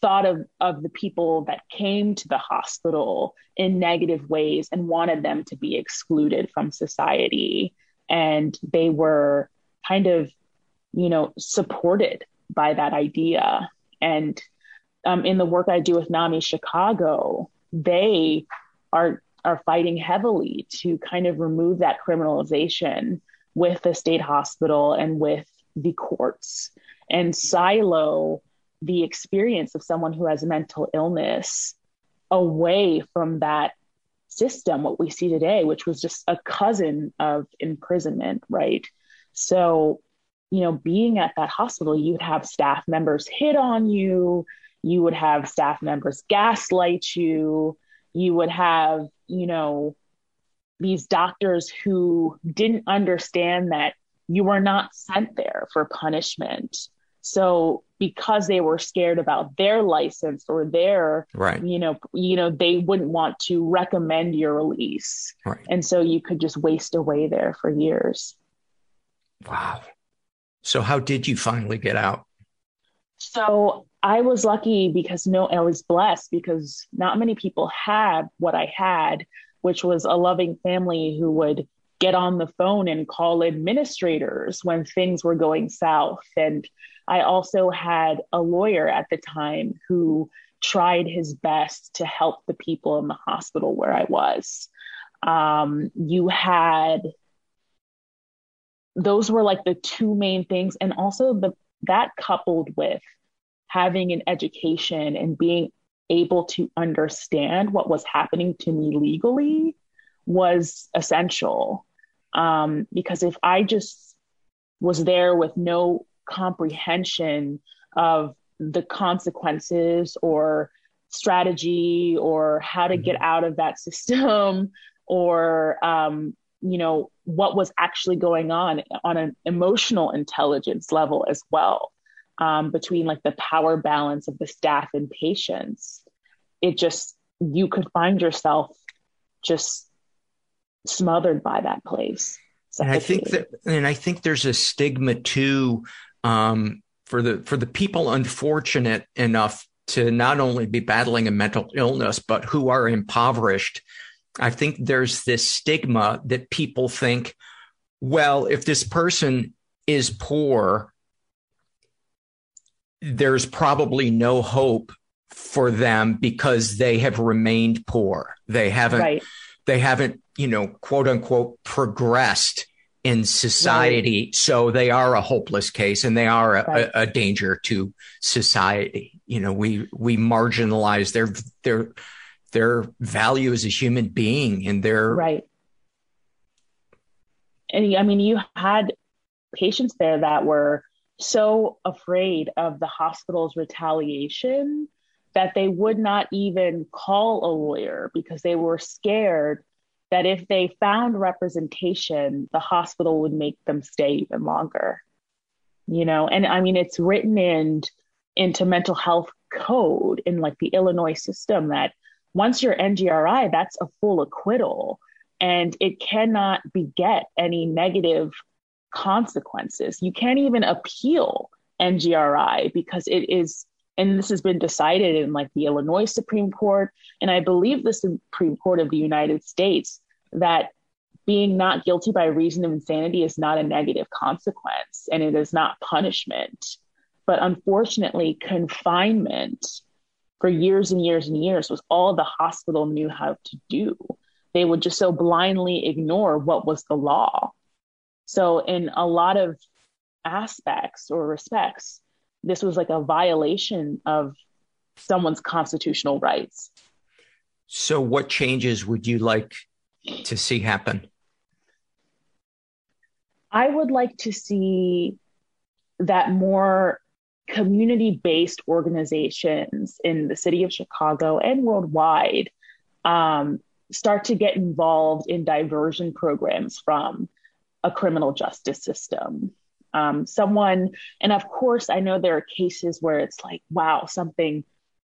thought 0.00 0.26
of, 0.26 0.44
of 0.60 0.82
the 0.82 0.88
people 0.88 1.44
that 1.44 1.62
came 1.70 2.14
to 2.14 2.28
the 2.28 2.38
hospital 2.38 3.34
in 3.56 3.78
negative 3.78 4.28
ways 4.28 4.68
and 4.70 4.88
wanted 4.88 5.22
them 5.22 5.44
to 5.44 5.56
be 5.56 5.76
excluded 5.76 6.50
from 6.52 6.70
society 6.70 7.74
and 8.08 8.58
they 8.72 8.90
were 8.90 9.48
kind 9.86 10.06
of, 10.06 10.30
you 10.92 11.08
know, 11.08 11.32
supported 11.38 12.24
by 12.52 12.74
that 12.74 12.92
idea. 12.92 13.70
And 14.00 14.40
um, 15.06 15.24
in 15.24 15.38
the 15.38 15.44
work 15.44 15.68
I 15.68 15.80
do 15.80 15.94
with 15.94 16.10
NAMI 16.10 16.40
Chicago, 16.40 17.48
they 17.72 18.46
are 18.92 19.22
are 19.44 19.62
fighting 19.64 19.96
heavily 19.96 20.66
to 20.70 20.98
kind 20.98 21.26
of 21.26 21.40
remove 21.40 21.78
that 21.78 21.98
criminalization 22.06 23.20
with 23.54 23.82
the 23.82 23.94
state 23.94 24.20
hospital 24.20 24.94
and 24.94 25.18
with 25.18 25.46
the 25.76 25.92
courts 25.92 26.70
and 27.10 27.34
silo 27.34 28.42
the 28.82 29.02
experience 29.02 29.74
of 29.74 29.82
someone 29.82 30.12
who 30.12 30.26
has 30.26 30.42
mental 30.42 30.88
illness 30.94 31.74
away 32.30 33.02
from 33.12 33.40
that 33.40 33.72
system 34.28 34.82
what 34.82 34.98
we 34.98 35.10
see 35.10 35.28
today 35.28 35.64
which 35.64 35.86
was 35.86 36.00
just 36.00 36.22
a 36.28 36.38
cousin 36.44 37.12
of 37.18 37.46
imprisonment 37.58 38.42
right? 38.48 38.86
So 39.32 40.00
you 40.50 40.60
know 40.60 40.72
being 40.72 41.18
at 41.18 41.32
that 41.36 41.48
hospital 41.48 41.98
you'd 41.98 42.22
have 42.22 42.46
staff 42.46 42.84
members 42.88 43.28
hit 43.28 43.56
on 43.56 43.88
you 43.88 44.46
you 44.82 45.02
would 45.02 45.14
have 45.14 45.48
staff 45.48 45.82
members 45.82 46.24
gaslight 46.28 47.04
you 47.14 47.76
you 48.12 48.34
would 48.34 48.50
have 48.50 49.06
you 49.30 49.46
know 49.46 49.96
these 50.80 51.06
doctors 51.06 51.68
who 51.68 52.38
didn't 52.44 52.84
understand 52.86 53.72
that 53.72 53.94
you 54.28 54.44
were 54.44 54.60
not 54.60 54.94
sent 54.94 55.36
there 55.36 55.68
for 55.72 55.84
punishment. 55.84 56.88
So 57.20 57.84
because 57.98 58.46
they 58.46 58.62
were 58.62 58.78
scared 58.78 59.18
about 59.18 59.56
their 59.58 59.82
license 59.82 60.46
or 60.48 60.64
their 60.64 61.26
right. 61.34 61.62
you 61.62 61.78
know 61.78 61.98
you 62.14 62.34
know 62.36 62.50
they 62.50 62.78
wouldn't 62.78 63.10
want 63.10 63.38
to 63.40 63.68
recommend 63.68 64.34
your 64.34 64.54
release. 64.54 65.34
Right. 65.44 65.64
and 65.68 65.84
so 65.84 66.00
you 66.00 66.22
could 66.22 66.40
just 66.40 66.56
waste 66.56 66.94
away 66.94 67.28
there 67.28 67.54
for 67.60 67.70
years. 67.70 68.36
Wow. 69.46 69.82
So 70.62 70.82
how 70.82 70.98
did 70.98 71.26
you 71.26 71.36
finally 71.36 71.78
get 71.78 71.96
out? 71.96 72.24
So 73.18 73.86
I 74.02 74.22
was 74.22 74.44
lucky 74.44 74.90
because 74.92 75.26
no, 75.26 75.46
I 75.46 75.60
was 75.60 75.82
blessed 75.82 76.30
because 76.30 76.86
not 76.92 77.18
many 77.18 77.34
people 77.34 77.68
had 77.68 78.28
what 78.38 78.54
I 78.54 78.72
had, 78.74 79.26
which 79.60 79.84
was 79.84 80.04
a 80.04 80.12
loving 80.14 80.56
family 80.62 81.18
who 81.18 81.30
would 81.32 81.68
get 81.98 82.14
on 82.14 82.38
the 82.38 82.46
phone 82.46 82.88
and 82.88 83.06
call 83.06 83.44
administrators 83.44 84.64
when 84.64 84.84
things 84.84 85.22
were 85.22 85.34
going 85.34 85.68
south. 85.68 86.24
And 86.34 86.66
I 87.06 87.20
also 87.20 87.68
had 87.68 88.22
a 88.32 88.40
lawyer 88.40 88.88
at 88.88 89.06
the 89.10 89.18
time 89.18 89.74
who 89.88 90.30
tried 90.62 91.06
his 91.06 91.34
best 91.34 91.94
to 91.94 92.06
help 92.06 92.36
the 92.46 92.54
people 92.54 92.98
in 92.98 93.08
the 93.08 93.18
hospital 93.26 93.74
where 93.74 93.92
I 93.92 94.04
was. 94.08 94.68
Um, 95.22 95.90
you 95.94 96.28
had 96.28 97.02
those 98.96 99.30
were 99.30 99.42
like 99.42 99.62
the 99.64 99.74
two 99.74 100.14
main 100.14 100.44
things, 100.46 100.76
and 100.80 100.94
also 100.94 101.34
the 101.34 101.52
that 101.82 102.10
coupled 102.16 102.70
with 102.76 103.02
having 103.70 104.10
an 104.12 104.20
education 104.26 105.16
and 105.16 105.38
being 105.38 105.70
able 106.10 106.44
to 106.44 106.68
understand 106.76 107.72
what 107.72 107.88
was 107.88 108.02
happening 108.04 108.56
to 108.58 108.72
me 108.72 108.96
legally 108.96 109.76
was 110.26 110.88
essential. 110.92 111.86
Um, 112.34 112.88
because 112.92 113.22
if 113.22 113.36
I 113.44 113.62
just 113.62 114.16
was 114.80 115.04
there 115.04 115.36
with 115.36 115.56
no 115.56 116.04
comprehension 116.28 117.60
of 117.96 118.34
the 118.58 118.82
consequences 118.82 120.16
or 120.20 120.72
strategy 121.08 122.16
or 122.20 122.58
how 122.58 122.88
to 122.88 122.96
get 122.96 123.20
out 123.20 123.44
of 123.44 123.56
that 123.56 123.78
system 123.86 124.72
or 125.06 125.82
um, 125.84 126.36
you 126.60 126.76
know 126.76 127.10
what 127.22 127.56
was 127.56 127.72
actually 127.78 128.16
going 128.16 128.50
on 128.50 128.82
on 129.04 129.16
an 129.16 129.36
emotional 129.44 130.10
intelligence 130.10 130.90
level 130.90 131.24
as 131.28 131.40
well 131.52 131.92
um, 132.40 132.70
between 132.70 133.06
like 133.06 133.22
the 133.22 133.32
power 133.32 133.76
balance 133.76 134.26
of 134.26 134.38
the 134.38 134.46
staff 134.46 134.88
and 134.94 135.10
patients, 135.10 136.02
it 136.60 136.76
just, 136.78 137.14
you 137.40 137.68
could 137.68 137.86
find 137.92 138.20
yourself 138.20 138.76
just 139.44 139.86
smothered 140.86 141.42
by 141.42 141.60
that 141.60 141.84
place. 141.84 142.38
And 142.78 142.90
I 142.90 142.98
think 142.98 143.28
that, 143.30 143.48
and 143.66 143.86
I 143.86 143.94
think 143.94 144.22
there's 144.22 144.46
a 144.46 144.54
stigma 144.54 145.14
too, 145.14 145.84
um, 146.24 146.82
for 147.06 147.20
the, 147.20 147.42
for 147.42 147.56
the 147.56 147.66
people 147.66 148.12
unfortunate 148.12 149.04
enough 149.16 149.66
to 149.88 150.10
not 150.10 150.38
only 150.38 150.66
be 150.66 150.80
battling 150.80 151.26
a 151.26 151.32
mental 151.32 151.68
illness, 151.74 152.20
but 152.20 152.44
who 152.44 152.68
are 152.68 152.88
impoverished. 152.88 153.82
I 154.38 154.50
think 154.50 154.76
there's 154.78 155.24
this 155.24 155.46
stigma 155.46 156.20
that 156.26 156.50
people 156.50 156.88
think, 156.88 157.34
well, 158.00 158.46
if 158.46 158.64
this 158.64 158.84
person 158.84 159.54
is 159.86 160.10
poor, 160.10 160.94
there's 163.00 163.46
probably 163.46 164.10
no 164.10 164.42
hope 164.42 164.92
for 165.30 165.70
them 165.70 166.14
because 166.14 166.78
they 166.78 166.98
have 166.98 167.18
remained 167.18 167.86
poor. 167.86 168.34
They 168.48 168.70
haven't, 168.70 169.00
right. 169.00 169.22
they 169.66 169.78
haven't, 169.78 170.22
you 170.36 170.48
know, 170.48 170.68
quote 170.68 171.08
unquote, 171.08 171.58
progressed 171.64 172.66
in 173.02 173.24
society. 173.24 174.26
Right. 174.26 174.34
So 174.34 174.70
they 174.70 174.90
are 174.90 175.14
a 175.14 175.20
hopeless 175.20 175.70
case 175.70 176.04
and 176.04 176.16
they 176.16 176.26
are 176.26 176.56
a, 176.56 176.64
right. 176.66 176.90
a, 176.94 177.00
a, 177.02 177.06
danger 177.06 177.58
to 177.64 177.94
society. 178.20 179.20
You 179.26 179.40
know, 179.40 179.52
we, 179.52 179.88
we 179.92 180.16
marginalize 180.16 181.12
their, 181.12 181.28
their, 181.62 181.92
their 182.52 182.84
value 183.00 183.52
as 183.52 183.64
a 183.64 183.68
human 183.68 184.08
being 184.08 184.66
and 184.66 184.82
their. 184.82 185.14
Right. 185.14 185.44
And 187.72 187.96
I 187.96 188.02
mean, 188.02 188.20
you 188.20 188.38
had 188.56 188.92
patients 189.54 189.94
there 189.98 190.18
that 190.18 190.44
were 190.44 190.84
so 191.20 191.78
afraid 191.84 192.50
of 192.56 192.80
the 192.80 192.86
hospital's 192.86 193.56
retaliation 193.56 194.88
that 195.34 195.54
they 195.54 195.68
would 195.68 195.98
not 195.98 196.26
even 196.32 196.86
call 196.90 197.44
a 197.44 197.52
lawyer 197.52 198.10
because 198.14 198.42
they 198.42 198.56
were 198.56 198.78
scared 198.78 199.62
that 200.10 200.26
if 200.26 200.46
they 200.48 200.76
found 200.80 201.18
representation, 201.18 202.48
the 202.52 202.58
hospital 202.58 203.20
would 203.20 203.32
make 203.32 203.56
them 203.64 203.82
stay 203.82 204.14
even 204.14 204.44
longer. 204.44 205.00
You 205.86 206.04
know, 206.04 206.26
and 206.26 206.46
I 206.46 206.60
mean, 206.60 206.76
it's 206.76 206.98
written 206.98 207.38
in 207.38 207.82
into 208.36 208.64
mental 208.64 208.94
health 208.94 209.30
code 209.52 210.22
in 210.24 210.38
like 210.38 210.56
the 210.58 210.68
Illinois 210.68 211.14
system 211.14 211.68
that 211.68 211.92
once 212.32 212.62
you're 212.62 212.76
NGRI, 212.76 213.50
that's 213.50 213.76
a 213.80 213.88
full 214.00 214.20
acquittal 214.20 215.00
and 215.40 215.76
it 215.80 215.98
cannot 215.98 216.60
beget 216.72 217.24
any 217.38 217.66
negative 217.66 218.32
consequences. 218.90 219.98
You 220.00 220.12
can't 220.12 220.38
even 220.38 220.64
appeal 220.64 221.50
NGRI 221.80 222.72
because 222.72 223.06
it 223.06 223.30
is, 223.30 223.66
and 223.96 224.18
this 224.18 224.28
has 224.28 224.40
been 224.40 224.58
decided 224.58 225.16
in 225.16 225.32
like 225.32 225.48
the 225.54 225.66
Illinois 225.66 226.04
Supreme 226.04 226.50
Court, 226.50 226.92
and 227.20 227.30
I 227.30 227.40
believe 227.40 227.82
the 227.82 227.92
Supreme 227.92 228.56
Court 228.56 228.80
of 228.80 228.90
the 228.90 228.96
United 228.96 229.44
States, 229.44 230.00
that 230.32 230.70
being 231.26 231.56
not 231.56 231.84
guilty 231.84 232.12
by 232.12 232.24
reason 232.24 232.64
of 232.64 232.72
insanity 232.72 233.22
is 233.22 233.38
not 233.38 233.58
a 233.58 233.62
negative 233.62 234.08
consequence 234.10 235.08
and 235.12 235.22
it 235.22 235.34
is 235.34 235.52
not 235.52 235.78
punishment. 235.80 236.76
But 237.26 237.40
unfortunately, 237.40 238.36
confinement 238.40 239.64
for 240.40 240.48
years 240.48 240.90
and 240.90 241.04
years 241.04 241.28
and 241.28 241.42
years 241.42 241.70
was 241.70 241.82
all 241.88 242.16
the 242.16 242.24
hospital 242.24 242.86
knew 242.86 243.08
how 243.08 243.36
to 243.44 243.56
do. 243.68 243.96
They 244.54 244.64
would 244.64 244.82
just 244.82 244.98
so 244.98 245.12
blindly 245.12 245.86
ignore 245.86 246.38
what 246.38 246.66
was 246.66 246.82
the 246.84 246.96
law. 246.96 247.52
So, 248.30 248.60
in 248.60 248.90
a 248.94 249.04
lot 249.04 249.36
of 249.36 249.58
aspects 250.24 251.10
or 251.10 251.26
respects, 251.26 252.00
this 252.44 252.62
was 252.62 252.76
like 252.76 252.88
a 252.88 253.00
violation 253.00 254.00
of 254.06 254.36
someone's 254.94 255.40
constitutional 255.40 256.20
rights. 256.20 256.70
So, 257.66 258.00
what 258.00 258.28
changes 258.28 258.86
would 258.86 259.04
you 259.04 259.18
like 259.18 259.52
to 260.22 260.36
see 260.36 260.60
happen? 260.60 261.08
I 263.50 263.68
would 263.68 263.90
like 263.90 264.16
to 264.18 264.30
see 264.30 265.18
that 265.98 266.30
more 266.30 267.00
community 267.48 268.12
based 268.22 268.60
organizations 268.68 269.98
in 270.04 270.28
the 270.28 270.36
city 270.36 270.62
of 270.62 270.72
Chicago 270.72 271.38
and 271.38 271.64
worldwide 271.64 272.50
um, 273.04 273.58
start 273.90 274.22
to 274.26 274.36
get 274.36 274.54
involved 274.54 275.28
in 275.28 275.42
diversion 275.42 276.12
programs 276.12 276.78
from 276.78 277.28
a 277.82 277.90
criminal 277.90 278.32
justice 278.32 278.82
system. 278.82 279.52
Um, 279.92 280.26
someone, 280.26 280.90
and 281.20 281.32
of 281.32 281.48
course, 281.48 281.90
I 281.90 282.00
know 282.00 282.20
there 282.20 282.36
are 282.36 282.46
cases 282.56 282.98
where 283.00 283.18
it's 283.18 283.42
like, 283.42 283.62
wow, 283.70 284.06
something 284.06 284.64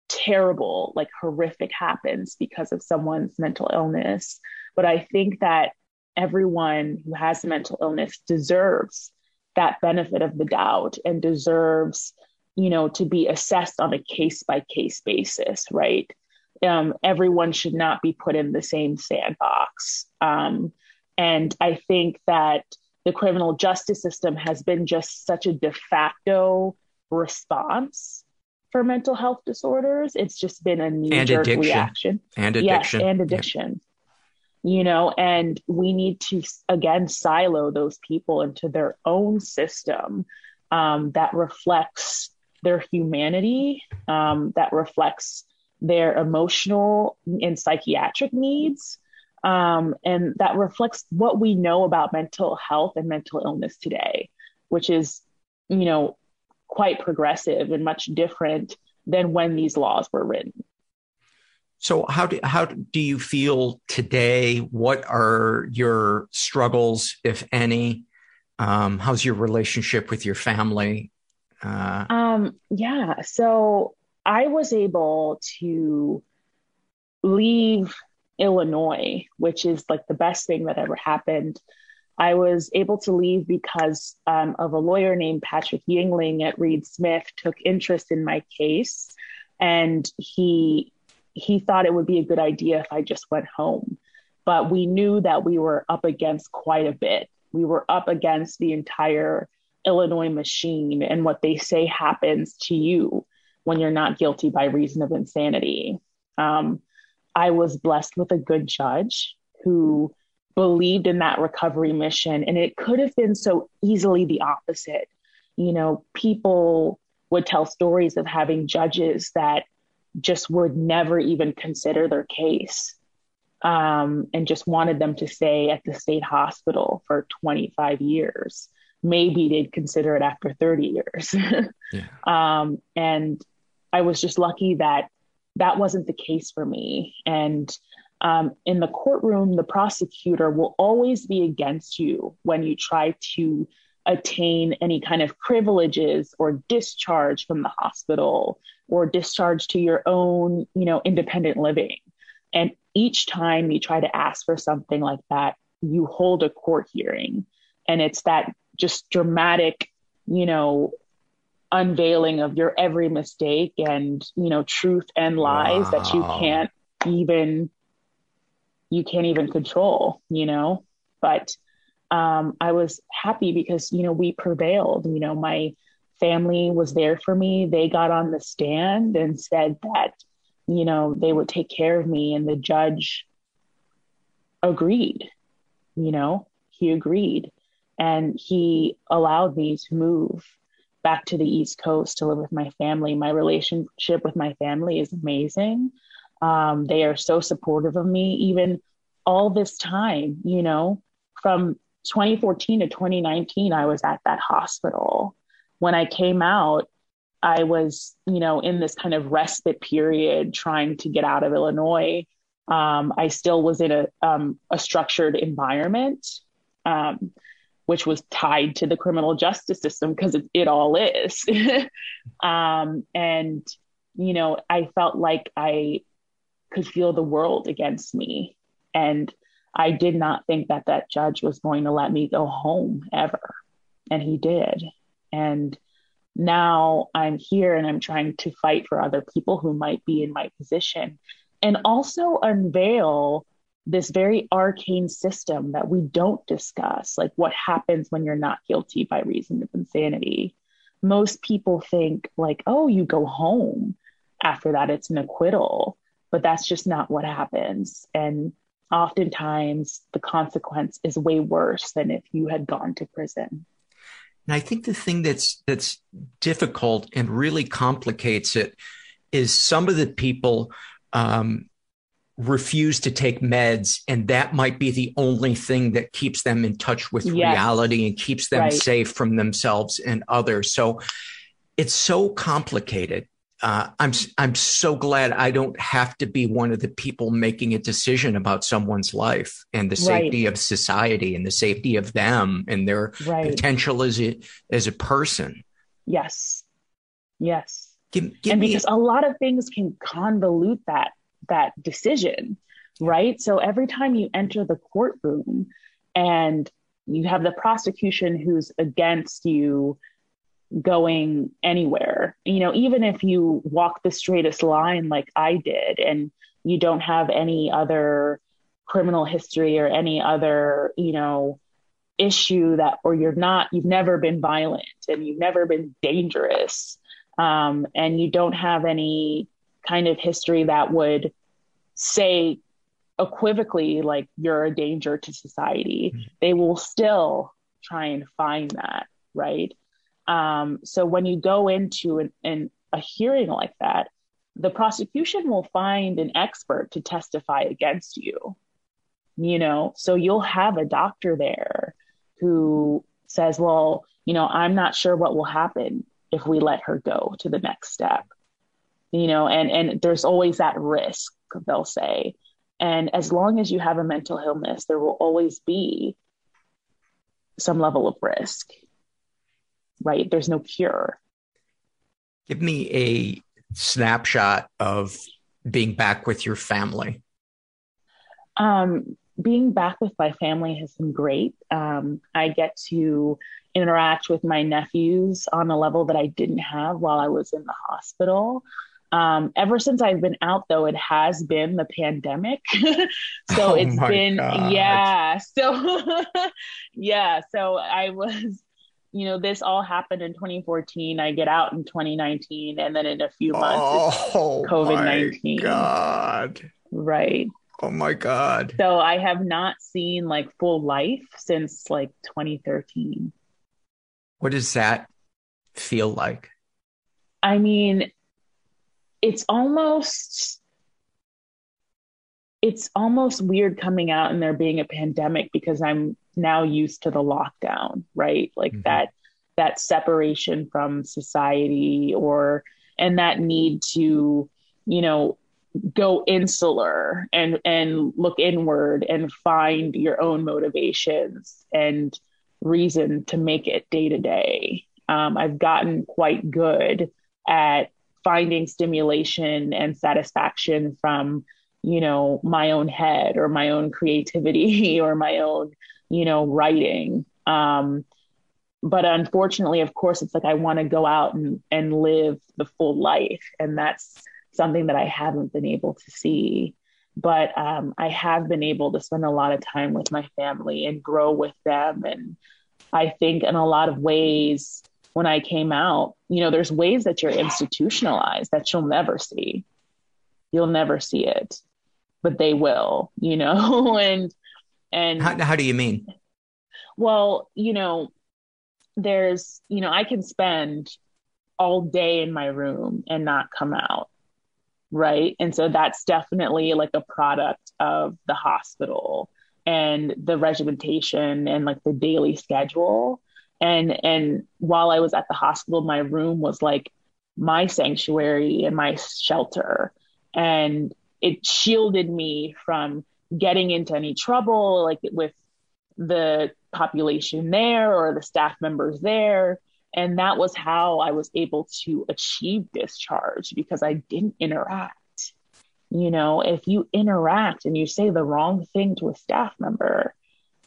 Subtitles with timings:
[0.08, 4.40] terrible, like horrific happens because of someone's mental illness.
[4.76, 5.72] But I think that
[6.16, 9.12] everyone who has mental illness deserves
[9.56, 12.12] that benefit of the doubt and deserves,
[12.56, 16.11] you know, to be assessed on a case by case basis, right?
[16.62, 20.06] Um, everyone should not be put in the same sandbox.
[20.20, 20.72] Um,
[21.20, 22.64] And I think that
[23.04, 26.76] the criminal justice system has been just such a de facto
[27.10, 28.24] response
[28.72, 30.12] for mental health disorders.
[30.14, 32.20] It's just been a knee jerk reaction.
[32.38, 33.00] And addiction.
[33.00, 33.80] Yes, and addiction.
[34.62, 34.72] Yeah.
[34.72, 40.24] You know, and we need to again silo those people into their own system
[40.70, 42.30] um, that reflects
[42.62, 45.44] their humanity, um, that reflects
[45.82, 48.98] their emotional and psychiatric needs.
[49.43, 54.28] Um, and that reflects what we know about mental health and mental illness today,
[54.68, 55.20] which is,
[55.68, 56.18] you know,
[56.68, 58.76] quite progressive and much different
[59.07, 60.53] than when these laws were written.
[61.78, 64.59] So how do how do you feel today?
[64.59, 68.05] What are your struggles, if any?
[68.59, 71.11] Um, how's your relationship with your family?
[71.62, 73.95] Uh, um, yeah, so
[74.26, 76.22] I was able to
[77.22, 77.95] leave
[78.41, 81.61] Illinois, which is like the best thing that ever happened.
[82.18, 86.86] I was able to leave because um, of a lawyer named Patrick Yingling at Reed
[86.86, 89.09] Smith took interest in my case,
[89.61, 90.93] and he
[91.32, 93.99] he thought it would be a good idea if I just went home.
[94.45, 97.28] But we knew that we were up against quite a bit.
[97.53, 99.49] We were up against the entire
[99.86, 103.26] Illinois machine and what they say happens to you
[103.64, 105.99] when you're not guilty by reason of insanity.
[106.36, 106.80] Um,
[107.35, 110.14] I was blessed with a good judge who
[110.55, 115.09] believed in that recovery mission, and it could have been so easily the opposite.
[115.57, 116.99] You know, people
[117.31, 119.64] would tell stories of having judges that
[120.20, 122.97] just would never even consider their case
[123.62, 128.68] um, and just wanted them to stay at the state hospital for 25 years
[129.03, 131.35] maybe they'd consider it after 30 years.
[131.93, 132.07] yeah.
[132.26, 133.41] um, and
[133.93, 135.09] I was just lucky that
[135.57, 137.14] that wasn't the case for me.
[137.26, 137.70] And
[138.20, 143.68] um, in the courtroom, the prosecutor will always be against you when you try to
[144.07, 150.66] attain any kind of privileges or discharge from the hospital or discharge to your own,
[150.74, 151.96] you know, independent living.
[152.53, 156.88] And each time you try to ask for something like that, you hold a court
[156.92, 157.46] hearing.
[157.88, 159.88] And it's that just dramatic,
[160.26, 160.92] you know,
[161.72, 165.90] unveiling of your every mistake and, you know, truth and lies wow.
[165.90, 166.70] that you can't
[167.06, 167.70] even
[168.90, 170.84] you can't even control, you know.
[171.22, 171.56] But
[172.10, 175.06] um, I was happy because, you know, we prevailed.
[175.06, 175.74] You know, my
[176.18, 177.66] family was there for me.
[177.66, 180.14] They got on the stand and said that,
[180.66, 182.34] you know, they would take care of me.
[182.34, 183.26] And the judge
[184.62, 185.28] agreed,
[185.94, 187.52] you know, he agreed
[187.98, 190.44] and he allowed me to move
[191.03, 193.14] back to the East Coast to live with my family.
[193.14, 195.92] My relationship with my family is amazing.
[196.42, 198.80] Um, they are so supportive of me, even
[199.26, 201.03] all this time, you know,
[201.42, 205.36] from 2014 to 2019, I was at that hospital.
[205.78, 206.88] When I came out,
[207.42, 211.53] I was, you know, in this kind of respite period trying to get out of
[211.53, 212.26] Illinois.
[212.68, 216.26] Um, I still was in a, um, a structured environment.
[216.84, 217.32] Um,
[217.91, 221.45] which was tied to the criminal justice system because it, it, all is.
[222.41, 223.66] um, and,
[224.14, 226.03] you know, I felt like I
[226.72, 228.57] could feel the world against me.
[228.95, 229.34] And
[229.74, 233.41] I did not think that that judge was going to let me go home ever.
[234.09, 234.84] And he did.
[235.32, 235.76] And
[236.36, 240.32] now I'm here and I'm trying to fight for other people who might be in
[240.32, 241.18] my position
[241.61, 243.45] and also unveil
[243.91, 249.05] this very arcane system that we don't discuss, like what happens when you're not guilty
[249.05, 250.55] by reason of insanity.
[251.03, 253.97] Most people think, like, oh, you go home.
[254.43, 255.97] After that, it's an acquittal.
[256.30, 258.07] But that's just not what happens.
[258.14, 258.53] And
[258.93, 263.66] oftentimes, the consequence is way worse than if you had gone to prison.
[264.47, 266.01] And I think the thing that's that's
[266.41, 268.76] difficult and really complicates it
[269.32, 270.70] is some of the people
[271.12, 271.69] um,
[272.41, 276.76] refuse to take meds and that might be the only thing that keeps them in
[276.76, 277.34] touch with yes.
[277.34, 278.72] reality and keeps them right.
[278.72, 281.01] safe from themselves and others so
[281.76, 283.26] it's so complicated
[283.62, 287.74] uh, I'm I'm so glad I don't have to be one of the people making
[287.74, 290.53] a decision about someone's life and the safety right.
[290.53, 293.51] of society and the safety of them and their right.
[293.51, 294.41] potential as a
[294.72, 295.62] as a person.
[296.07, 296.64] Yes,
[297.38, 301.11] yes, give, give and because a lot of things can convolute that
[301.51, 302.57] that decision,
[303.01, 303.40] right?
[303.40, 305.68] So every time you enter the courtroom
[306.14, 306.70] and
[307.07, 309.98] you have the prosecution who's against you
[310.80, 316.30] going anywhere, you know, even if you walk the straightest line like I did and
[316.64, 318.40] you don't have any other
[318.86, 321.59] criminal history or any other, you know,
[322.18, 326.98] issue that, or you're not, you've never been violent and you've never been dangerous,
[327.38, 329.48] um, and you don't have any
[329.88, 331.32] kind of history that would
[332.01, 332.59] say
[333.20, 336.22] equivocally like you're a danger to society, mm-hmm.
[336.40, 339.72] they will still try and find that, right?
[340.26, 344.09] Um, so when you go into an, an, a hearing like that,
[344.57, 348.57] the prosecution will find an expert to testify against you.
[349.36, 351.94] You know, so you'll have a doctor there
[352.40, 356.98] who says, well, you know, I'm not sure what will happen if we let her
[356.98, 358.26] go to the next step.
[359.12, 361.32] You know, and and there's always that risk,
[361.66, 362.34] they'll say.
[362.78, 366.16] And as long as you have a mental illness, there will always be
[367.59, 368.70] some level of risk.
[370.03, 370.30] Right?
[370.30, 371.20] There's no cure.
[372.48, 373.42] Give me a
[373.74, 375.16] snapshot of
[375.68, 377.22] being back with your family?
[378.57, 381.55] Um, being back with my family has been great.
[381.70, 383.38] Um, I get to
[383.74, 387.64] interact with my nephews on a level that I didn't have while I was in
[387.64, 388.64] the hospital.
[389.12, 392.61] Um, ever since I've been out, though, it has been the pandemic.
[393.50, 394.72] so oh it's been, God.
[394.72, 395.38] yeah.
[395.38, 396.24] So,
[396.94, 397.40] yeah.
[397.52, 398.62] So I was
[399.12, 401.18] you know, this all happened in 2014.
[401.18, 405.58] I get out in 2019, and then in a few months, oh, COVID 19.
[405.58, 406.70] God.
[406.92, 407.48] Right.
[407.82, 408.74] Oh my God.
[408.78, 413.32] So I have not seen like full life since like 2013.
[414.38, 415.08] What does that
[415.74, 416.50] feel like?
[417.42, 418.12] I mean,
[419.22, 420.60] it's almost
[422.62, 427.10] it's almost weird coming out and there being a pandemic because I'm now used to
[427.10, 428.52] the lockdown, right?
[428.54, 428.82] Like mm-hmm.
[428.82, 429.08] that
[429.56, 432.64] that separation from society or
[432.98, 434.48] and that need to,
[434.86, 435.38] you know,
[435.94, 442.18] go insular and and look inward and find your own motivations and
[442.60, 444.84] reason to make it day to day.
[445.08, 447.10] Um, I've gotten quite good
[447.48, 447.90] at
[448.24, 451.44] finding stimulation and satisfaction from
[451.82, 455.72] you know my own head or my own creativity or my own
[456.10, 457.24] you know, writing.
[457.46, 458.04] Um,
[458.82, 462.66] but unfortunately, of course, it's like I want to go out and, and live the
[462.66, 463.42] full life.
[463.58, 464.20] And that's
[464.52, 466.74] something that I haven't been able to see.
[467.16, 470.86] But um, I have been able to spend a lot of time with my family
[470.86, 472.04] and grow with them.
[472.04, 472.36] And
[472.92, 474.82] I think in a lot of ways,
[475.12, 479.64] when I came out, you know, there's ways that you're institutionalized that you'll never see.
[480.52, 481.61] You'll never see it,
[482.22, 484.34] but they will, you know, and
[484.92, 486.06] and how, how do you mean?
[486.96, 488.08] Well, you know,
[488.96, 490.90] there's, you know, I can spend
[491.58, 494.08] all day in my room and not come out.
[494.90, 495.36] Right.
[495.38, 499.30] And so that's definitely like a product of the hospital
[499.64, 503.20] and the regimentation and like the daily schedule.
[503.61, 506.90] And and while I was at the hospital, my room was like
[507.36, 509.92] my sanctuary and my shelter.
[510.34, 513.04] And it shielded me from
[513.36, 515.32] getting into any trouble, like with
[515.98, 519.58] the population there or the staff members there.
[519.94, 524.96] And that was how I was able to achieve discharge because I didn't interact.
[525.90, 530.14] You know, if you interact and you say the wrong thing to a staff member,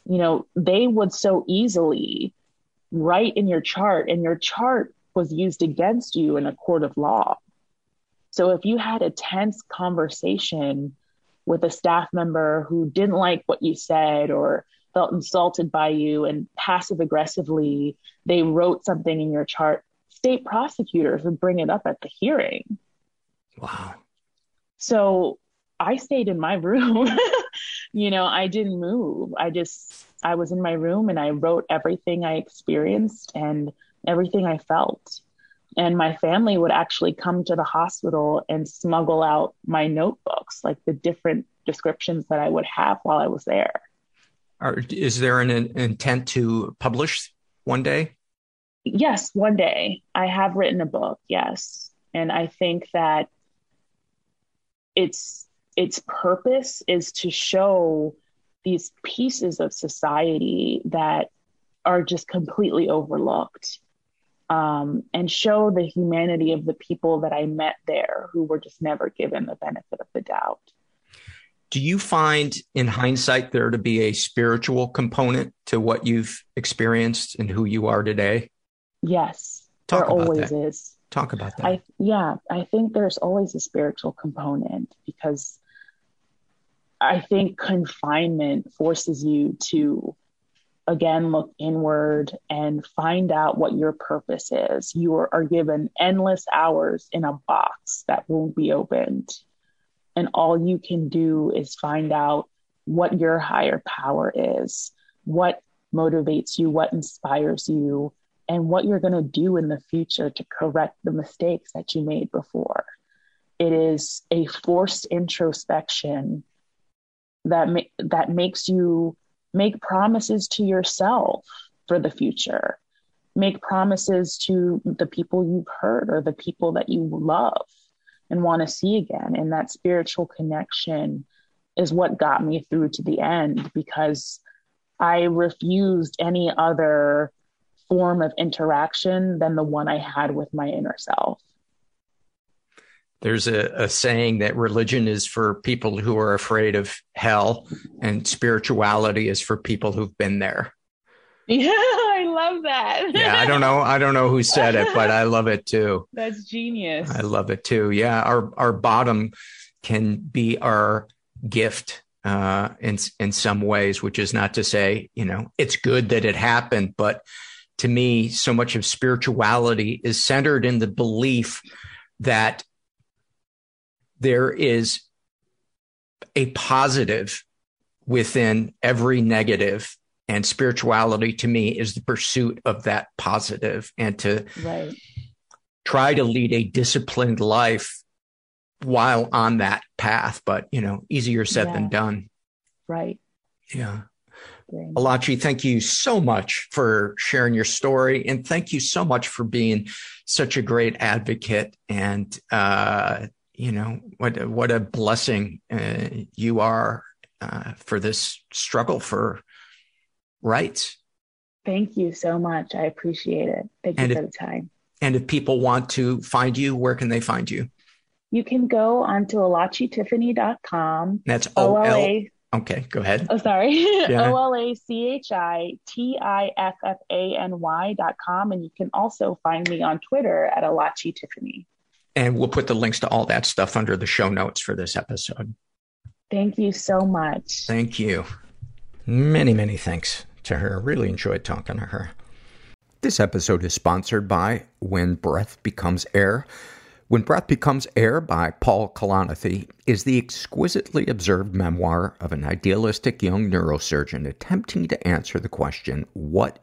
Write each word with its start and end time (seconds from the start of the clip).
you 0.05 0.17
know, 0.17 0.45
they 0.55 0.85
would 0.85 1.13
so 1.13 1.45
easily 1.47 2.33
write 2.93 3.33
in 3.35 3.47
your 3.47 3.61
chart, 3.61 4.09
and 4.09 4.23
your 4.23 4.37
chart 4.37 4.93
was 5.13 5.33
used 5.33 5.61
against 5.61 6.15
you 6.15 6.37
in 6.37 6.45
a 6.45 6.55
court 6.55 6.83
of 6.83 6.95
law. 6.95 7.37
So 8.31 8.51
if 8.51 8.65
you 8.65 8.77
had 8.77 9.01
a 9.01 9.09
tense 9.09 9.61
conversation 9.67 10.95
with 11.45 11.63
a 11.63 11.69
staff 11.69 12.07
member 12.13 12.65
who 12.69 12.89
didn't 12.89 13.15
like 13.15 13.43
what 13.45 13.61
you 13.61 13.75
said 13.75 14.31
or 14.31 14.65
felt 14.93 15.11
insulted 15.11 15.71
by 15.71 15.89
you 15.89 16.25
and 16.25 16.47
passive 16.57 16.99
aggressively 16.99 17.97
they 18.25 18.43
wrote 18.43 18.85
something 18.85 19.19
in 19.19 19.31
your 19.31 19.43
chart 19.43 19.83
state 20.09 20.45
prosecutors 20.45 21.23
would 21.23 21.39
bring 21.39 21.59
it 21.59 21.69
up 21.69 21.81
at 21.85 21.99
the 22.01 22.09
hearing. 22.19 22.77
Wow. 23.57 23.95
So 24.77 25.39
i 25.79 25.97
stayed 25.97 26.27
in 26.27 26.39
my 26.39 26.53
room. 26.53 27.09
You 27.95 28.09
know 28.09 28.25
i 28.25 28.47
didn't 28.47 28.79
move. 28.79 29.35
I 29.37 29.51
just 29.51 29.93
i 30.23 30.35
was 30.35 30.51
in 30.51 30.61
my 30.61 30.73
room 30.73 31.09
and 31.09 31.19
i 31.19 31.29
wrote 31.29 31.65
everything 31.69 32.25
i 32.25 32.35
experienced 32.35 33.31
and 33.35 33.71
everything 34.07 34.45
i 34.45 34.57
felt 34.57 35.21
and 35.77 35.97
my 35.97 36.15
family 36.17 36.57
would 36.57 36.71
actually 36.71 37.13
come 37.13 37.43
to 37.45 37.55
the 37.55 37.63
hospital 37.63 38.43
and 38.49 38.67
smuggle 38.67 39.23
out 39.23 39.55
my 39.65 39.87
notebooks, 39.87 40.63
like 40.63 40.77
the 40.85 40.93
different 40.93 41.45
descriptions 41.65 42.25
that 42.27 42.39
I 42.39 42.49
would 42.49 42.65
have 42.65 42.99
while 43.03 43.17
I 43.17 43.27
was 43.27 43.45
there. 43.45 43.81
Are, 44.59 44.77
is 44.89 45.19
there 45.19 45.41
an, 45.41 45.49
an 45.49 45.77
intent 45.77 46.27
to 46.29 46.75
publish 46.79 47.33
one 47.63 47.83
day? 47.83 48.15
Yes, 48.83 49.31
one 49.33 49.55
day. 49.55 50.03
I 50.13 50.27
have 50.27 50.55
written 50.55 50.81
a 50.81 50.85
book, 50.85 51.19
yes. 51.27 51.91
And 52.13 52.31
I 52.31 52.47
think 52.47 52.87
that 52.93 53.29
its 54.95 55.47
its 55.75 56.03
purpose 56.05 56.83
is 56.87 57.11
to 57.13 57.31
show 57.31 58.15
these 58.63 58.91
pieces 59.03 59.59
of 59.59 59.73
society 59.73 60.81
that 60.85 61.29
are 61.85 62.01
just 62.01 62.27
completely 62.27 62.89
overlooked 62.89 63.79
um, 64.49 65.03
and 65.13 65.29
show 65.29 65.71
the 65.71 65.83
humanity 65.83 66.51
of 66.53 66.65
the 66.65 66.73
people 66.73 67.21
that 67.21 67.33
I 67.33 67.45
met 67.45 67.75
there 67.87 68.29
who 68.31 68.43
were 68.43 68.59
just 68.59 68.81
never 68.81 69.09
given 69.09 69.45
the 69.45 69.55
benefit 69.55 69.99
of 69.99 70.07
the 70.13 70.21
doubt. 70.21 70.59
Do 71.71 71.81
you 71.81 71.97
find 71.97 72.55
in 72.75 72.87
hindsight 72.87 73.51
there 73.51 73.71
to 73.71 73.79
be 73.79 74.01
a 74.01 74.13
spiritual 74.13 74.89
component 74.89 75.55
to 75.67 75.79
what 75.79 76.05
you've 76.05 76.43
experienced 76.55 77.35
and 77.39 77.49
who 77.49 77.65
you 77.65 77.87
are 77.87 78.03
today? 78.03 78.51
Yes, 79.01 79.67
Talk 79.87 80.07
there 80.07 80.09
always 80.09 80.49
that. 80.51 80.67
is. 80.67 80.95
Talk 81.09 81.33
about 81.33 81.57
that. 81.57 81.65
I, 81.65 81.81
yeah, 81.97 82.35
I 82.49 82.65
think 82.69 82.93
there's 82.93 83.17
always 83.17 83.55
a 83.55 83.59
spiritual 83.59 84.11
component 84.11 84.93
because 85.05 85.59
I 87.03 87.19
think 87.19 87.57
confinement 87.57 88.73
forces 88.75 89.25
you 89.25 89.57
to 89.65 90.15
again 90.87 91.33
look 91.33 91.51
inward 91.59 92.31
and 92.49 92.85
find 92.95 93.29
out 93.29 93.57
what 93.57 93.73
your 93.73 93.91
purpose 93.91 94.53
is. 94.53 94.95
You 94.95 95.15
are, 95.15 95.33
are 95.33 95.43
given 95.43 95.89
endless 95.99 96.45
hours 96.51 97.09
in 97.11 97.25
a 97.25 97.39
box 97.45 98.05
that 98.07 98.23
won't 98.29 98.55
be 98.55 98.71
opened. 98.71 99.29
And 100.15 100.29
all 100.33 100.65
you 100.65 100.79
can 100.79 101.09
do 101.09 101.51
is 101.53 101.75
find 101.75 102.13
out 102.13 102.47
what 102.85 103.19
your 103.19 103.37
higher 103.37 103.83
power 103.85 104.31
is, 104.33 104.93
what 105.25 105.61
motivates 105.93 106.57
you, 106.57 106.69
what 106.69 106.93
inspires 106.93 107.67
you, 107.67 108.13
and 108.47 108.69
what 108.69 108.85
you're 108.85 109.01
going 109.01 109.11
to 109.11 109.21
do 109.21 109.57
in 109.57 109.67
the 109.67 109.81
future 109.89 110.29
to 110.29 110.45
correct 110.49 110.95
the 111.03 111.11
mistakes 111.11 111.71
that 111.73 111.95
you 111.95 112.01
made 112.01 112.31
before. 112.31 112.85
It 113.59 113.73
is 113.73 114.21
a 114.31 114.45
forced 114.45 115.05
introspection 115.07 116.45
that 117.45 117.69
ma- 117.69 117.81
that 117.99 118.29
makes 118.29 118.67
you 118.67 119.15
make 119.53 119.79
promises 119.81 120.47
to 120.47 120.63
yourself 120.63 121.45
for 121.87 121.99
the 121.99 122.11
future. 122.11 122.77
Make 123.35 123.61
promises 123.61 124.37
to 124.45 124.81
the 124.85 125.05
people 125.05 125.43
you've 125.43 125.67
hurt 125.81 126.09
or 126.09 126.21
the 126.21 126.33
people 126.33 126.73
that 126.73 126.89
you 126.89 127.07
love 127.11 127.65
and 128.29 128.43
want 128.43 128.61
to 128.61 128.67
see 128.67 128.97
again. 128.97 129.35
And 129.35 129.51
that 129.51 129.71
spiritual 129.71 130.27
connection 130.27 131.25
is 131.75 131.93
what 131.93 132.19
got 132.19 132.43
me 132.43 132.65
through 132.69 132.89
to 132.89 133.03
the 133.03 133.19
end 133.19 133.71
because 133.73 134.39
I 134.99 135.23
refused 135.23 136.15
any 136.19 136.51
other 136.55 137.31
form 137.89 138.21
of 138.21 138.33
interaction 138.37 139.39
than 139.39 139.55
the 139.55 139.63
one 139.63 139.87
I 139.87 139.97
had 139.97 140.31
with 140.31 140.53
my 140.53 140.67
inner 140.67 140.95
self. 140.97 141.41
There's 143.23 143.47
a, 143.47 143.83
a, 143.83 143.89
saying 143.89 144.39
that 144.39 144.57
religion 144.57 145.07
is 145.07 145.25
for 145.25 145.55
people 145.55 145.97
who 145.97 146.17
are 146.17 146.33
afraid 146.33 146.75
of 146.75 146.93
hell, 147.15 147.65
and 148.01 148.27
spirituality 148.27 149.29
is 149.29 149.41
for 149.41 149.55
people 149.55 149.93
who've 149.93 150.15
been 150.17 150.39
there. 150.39 150.73
Yeah, 151.47 151.69
I 151.71 152.25
love 152.27 152.63
that. 152.63 153.13
yeah, 153.13 153.39
I 153.39 153.45
don't 153.45 153.61
know. 153.61 153.79
I 153.79 153.97
don't 153.97 154.13
know 154.13 154.27
who 154.27 154.43
said 154.43 154.75
it, 154.75 154.89
but 154.93 155.09
I 155.09 155.23
love 155.23 155.47
it 155.47 155.65
too. 155.65 156.05
That's 156.13 156.43
genius. 156.43 157.09
I 157.09 157.21
love 157.21 157.49
it 157.49 157.63
too. 157.63 157.91
Yeah, 157.91 158.21
our 158.21 158.53
our 158.57 158.73
bottom 158.73 159.31
can 159.83 160.17
be 160.17 160.57
our 160.57 161.07
gift 161.47 162.03
uh, 162.25 162.69
in 162.81 162.97
in 163.21 163.31
some 163.31 163.61
ways, 163.61 164.03
which 164.03 164.19
is 164.19 164.33
not 164.33 164.55
to 164.55 164.65
say 164.65 165.09
you 165.15 165.23
know 165.23 165.49
it's 165.57 165.77
good 165.77 166.09
that 166.09 166.25
it 166.25 166.35
happened, 166.35 166.95
but 166.97 167.21
to 167.77 167.87
me, 167.87 168.27
so 168.27 168.53
much 168.53 168.75
of 168.75 168.85
spirituality 168.85 170.01
is 170.03 170.21
centered 170.21 170.65
in 170.65 170.79
the 170.79 170.87
belief 170.87 171.61
that 172.19 172.63
there 174.19 174.51
is 174.51 175.01
a 176.35 176.47
positive 176.51 177.43
within 178.05 178.73
every 178.81 179.21
negative 179.21 179.95
and 180.27 180.45
spirituality 180.45 181.33
to 181.33 181.47
me 181.47 181.69
is 181.69 181.93
the 181.93 182.01
pursuit 182.01 182.59
of 182.65 182.83
that 182.83 183.07
positive. 183.17 183.91
And 183.97 184.17
to 184.19 184.45
right. 184.63 184.93
try 185.85 186.13
to 186.13 186.23
lead 186.23 186.53
a 186.53 186.63
disciplined 186.63 187.39
life 187.39 188.03
while 188.83 189.29
on 189.31 189.59
that 189.59 189.81
path 189.97 190.41
but 190.45 190.67
you 190.69 190.81
know 190.81 191.05
easier 191.09 191.45
said 191.45 191.67
yeah. 191.67 191.73
than 191.73 191.89
done. 191.89 192.29
Right. 192.87 193.19
Yeah. 193.73 194.01
Olachi, 194.71 195.39
thank 195.39 195.63
you 195.63 195.79
so 195.79 196.19
much 196.19 196.67
for 196.71 197.13
sharing 197.17 197.53
your 197.53 197.65
story 197.65 198.27
and 198.27 198.45
thank 198.47 198.73
you 198.73 198.79
so 198.79 199.05
much 199.05 199.27
for 199.27 199.43
being 199.43 199.87
such 200.25 200.57
a 200.57 200.63
great 200.63 200.95
advocate 200.99 201.77
and 201.89 202.39
uh, 202.51 203.27
you 203.55 203.71
know 203.71 203.99
what 204.17 204.45
what 204.47 204.71
a 204.71 204.79
blessing 204.79 205.61
uh, 205.71 206.09
you 206.35 206.59
are 206.59 207.03
uh, 207.41 207.73
for 207.77 207.99
this 207.99 208.43
struggle 208.51 208.99
for 208.99 209.41
rights. 210.41 210.97
Thank 211.65 211.95
you 211.95 212.11
so 212.11 212.39
much. 212.39 212.75
I 212.75 212.85
appreciate 212.85 213.49
it. 213.49 213.69
Thank 213.83 213.99
you 213.99 214.03
and 214.03 214.13
for 214.13 214.19
if, 214.19 214.31
the 214.31 214.37
time. 214.37 214.69
And 215.01 215.15
if 215.15 215.27
people 215.27 215.59
want 215.59 215.89
to 215.91 216.21
find 216.21 216.57
you, 216.57 216.75
where 216.75 216.95
can 216.95 217.09
they 217.09 217.19
find 217.19 217.49
you? 217.49 217.69
You 218.31 218.43
can 218.43 218.67
go 218.67 219.03
onto 219.03 219.37
olachitiffany.com. 219.37 221.21
That's 221.25 221.47
O 221.55 221.77
L. 221.77 222.23
Okay, 222.53 222.85
go 222.89 222.99
ahead. 222.99 223.27
Oh, 223.29 223.37
sorry. 223.37 223.83
O 224.09 224.11
L 224.11 224.55
A 224.55 224.75
C 224.75 225.09
H 225.09 225.31
I 225.31 225.73
T 225.87 226.17
I 226.21 226.51
F 226.57 226.75
F 226.85 226.97
A 227.11 227.35
N 227.35 227.59
Y 227.59 227.95
dot 227.97 228.15
com. 228.23 228.51
And 228.51 228.63
you 228.63 228.71
can 228.75 228.89
also 228.93 229.39
find 229.43 229.67
me 229.69 229.81
on 229.81 229.99
Twitter 229.99 230.45
at 230.45 230.63
Olachi 230.63 231.15
Tiffany. 231.15 231.67
And 232.15 232.37
we'll 232.37 232.47
put 232.47 232.67
the 232.67 232.75
links 232.75 232.99
to 233.01 233.07
all 233.09 233.25
that 233.25 233.45
stuff 233.45 233.75
under 233.75 233.97
the 233.97 234.05
show 234.05 234.29
notes 234.29 234.61
for 234.61 234.75
this 234.75 234.95
episode. 234.95 235.55
Thank 236.29 236.57
you 236.57 236.71
so 236.71 237.01
much. 237.01 237.65
Thank 237.67 237.99
you. 237.99 238.25
Many, 239.05 239.53
many 239.53 239.77
thanks 239.77 240.25
to 240.43 240.57
her. 240.57 240.79
Really 240.79 241.09
enjoyed 241.09 241.43
talking 241.43 241.77
to 241.77 241.85
her. 241.85 242.11
This 243.01 243.19
episode 243.19 243.63
is 243.65 243.73
sponsored 243.73 244.27
by 244.27 244.63
When 244.79 245.15
Breath 245.15 245.61
Becomes 245.61 246.05
Air. 246.13 246.47
When 247.09 247.21
Breath 247.21 247.47
Becomes 247.47 247.85
Air 247.95 248.21
by 248.21 248.51
Paul 248.51 248.89
Kalanithi 248.89 249.67
is 249.85 250.05
the 250.05 250.17
exquisitely 250.17 251.05
observed 251.07 251.53
memoir 251.53 252.15
of 252.21 252.31
an 252.31 252.45
idealistic 252.45 253.21
young 253.21 253.51
neurosurgeon 253.51 254.25
attempting 254.25 254.87
to 254.87 255.07
answer 255.07 255.39
the 255.39 255.49
question, 255.49 256.05
what 256.13 256.62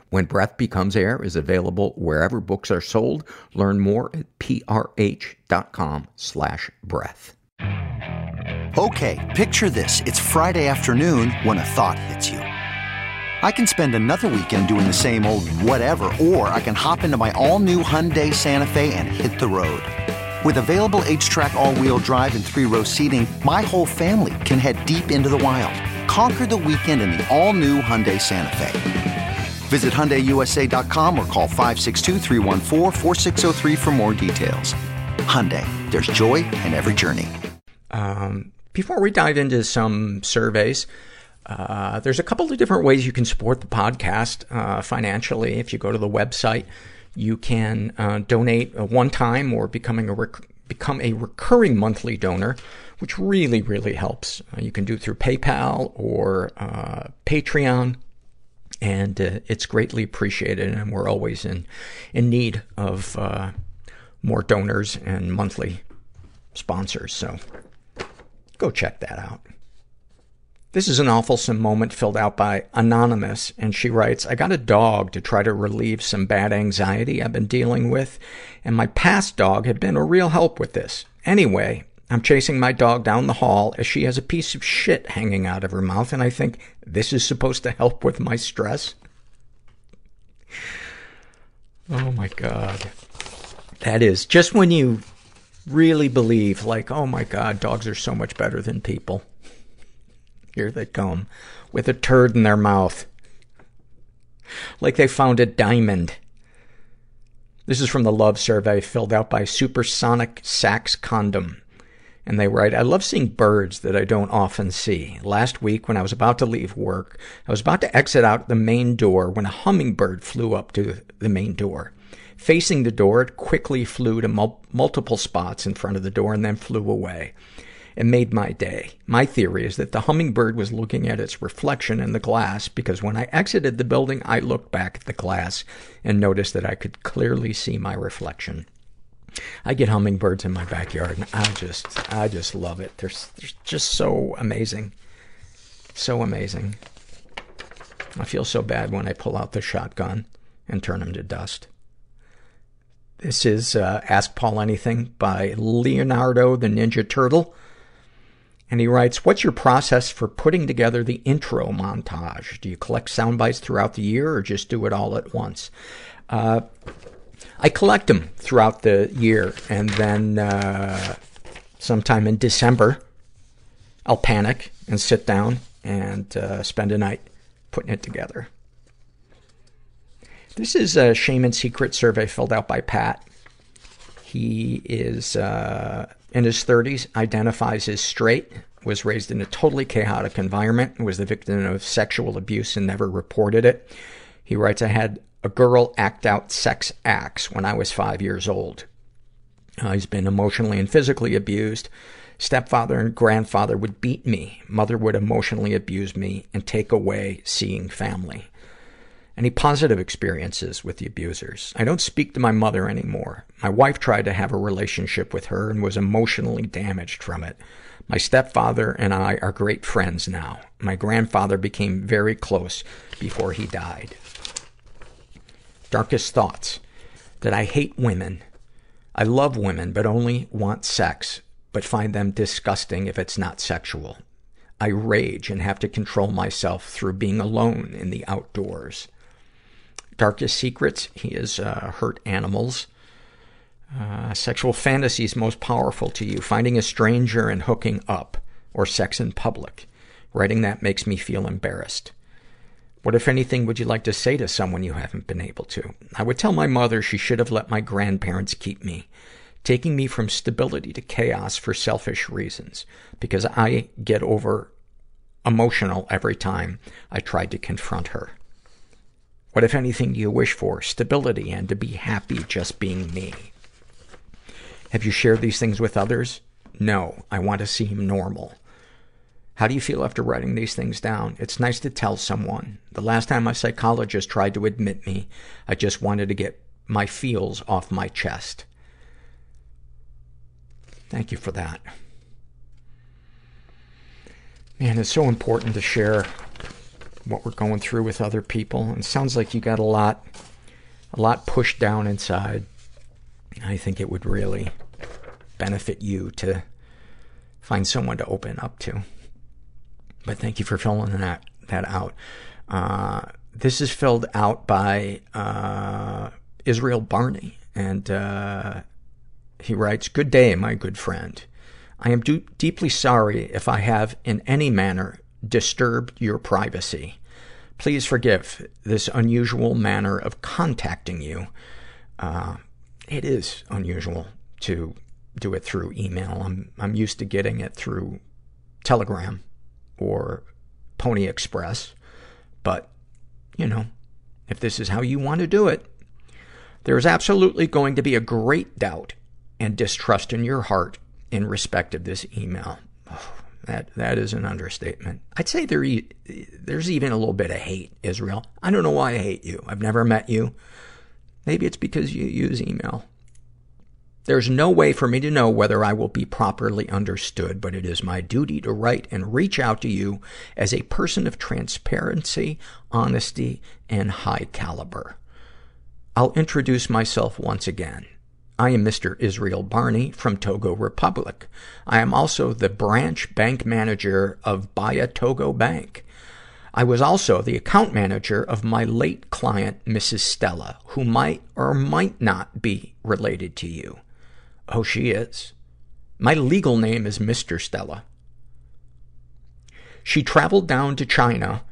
When 0.11 0.25
Breath 0.25 0.57
Becomes 0.57 0.97
Air 0.97 1.23
is 1.23 1.37
available 1.37 1.93
wherever 1.95 2.41
books 2.41 2.69
are 2.69 2.81
sold. 2.81 3.23
Learn 3.53 3.79
more 3.79 4.11
at 4.13 4.25
prh.com 4.39 6.07
slash 6.17 6.69
breath. 6.83 7.37
Okay, 8.77 9.33
picture 9.37 9.69
this. 9.69 10.01
It's 10.01 10.19
Friday 10.19 10.67
afternoon 10.67 11.31
when 11.43 11.57
a 11.57 11.63
thought 11.63 11.97
hits 11.97 12.29
you. 12.29 12.39
I 12.39 13.53
can 13.53 13.65
spend 13.65 13.95
another 13.95 14.27
weekend 14.27 14.67
doing 14.67 14.85
the 14.85 14.91
same 14.91 15.25
old 15.25 15.47
whatever, 15.61 16.13
or 16.21 16.49
I 16.49 16.59
can 16.59 16.75
hop 16.75 17.05
into 17.05 17.15
my 17.15 17.31
all-new 17.31 17.81
Hyundai 17.81 18.33
Santa 18.33 18.67
Fe 18.67 18.93
and 18.93 19.07
hit 19.07 19.39
the 19.39 19.47
road. 19.47 19.81
With 20.43 20.57
available 20.57 21.01
HTRAC 21.01 21.53
all-wheel 21.53 21.99
drive 21.99 22.35
and 22.35 22.43
three-row 22.43 22.83
seating, 22.83 23.25
my 23.45 23.61
whole 23.61 23.85
family 23.85 24.33
can 24.43 24.59
head 24.59 24.85
deep 24.85 25.09
into 25.09 25.29
the 25.29 25.37
wild. 25.37 25.73
Conquer 26.09 26.45
the 26.45 26.57
weekend 26.57 27.01
in 27.01 27.11
the 27.11 27.25
all-new 27.33 27.79
Hyundai 27.79 28.19
Santa 28.19 28.57
Fe. 28.57 29.10
Visit 29.71 29.93
HyundaiUSA.com 29.93 31.17
or 31.17 31.25
call 31.27 31.47
562 31.47 32.19
for 33.77 33.91
more 33.91 34.13
details. 34.13 34.73
Hyundai, 35.19 35.65
there's 35.91 36.07
joy 36.07 36.43
in 36.65 36.73
every 36.73 36.93
journey. 36.93 37.25
Um, 37.89 38.51
before 38.73 38.99
we 38.99 39.11
dive 39.11 39.37
into 39.37 39.63
some 39.63 40.23
surveys, 40.23 40.87
uh, 41.45 42.01
there's 42.01 42.19
a 42.19 42.23
couple 42.23 42.51
of 42.51 42.57
different 42.57 42.83
ways 42.83 43.05
you 43.05 43.13
can 43.13 43.23
support 43.23 43.61
the 43.61 43.67
podcast 43.67 44.43
uh, 44.51 44.81
financially. 44.81 45.53
If 45.53 45.71
you 45.71 45.79
go 45.79 45.93
to 45.93 45.97
the 45.97 46.09
website, 46.09 46.65
you 47.15 47.37
can 47.37 47.93
uh, 47.97 48.19
donate 48.27 48.75
one 48.75 49.09
time 49.09 49.53
or 49.53 49.69
becoming 49.69 50.09
a 50.09 50.13
rec- 50.13 50.49
become 50.67 50.99
a 50.99 51.13
recurring 51.13 51.77
monthly 51.77 52.17
donor, 52.17 52.57
which 52.99 53.17
really, 53.17 53.61
really 53.61 53.93
helps. 53.93 54.41
Uh, 54.51 54.59
you 54.59 54.73
can 54.73 54.83
do 54.83 54.97
through 54.97 55.15
PayPal 55.15 55.93
or 55.95 56.51
uh, 56.57 57.07
Patreon 57.25 57.95
and 58.81 59.19
uh, 59.21 59.39
it's 59.47 59.65
greatly 59.65 60.03
appreciated. 60.03 60.73
And 60.73 60.91
we're 60.91 61.09
always 61.09 61.45
in 61.45 61.65
in 62.13 62.29
need 62.29 62.63
of 62.77 63.17
uh, 63.17 63.51
more 64.23 64.41
donors 64.41 64.97
and 64.97 65.33
monthly 65.33 65.81
sponsors. 66.53 67.13
So 67.13 67.37
go 68.57 68.71
check 68.71 68.99
that 68.99 69.19
out. 69.19 69.41
This 70.73 70.87
is 70.87 70.99
an 70.99 71.09
awful 71.09 71.37
moment 71.53 71.91
filled 71.91 72.15
out 72.15 72.37
by 72.37 72.63
Anonymous, 72.73 73.51
and 73.57 73.75
she 73.75 73.89
writes, 73.89 74.25
I 74.25 74.35
got 74.35 74.53
a 74.53 74.57
dog 74.57 75.11
to 75.11 75.19
try 75.19 75.43
to 75.43 75.51
relieve 75.51 76.01
some 76.01 76.25
bad 76.25 76.53
anxiety 76.53 77.21
I've 77.21 77.33
been 77.33 77.45
dealing 77.45 77.89
with, 77.89 78.17
and 78.63 78.73
my 78.73 78.87
past 78.87 79.35
dog 79.35 79.65
had 79.65 79.81
been 79.81 79.97
a 79.97 80.05
real 80.05 80.29
help 80.29 80.61
with 80.61 80.71
this. 80.71 81.03
Anyway, 81.25 81.83
I'm 82.11 82.21
chasing 82.21 82.59
my 82.59 82.73
dog 82.73 83.05
down 83.05 83.27
the 83.27 83.33
hall 83.33 83.73
as 83.77 83.87
she 83.87 84.03
has 84.03 84.17
a 84.17 84.21
piece 84.21 84.53
of 84.53 84.65
shit 84.65 85.11
hanging 85.11 85.47
out 85.47 85.63
of 85.63 85.71
her 85.71 85.81
mouth, 85.81 86.11
and 86.11 86.21
I 86.21 86.29
think 86.29 86.59
this 86.85 87.13
is 87.13 87.25
supposed 87.25 87.63
to 87.63 87.71
help 87.71 88.03
with 88.03 88.19
my 88.19 88.35
stress. 88.35 88.95
Oh 91.89 92.11
my 92.11 92.27
god. 92.27 92.91
That 93.79 94.01
is, 94.01 94.25
just 94.25 94.53
when 94.53 94.71
you 94.71 94.99
really 95.65 96.09
believe, 96.09 96.65
like, 96.65 96.91
oh 96.91 97.07
my 97.07 97.23
god, 97.23 97.61
dogs 97.61 97.87
are 97.87 97.95
so 97.95 98.13
much 98.13 98.35
better 98.35 98.61
than 98.61 98.81
people. 98.81 99.23
Here 100.53 100.69
they 100.69 100.87
come, 100.87 101.27
with 101.71 101.87
a 101.87 101.93
turd 101.93 102.35
in 102.35 102.43
their 102.43 102.57
mouth. 102.57 103.05
Like 104.81 104.97
they 104.97 105.07
found 105.07 105.39
a 105.39 105.45
diamond. 105.45 106.17
This 107.67 107.79
is 107.79 107.89
from 107.89 108.03
the 108.03 108.11
love 108.11 108.37
survey 108.37 108.81
filled 108.81 109.13
out 109.13 109.29
by 109.29 109.45
Supersonic 109.45 110.41
Sax 110.43 110.97
Condom. 110.97 111.61
And 112.25 112.39
they 112.39 112.47
write, 112.47 112.73
I 112.73 112.81
love 112.81 113.03
seeing 113.03 113.27
birds 113.27 113.79
that 113.79 113.95
I 113.95 114.05
don't 114.05 114.29
often 114.29 114.71
see. 114.71 115.19
Last 115.23 115.61
week, 115.61 115.87
when 115.87 115.97
I 115.97 116.01
was 116.01 116.11
about 116.11 116.37
to 116.39 116.45
leave 116.45 116.77
work, 116.77 117.19
I 117.47 117.51
was 117.51 117.61
about 117.61 117.81
to 117.81 117.97
exit 117.97 118.23
out 118.23 118.47
the 118.47 118.55
main 118.55 118.95
door 118.95 119.29
when 119.29 119.45
a 119.45 119.49
hummingbird 119.49 120.23
flew 120.23 120.53
up 120.53 120.71
to 120.73 121.01
the 121.19 121.29
main 121.29 121.53
door. 121.53 121.93
Facing 122.37 122.83
the 122.83 122.91
door, 122.91 123.21
it 123.21 123.37
quickly 123.37 123.85
flew 123.85 124.21
to 124.21 124.27
mul- 124.27 124.61
multiple 124.71 125.17
spots 125.17 125.65
in 125.65 125.73
front 125.73 125.97
of 125.97 126.03
the 126.03 126.11
door 126.11 126.33
and 126.33 126.45
then 126.45 126.55
flew 126.55 126.89
away. 126.89 127.33
It 127.95 128.05
made 128.05 128.33
my 128.33 128.51
day. 128.51 128.91
My 129.05 129.25
theory 129.25 129.65
is 129.65 129.75
that 129.75 129.91
the 129.91 130.01
hummingbird 130.01 130.55
was 130.55 130.71
looking 130.71 131.07
at 131.07 131.19
its 131.19 131.41
reflection 131.41 131.99
in 131.99 132.13
the 132.13 132.19
glass 132.19 132.67
because 132.67 133.03
when 133.03 133.17
I 133.17 133.27
exited 133.31 133.77
the 133.77 133.83
building, 133.83 134.21
I 134.25 134.39
looked 134.39 134.71
back 134.71 134.97
at 134.97 135.05
the 135.05 135.13
glass 135.13 135.65
and 136.03 136.19
noticed 136.19 136.53
that 136.53 136.65
I 136.65 136.75
could 136.75 137.03
clearly 137.03 137.53
see 137.53 137.77
my 137.77 137.93
reflection. 137.93 138.65
I 139.65 139.73
get 139.73 139.89
hummingbirds 139.89 140.45
in 140.45 140.51
my 140.51 140.65
backyard 140.65 141.17
and 141.17 141.27
I 141.33 141.45
just, 141.53 142.13
I 142.13 142.27
just 142.27 142.55
love 142.55 142.79
it. 142.79 142.97
They're, 142.97 143.09
they're 143.37 143.49
just 143.63 143.91
so 143.91 144.35
amazing. 144.37 144.93
So 145.93 146.21
amazing. 146.21 146.75
I 148.19 148.25
feel 148.25 148.43
so 148.43 148.61
bad 148.61 148.91
when 148.91 149.07
I 149.07 149.13
pull 149.13 149.37
out 149.37 149.53
the 149.53 149.61
shotgun 149.61 150.25
and 150.67 150.83
turn 150.83 150.99
them 150.99 151.13
to 151.13 151.23
dust. 151.23 151.67
This 153.19 153.45
is 153.45 153.75
uh, 153.75 154.01
Ask 154.09 154.35
Paul 154.35 154.59
Anything 154.59 155.13
by 155.19 155.53
Leonardo 155.57 156.55
the 156.55 156.67
Ninja 156.67 157.07
Turtle. 157.07 157.53
And 158.69 158.79
he 158.79 158.87
writes, 158.87 159.23
what's 159.23 159.43
your 159.43 159.51
process 159.51 160.09
for 160.09 160.27
putting 160.27 160.65
together 160.65 161.03
the 161.03 161.21
intro 161.25 161.67
montage? 161.67 162.59
Do 162.61 162.69
you 162.69 162.77
collect 162.77 163.09
sound 163.09 163.37
bites 163.37 163.59
throughout 163.59 163.93
the 163.93 164.01
year 164.01 164.33
or 164.33 164.41
just 164.41 164.69
do 164.69 164.85
it 164.85 164.93
all 164.93 165.17
at 165.17 165.33
once? 165.33 165.71
Uh, 166.29 166.61
I 167.61 167.69
collect 167.69 168.07
them 168.07 168.29
throughout 168.37 168.81
the 168.81 169.09
year 169.13 169.53
and 169.69 169.89
then, 169.91 170.39
uh, 170.39 171.15
sometime 171.77 172.27
in 172.27 172.37
December, 172.37 172.99
I'll 174.05 174.17
panic 174.17 174.71
and 174.87 174.99
sit 174.99 175.27
down 175.27 175.59
and, 175.83 176.35
uh, 176.35 176.63
spend 176.63 176.91
a 176.91 176.97
night 176.97 177.21
putting 177.69 177.93
it 177.93 178.01
together. 178.01 178.47
This 180.55 180.75
is 180.75 180.97
a 180.97 181.13
shame 181.13 181.45
and 181.45 181.55
secret 181.55 181.93
survey 181.93 182.25
filled 182.25 182.51
out 182.51 182.67
by 182.67 182.81
Pat. 182.81 183.23
He 184.23 184.81
is, 184.85 185.35
uh, 185.35 186.11
in 186.31 186.45
his 186.45 186.63
30s, 186.63 187.07
identifies 187.15 187.87
as 187.87 188.01
straight, 188.01 188.51
was 188.83 189.05
raised 189.05 189.29
in 189.29 189.39
a 189.39 189.45
totally 189.45 189.85
chaotic 189.85 190.39
environment, 190.39 190.99
was 190.99 191.19
the 191.19 191.25
victim 191.25 191.63
of 191.65 191.83
sexual 191.83 192.37
abuse 192.37 192.75
and 192.75 192.87
never 192.87 193.09
reported 193.09 193.65
it. 193.65 193.87
He 194.43 194.55
writes, 194.55 194.81
I 194.81 194.87
had 194.87 195.19
a 195.43 195.49
girl 195.49 195.93
act 195.97 196.25
out 196.25 196.51
sex 196.51 196.93
acts 197.03 197.51
when 197.51 197.65
I 197.65 197.73
was 197.73 197.91
five 197.91 198.21
years 198.21 198.47
old. 198.47 198.85
Uh, 199.81 199.93
he's 199.93 200.05
been 200.05 200.27
emotionally 200.27 200.79
and 200.79 200.89
physically 200.89 201.35
abused. 201.35 201.89
Stepfather 202.37 202.99
and 202.99 203.15
grandfather 203.15 203.77
would 203.77 204.01
beat 204.01 204.25
me. 204.25 204.61
Mother 204.67 204.97
would 204.97 205.15
emotionally 205.15 205.73
abuse 205.73 206.15
me 206.15 206.45
and 206.53 206.65
take 206.65 206.91
away 206.91 207.41
seeing 207.43 207.89
family. 207.89 208.45
Any 209.37 209.49
positive 209.49 209.97
experiences 209.97 210.83
with 210.83 210.97
the 210.97 211.07
abusers? 211.07 211.73
I 211.75 211.83
don't 211.83 212.01
speak 212.01 212.33
to 212.33 212.39
my 212.39 212.51
mother 212.51 212.89
anymore. 212.89 213.45
My 213.63 213.69
wife 213.69 213.97
tried 213.97 214.25
to 214.25 214.33
have 214.33 214.51
a 214.51 214.57
relationship 214.57 215.33
with 215.33 215.45
her 215.45 215.69
and 215.69 215.81
was 215.81 215.97
emotionally 215.97 216.63
damaged 216.63 217.23
from 217.23 217.43
it. 217.43 217.57
My 218.07 218.17
stepfather 218.17 218.91
and 218.91 219.13
I 219.13 219.39
are 219.41 219.51
great 219.51 219.85
friends 219.85 220.27
now. 220.27 220.59
My 220.79 220.95
grandfather 220.95 221.57
became 221.57 222.01
very 222.01 222.35
close 222.35 222.83
before 223.19 223.53
he 223.53 223.67
died. 223.67 224.15
Darkest 225.91 226.33
thoughts. 226.33 226.79
That 227.41 227.53
I 227.53 227.65
hate 227.65 227.97
women. 227.97 228.43
I 229.13 229.23
love 229.23 229.57
women, 229.57 229.91
but 229.91 230.05
only 230.05 230.47
want 230.49 230.85
sex, 230.85 231.41
but 231.73 231.83
find 231.83 232.15
them 232.15 232.31
disgusting 232.31 233.07
if 233.07 233.19
it's 233.19 233.37
not 233.37 233.59
sexual. 233.59 234.17
I 234.79 234.87
rage 234.87 235.49
and 235.49 235.61
have 235.61 235.79
to 235.79 235.89
control 235.89 236.31
myself 236.31 236.89
through 236.89 237.13
being 237.13 237.41
alone 237.41 237.93
in 237.93 238.09
the 238.09 238.25
outdoors. 238.27 239.09
Darkest 240.17 240.55
secrets. 240.55 241.09
He 241.13 241.35
has 241.35 241.59
uh, 241.59 241.91
hurt 241.95 242.21
animals. 242.25 242.87
Uh, 243.93 244.33
sexual 244.33 244.71
fantasies 244.71 245.35
most 245.35 245.59
powerful 245.59 246.09
to 246.11 246.25
you. 246.25 246.39
Finding 246.39 246.77
a 246.77 246.81
stranger 246.81 247.49
and 247.49 247.63
hooking 247.63 248.01
up. 248.07 248.37
Or 248.73 248.85
sex 248.85 249.19
in 249.19 249.33
public. 249.33 249.89
Writing 250.33 250.61
that 250.61 250.81
makes 250.81 251.05
me 251.05 251.17
feel 251.17 251.45
embarrassed. 251.45 252.13
What, 253.03 253.15
if 253.15 253.27
anything, 253.27 253.65
would 253.65 253.79
you 253.79 253.85
like 253.85 254.03
to 254.03 254.13
say 254.13 254.37
to 254.37 254.47
someone 254.47 254.83
you 254.83 254.93
haven't 254.93 255.25
been 255.27 255.41
able 255.41 255.65
to? 255.65 255.93
I 256.15 256.23
would 256.23 256.37
tell 256.37 256.53
my 256.53 256.67
mother 256.67 257.01
she 257.01 257.17
should 257.17 257.39
have 257.39 257.51
let 257.51 257.69
my 257.69 257.81
grandparents 257.81 258.53
keep 258.53 258.83
me, 258.83 259.07
taking 259.63 259.95
me 259.95 260.05
from 260.05 260.29
stability 260.29 260.93
to 260.93 261.01
chaos 261.01 261.57
for 261.57 261.73
selfish 261.73 262.29
reasons, 262.29 262.85
because 263.19 263.45
I 263.45 263.89
get 264.03 264.21
over 264.21 264.71
emotional 265.43 266.05
every 266.11 266.35
time 266.35 266.79
I 267.11 267.19
tried 267.19 267.49
to 267.51 267.57
confront 267.57 268.09
her. 268.09 268.31
What, 269.53 269.63
if 269.63 269.73
anything, 269.75 270.13
do 270.13 270.19
you 270.19 270.29
wish 270.29 270.53
for? 270.53 270.81
Stability 270.81 271.51
and 271.51 271.67
to 271.69 271.75
be 271.75 271.93
happy 271.93 272.39
just 272.47 272.79
being 272.79 273.11
me. 273.13 273.33
Have 274.91 275.03
you 275.03 275.11
shared 275.11 275.41
these 275.41 275.59
things 275.59 275.79
with 275.79 275.97
others? 275.97 276.41
No. 276.79 277.25
I 277.31 277.39
want 277.39 277.59
to 277.59 277.67
seem 277.67 278.05
normal. 278.05 278.53
How 279.61 279.67
do 279.67 279.75
you 279.75 279.79
feel 279.79 280.03
after 280.03 280.23
writing 280.23 280.55
these 280.55 280.73
things 280.73 280.99
down? 280.99 281.35
It's 281.37 281.59
nice 281.59 281.79
to 281.81 281.91
tell 281.91 282.17
someone. 282.17 282.79
The 282.93 282.99
last 282.99 283.29
time 283.29 283.43
my 283.43 283.53
psychologist 283.53 284.27
tried 284.27 284.55
to 284.55 284.65
admit 284.65 285.05
me, 285.05 285.27
I 285.67 285.75
just 285.75 286.01
wanted 286.01 286.29
to 286.29 286.33
get 286.33 286.59
my 286.87 287.05
feels 287.05 287.61
off 287.67 287.91
my 287.91 288.07
chest. 288.07 288.65
Thank 291.11 291.31
you 291.31 291.37
for 291.37 291.51
that. 291.51 291.79
Man, 294.79 294.97
it's 294.97 295.11
so 295.11 295.25
important 295.25 295.75
to 295.75 295.81
share 295.81 296.25
what 297.25 297.45
we're 297.45 297.51
going 297.51 297.77
through 297.77 298.01
with 298.01 298.19
other 298.19 298.41
people. 298.41 298.85
And 298.85 298.97
it 298.97 299.05
sounds 299.05 299.37
like 299.37 299.53
you 299.53 299.61
got 299.61 299.77
a 299.77 299.83
lot, 299.83 300.25
a 301.13 301.21
lot 301.21 301.45
pushed 301.45 301.77
down 301.77 302.07
inside. 302.07 302.65
I 303.63 303.77
think 303.77 304.01
it 304.01 304.09
would 304.09 304.25
really 304.25 304.71
benefit 305.59 306.01
you 306.01 306.31
to 306.37 306.63
find 307.61 307.85
someone 307.85 308.17
to 308.17 308.25
open 308.25 308.57
up 308.59 308.79
to. 308.79 309.03
But 310.25 310.37
thank 310.37 310.59
you 310.59 310.65
for 310.65 310.77
filling 310.77 311.17
that, 311.17 311.43
that 311.67 311.87
out. 311.87 312.13
Uh, 312.67 313.21
this 313.53 313.81
is 313.81 313.91
filled 313.91 314.25
out 314.33 314.67
by, 314.67 315.21
uh, 315.33 316.29
Israel 316.65 317.01
Barney. 317.01 317.57
And, 317.75 318.09
uh, 318.09 318.81
he 319.59 319.73
writes, 319.73 320.07
Good 320.07 320.31
day, 320.31 320.55
my 320.55 320.75
good 320.75 320.97
friend. 320.97 321.43
I 321.99 322.11
am 322.11 322.21
do- 322.21 322.43
deeply 322.57 322.89
sorry 322.89 323.45
if 323.53 323.67
I 323.67 323.79
have 323.79 324.17
in 324.23 324.41
any 324.47 324.69
manner 324.69 325.19
disturbed 325.47 326.19
your 326.19 326.37
privacy. 326.37 327.19
Please 327.77 328.05
forgive 328.05 328.67
this 328.83 329.09
unusual 329.13 329.75
manner 329.75 330.17
of 330.17 330.41
contacting 330.41 331.21
you. 331.21 331.47
Uh, 332.19 332.57
it 333.07 333.25
is 333.25 333.63
unusual 333.69 334.27
to 334.61 334.95
do 335.39 335.53
it 335.53 335.63
through 335.63 335.93
email. 335.93 336.41
I'm, 336.43 336.71
I'm 336.79 336.95
used 336.95 337.19
to 337.19 337.25
getting 337.25 337.59
it 337.59 337.75
through 337.75 338.19
Telegram 338.83 339.43
or 340.01 340.43
Pony 340.97 341.25
Express. 341.25 341.93
But, 342.63 342.89
you 343.57 343.67
know, 343.67 343.85
if 344.49 344.59
this 344.59 344.79
is 344.79 344.89
how 344.89 345.01
you 345.01 345.19
want 345.19 345.39
to 345.39 345.47
do 345.47 345.67
it, 345.67 345.85
there 346.83 346.97
is 346.97 347.05
absolutely 347.05 347.67
going 347.67 347.95
to 347.95 348.01
be 348.01 348.15
a 348.15 348.19
great 348.19 348.77
doubt 348.79 349.13
and 349.59 349.77
distrust 349.77 350.33
in 350.33 350.43
your 350.43 350.63
heart 350.63 350.97
in 351.29 351.45
respect 351.45 351.93
of 351.93 352.03
this 352.03 352.25
email. 352.35 352.79
Oh, 353.09 353.33
that, 353.65 353.93
that 353.95 354.17
is 354.17 354.33
an 354.33 354.43
understatement. 354.43 355.21
I'd 355.37 355.47
say 355.47 355.65
there, 355.65 355.85
there's 356.59 356.89
even 356.89 357.11
a 357.11 357.17
little 357.17 357.33
bit 357.33 357.51
of 357.51 357.57
hate, 357.57 357.93
Israel. 358.01 358.43
I 358.63 358.71
don't 358.71 358.83
know 358.83 358.89
why 358.89 359.11
I 359.11 359.19
hate 359.19 359.45
you. 359.45 359.63
I've 359.67 359.81
never 359.81 360.03
met 360.03 360.29
you. 360.29 360.55
Maybe 361.45 361.65
it's 361.65 361.77
because 361.77 362.15
you 362.15 362.25
use 362.25 362.61
email. 362.61 363.05
There's 364.25 364.49
no 364.49 364.69
way 364.69 364.93
for 364.93 365.07
me 365.07 365.19
to 365.19 365.31
know 365.31 365.49
whether 365.49 365.83
I 365.83 365.93
will 365.93 366.07
be 366.07 366.25
properly 366.25 366.87
understood, 366.89 367.59
but 367.59 367.73
it 367.73 367.87
is 367.87 368.03
my 368.03 368.21
duty 368.21 368.61
to 368.61 368.71
write 368.71 369.07
and 369.09 369.33
reach 369.33 369.57
out 369.57 369.81
to 369.81 369.89
you 369.89 370.21
as 370.55 370.73
a 370.73 370.83
person 370.83 371.25
of 371.25 371.39
transparency, 371.39 372.59
honesty, 372.91 373.61
and 373.89 374.11
high 374.11 374.47
caliber. 374.51 375.15
I'll 376.15 376.33
introduce 376.33 376.87
myself 376.87 377.39
once 377.39 377.67
again. 377.67 378.05
I 378.59 378.69
am 378.69 378.85
Mr. 378.85 379.19
Israel 379.19 379.63
Barney 379.63 380.11
from 380.11 380.37
Togo 380.37 380.73
Republic. 380.73 381.47
I 381.87 381.99
am 381.99 382.13
also 382.13 382.53
the 382.53 382.69
branch 382.69 383.33
bank 383.33 383.65
manager 383.65 384.37
of 384.43 384.75
Baya 384.75 385.07
Togo 385.07 385.51
Bank. 385.51 386.05
I 386.75 386.83
was 386.83 387.01
also 387.01 387.41
the 387.41 387.57
account 387.57 387.91
manager 387.91 388.43
of 388.43 388.63
my 388.63 388.83
late 388.83 389.31
client, 389.31 389.83
Mrs. 389.85 390.19
Stella, 390.19 390.77
who 390.89 391.03
might 391.03 391.41
or 391.55 391.73
might 391.73 392.21
not 392.21 392.61
be 392.61 392.93
related 393.03 393.55
to 393.57 393.67
you. 393.67 393.97
Oh, 394.71 394.83
she 394.83 395.11
is. 395.11 395.53
My 396.17 396.33
legal 396.33 396.77
name 396.77 397.05
is 397.05 397.19
Mr. 397.19 397.59
Stella. 397.59 398.05
She 400.03 400.23
traveled 400.23 400.67
down 400.67 400.95
to 400.95 401.05
China 401.05 401.63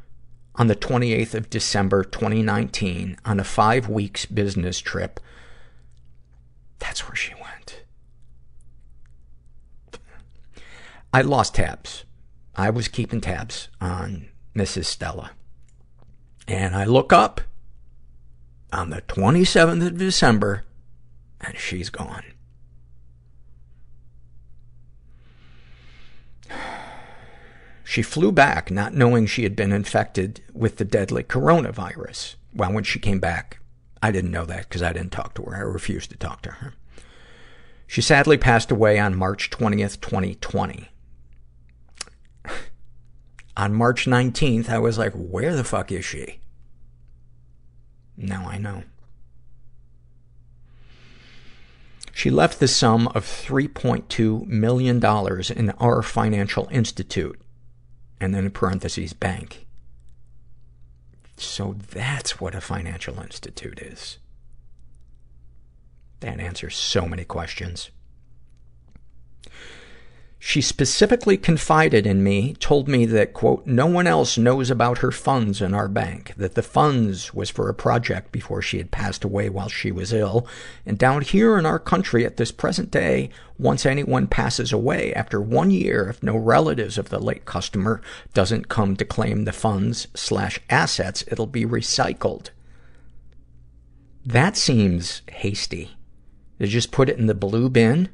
on 0.56 0.68
the 0.68 0.76
28th 0.76 1.34
of 1.34 1.50
December 1.50 2.04
2019 2.04 3.18
on 3.24 3.40
a 3.40 3.44
five 3.44 3.88
weeks 3.88 4.26
business 4.26 4.80
trip. 4.80 5.20
That's 6.80 7.08
where 7.08 7.16
she 7.16 7.34
went. 7.36 7.84
I 11.14 11.22
lost 11.22 11.56
tabs. 11.56 12.04
I 12.56 12.70
was 12.70 12.90
keeping 12.90 13.22
tabs 13.22 13.70
on 13.80 14.28
Mrs. 14.56 14.86
Stella. 14.86 15.32
And 16.48 16.76
I 16.76 16.84
look 16.84 17.14
up 17.14 17.42
on 18.74 18.90
the 18.90 19.02
27th 19.04 19.86
of 19.88 19.98
December 19.98 20.66
and 21.40 21.58
she's 21.58 21.90
gone. 21.90 22.24
She 27.90 28.04
flew 28.04 28.32
back 28.32 28.70
not 28.70 28.94
knowing 28.94 29.26
she 29.26 29.42
had 29.42 29.56
been 29.56 29.72
infected 29.72 30.42
with 30.54 30.78
the 30.78 30.86
deadly 30.86 31.24
coronavirus. 31.24 32.36
Well, 32.54 32.72
when 32.72 32.84
she 32.84 33.00
came 33.00 33.20
back, 33.20 33.62
I 34.00 34.12
didn't 34.12 34.30
know 34.30 34.46
that 34.46 34.70
because 34.70 34.84
I 34.84 34.94
didn't 34.94 35.12
talk 35.12 35.34
to 35.34 35.42
her. 35.42 35.56
I 35.56 35.62
refused 35.62 36.12
to 36.12 36.16
talk 36.16 36.44
to 36.44 36.52
her. 36.52 36.76
She 37.88 38.04
sadly 38.04 38.38
passed 38.38 38.70
away 38.70 39.00
on 39.00 39.18
March 39.18 39.50
20th, 39.50 40.02
2020. 40.02 40.88
on 43.58 43.74
March 43.74 44.06
19th, 44.06 44.70
I 44.70 44.78
was 44.78 45.00
like, 45.00 45.14
where 45.14 45.56
the 45.56 45.64
fuck 45.64 45.92
is 45.92 46.06
she? 46.06 46.42
Now 48.16 48.48
I 48.48 48.60
know. 48.60 48.84
She 52.14 52.30
left 52.30 52.60
the 52.60 52.68
sum 52.68 53.08
of 53.16 53.26
$3.2 53.26 54.46
million 54.46 54.98
in 55.04 55.70
our 55.80 56.04
financial 56.04 56.68
institute 56.70 57.42
and 58.20 58.34
then 58.34 58.46
in 58.46 58.52
parentheses, 58.52 59.14
bank. 59.14 59.66
So 61.38 61.76
that's 61.92 62.42
what 62.42 62.56
a 62.56 62.62
financial 62.62 63.20
institute 63.20 63.80
is. 63.80 64.18
That 66.20 66.40
answers 66.40 66.76
so 66.76 67.06
many 67.06 67.24
questions. 67.24 67.92
She 70.42 70.62
specifically 70.62 71.36
confided 71.36 72.08
in 72.08 72.24
me, 72.24 72.54
told 72.54 72.88
me 72.88 73.06
that, 73.06 73.34
quote, 73.34 73.68
no 73.68 73.86
one 73.86 74.08
else 74.08 74.38
knows 74.38 74.72
about 74.72 75.00
her 75.00 75.12
funds 75.12 75.62
in 75.62 75.74
our 75.74 75.90
bank, 75.90 76.34
that 76.38 76.56
the 76.56 76.64
funds 76.64 77.34
was 77.34 77.50
for 77.50 77.68
a 77.68 77.74
project 77.74 78.32
before 78.32 78.62
she 78.62 78.78
had 78.78 78.90
passed 78.90 79.26
away 79.26 79.50
while 79.50 79.68
she 79.68 79.92
was 79.92 80.14
ill. 80.14 80.48
And 80.86 80.98
down 80.98 81.24
here 81.24 81.58
in 81.58 81.66
our 81.66 81.78
country 81.78 82.26
at 82.26 82.38
this 82.38 82.54
present 82.54 82.90
day, 82.90 83.30
once 83.58 83.86
anyone 83.86 84.28
passes 84.28 84.72
away 84.72 85.14
after 85.14 85.42
one 85.42 85.72
year, 85.72 86.08
if 86.08 86.24
no 86.24 86.38
relatives 86.38 86.98
of 86.98 87.10
the 87.10 87.20
late 87.20 87.44
customer 87.44 88.02
doesn't 88.34 88.70
come 88.70 88.96
to 88.96 89.04
claim 89.04 89.44
the 89.44 89.52
funds 89.52 90.08
slash 90.16 90.62
assets, 90.70 91.22
it'll 91.28 91.48
be 91.48 91.66
recycled. 91.66 92.50
That 94.26 94.56
seems 94.56 95.22
hasty. 95.30 95.98
They 96.60 96.68
just 96.68 96.94
put 96.94 97.10
it 97.10 97.18
in 97.20 97.26
the 97.26 97.36
blue 97.36 97.70
bin 97.70 98.08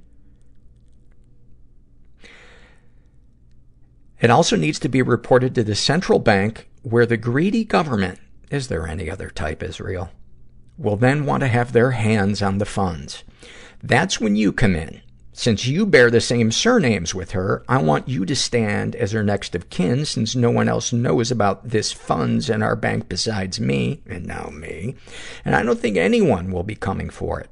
It 4.21 4.29
also 4.29 4.55
needs 4.55 4.79
to 4.79 4.89
be 4.89 5.01
reported 5.01 5.55
to 5.55 5.63
the 5.63 5.75
central 5.75 6.19
bank 6.19 6.69
where 6.83 7.05
the 7.05 7.17
greedy 7.17 7.65
government, 7.65 8.19
is 8.49 8.67
there 8.67 8.87
any 8.87 9.09
other 9.09 9.29
type, 9.29 9.61
Israel, 9.61 10.09
will 10.77 10.97
then 10.97 11.25
want 11.25 11.41
to 11.41 11.47
have 11.47 11.71
their 11.71 11.91
hands 11.91 12.41
on 12.41 12.57
the 12.57 12.65
funds. 12.65 13.23
That's 13.83 14.19
when 14.19 14.35
you 14.35 14.51
come 14.51 14.75
in. 14.75 15.01
Since 15.37 15.67
you 15.67 15.85
bear 15.85 16.09
the 16.09 16.21
same 16.21 16.49
surnames 16.49 17.13
with 17.13 17.31
her, 17.31 17.65
I 17.67 17.81
want 17.81 18.07
you 18.07 18.25
to 18.25 18.35
stand 18.37 18.95
as 18.95 19.11
her 19.11 19.21
next 19.21 19.53
of 19.53 19.69
kin 19.69 20.05
since 20.05 20.33
no 20.33 20.49
one 20.49 20.69
else 20.69 20.93
knows 20.93 21.29
about 21.29 21.69
this 21.69 21.91
funds 21.91 22.49
in 22.49 22.63
our 22.63 22.77
bank 22.77 23.09
besides 23.09 23.59
me, 23.59 24.01
and 24.07 24.25
now 24.25 24.49
me. 24.53 24.95
And 25.43 25.53
I 25.53 25.61
don't 25.61 25.77
think 25.77 25.97
anyone 25.97 26.53
will 26.53 26.63
be 26.63 26.75
coming 26.75 27.09
for 27.09 27.41
it. 27.41 27.49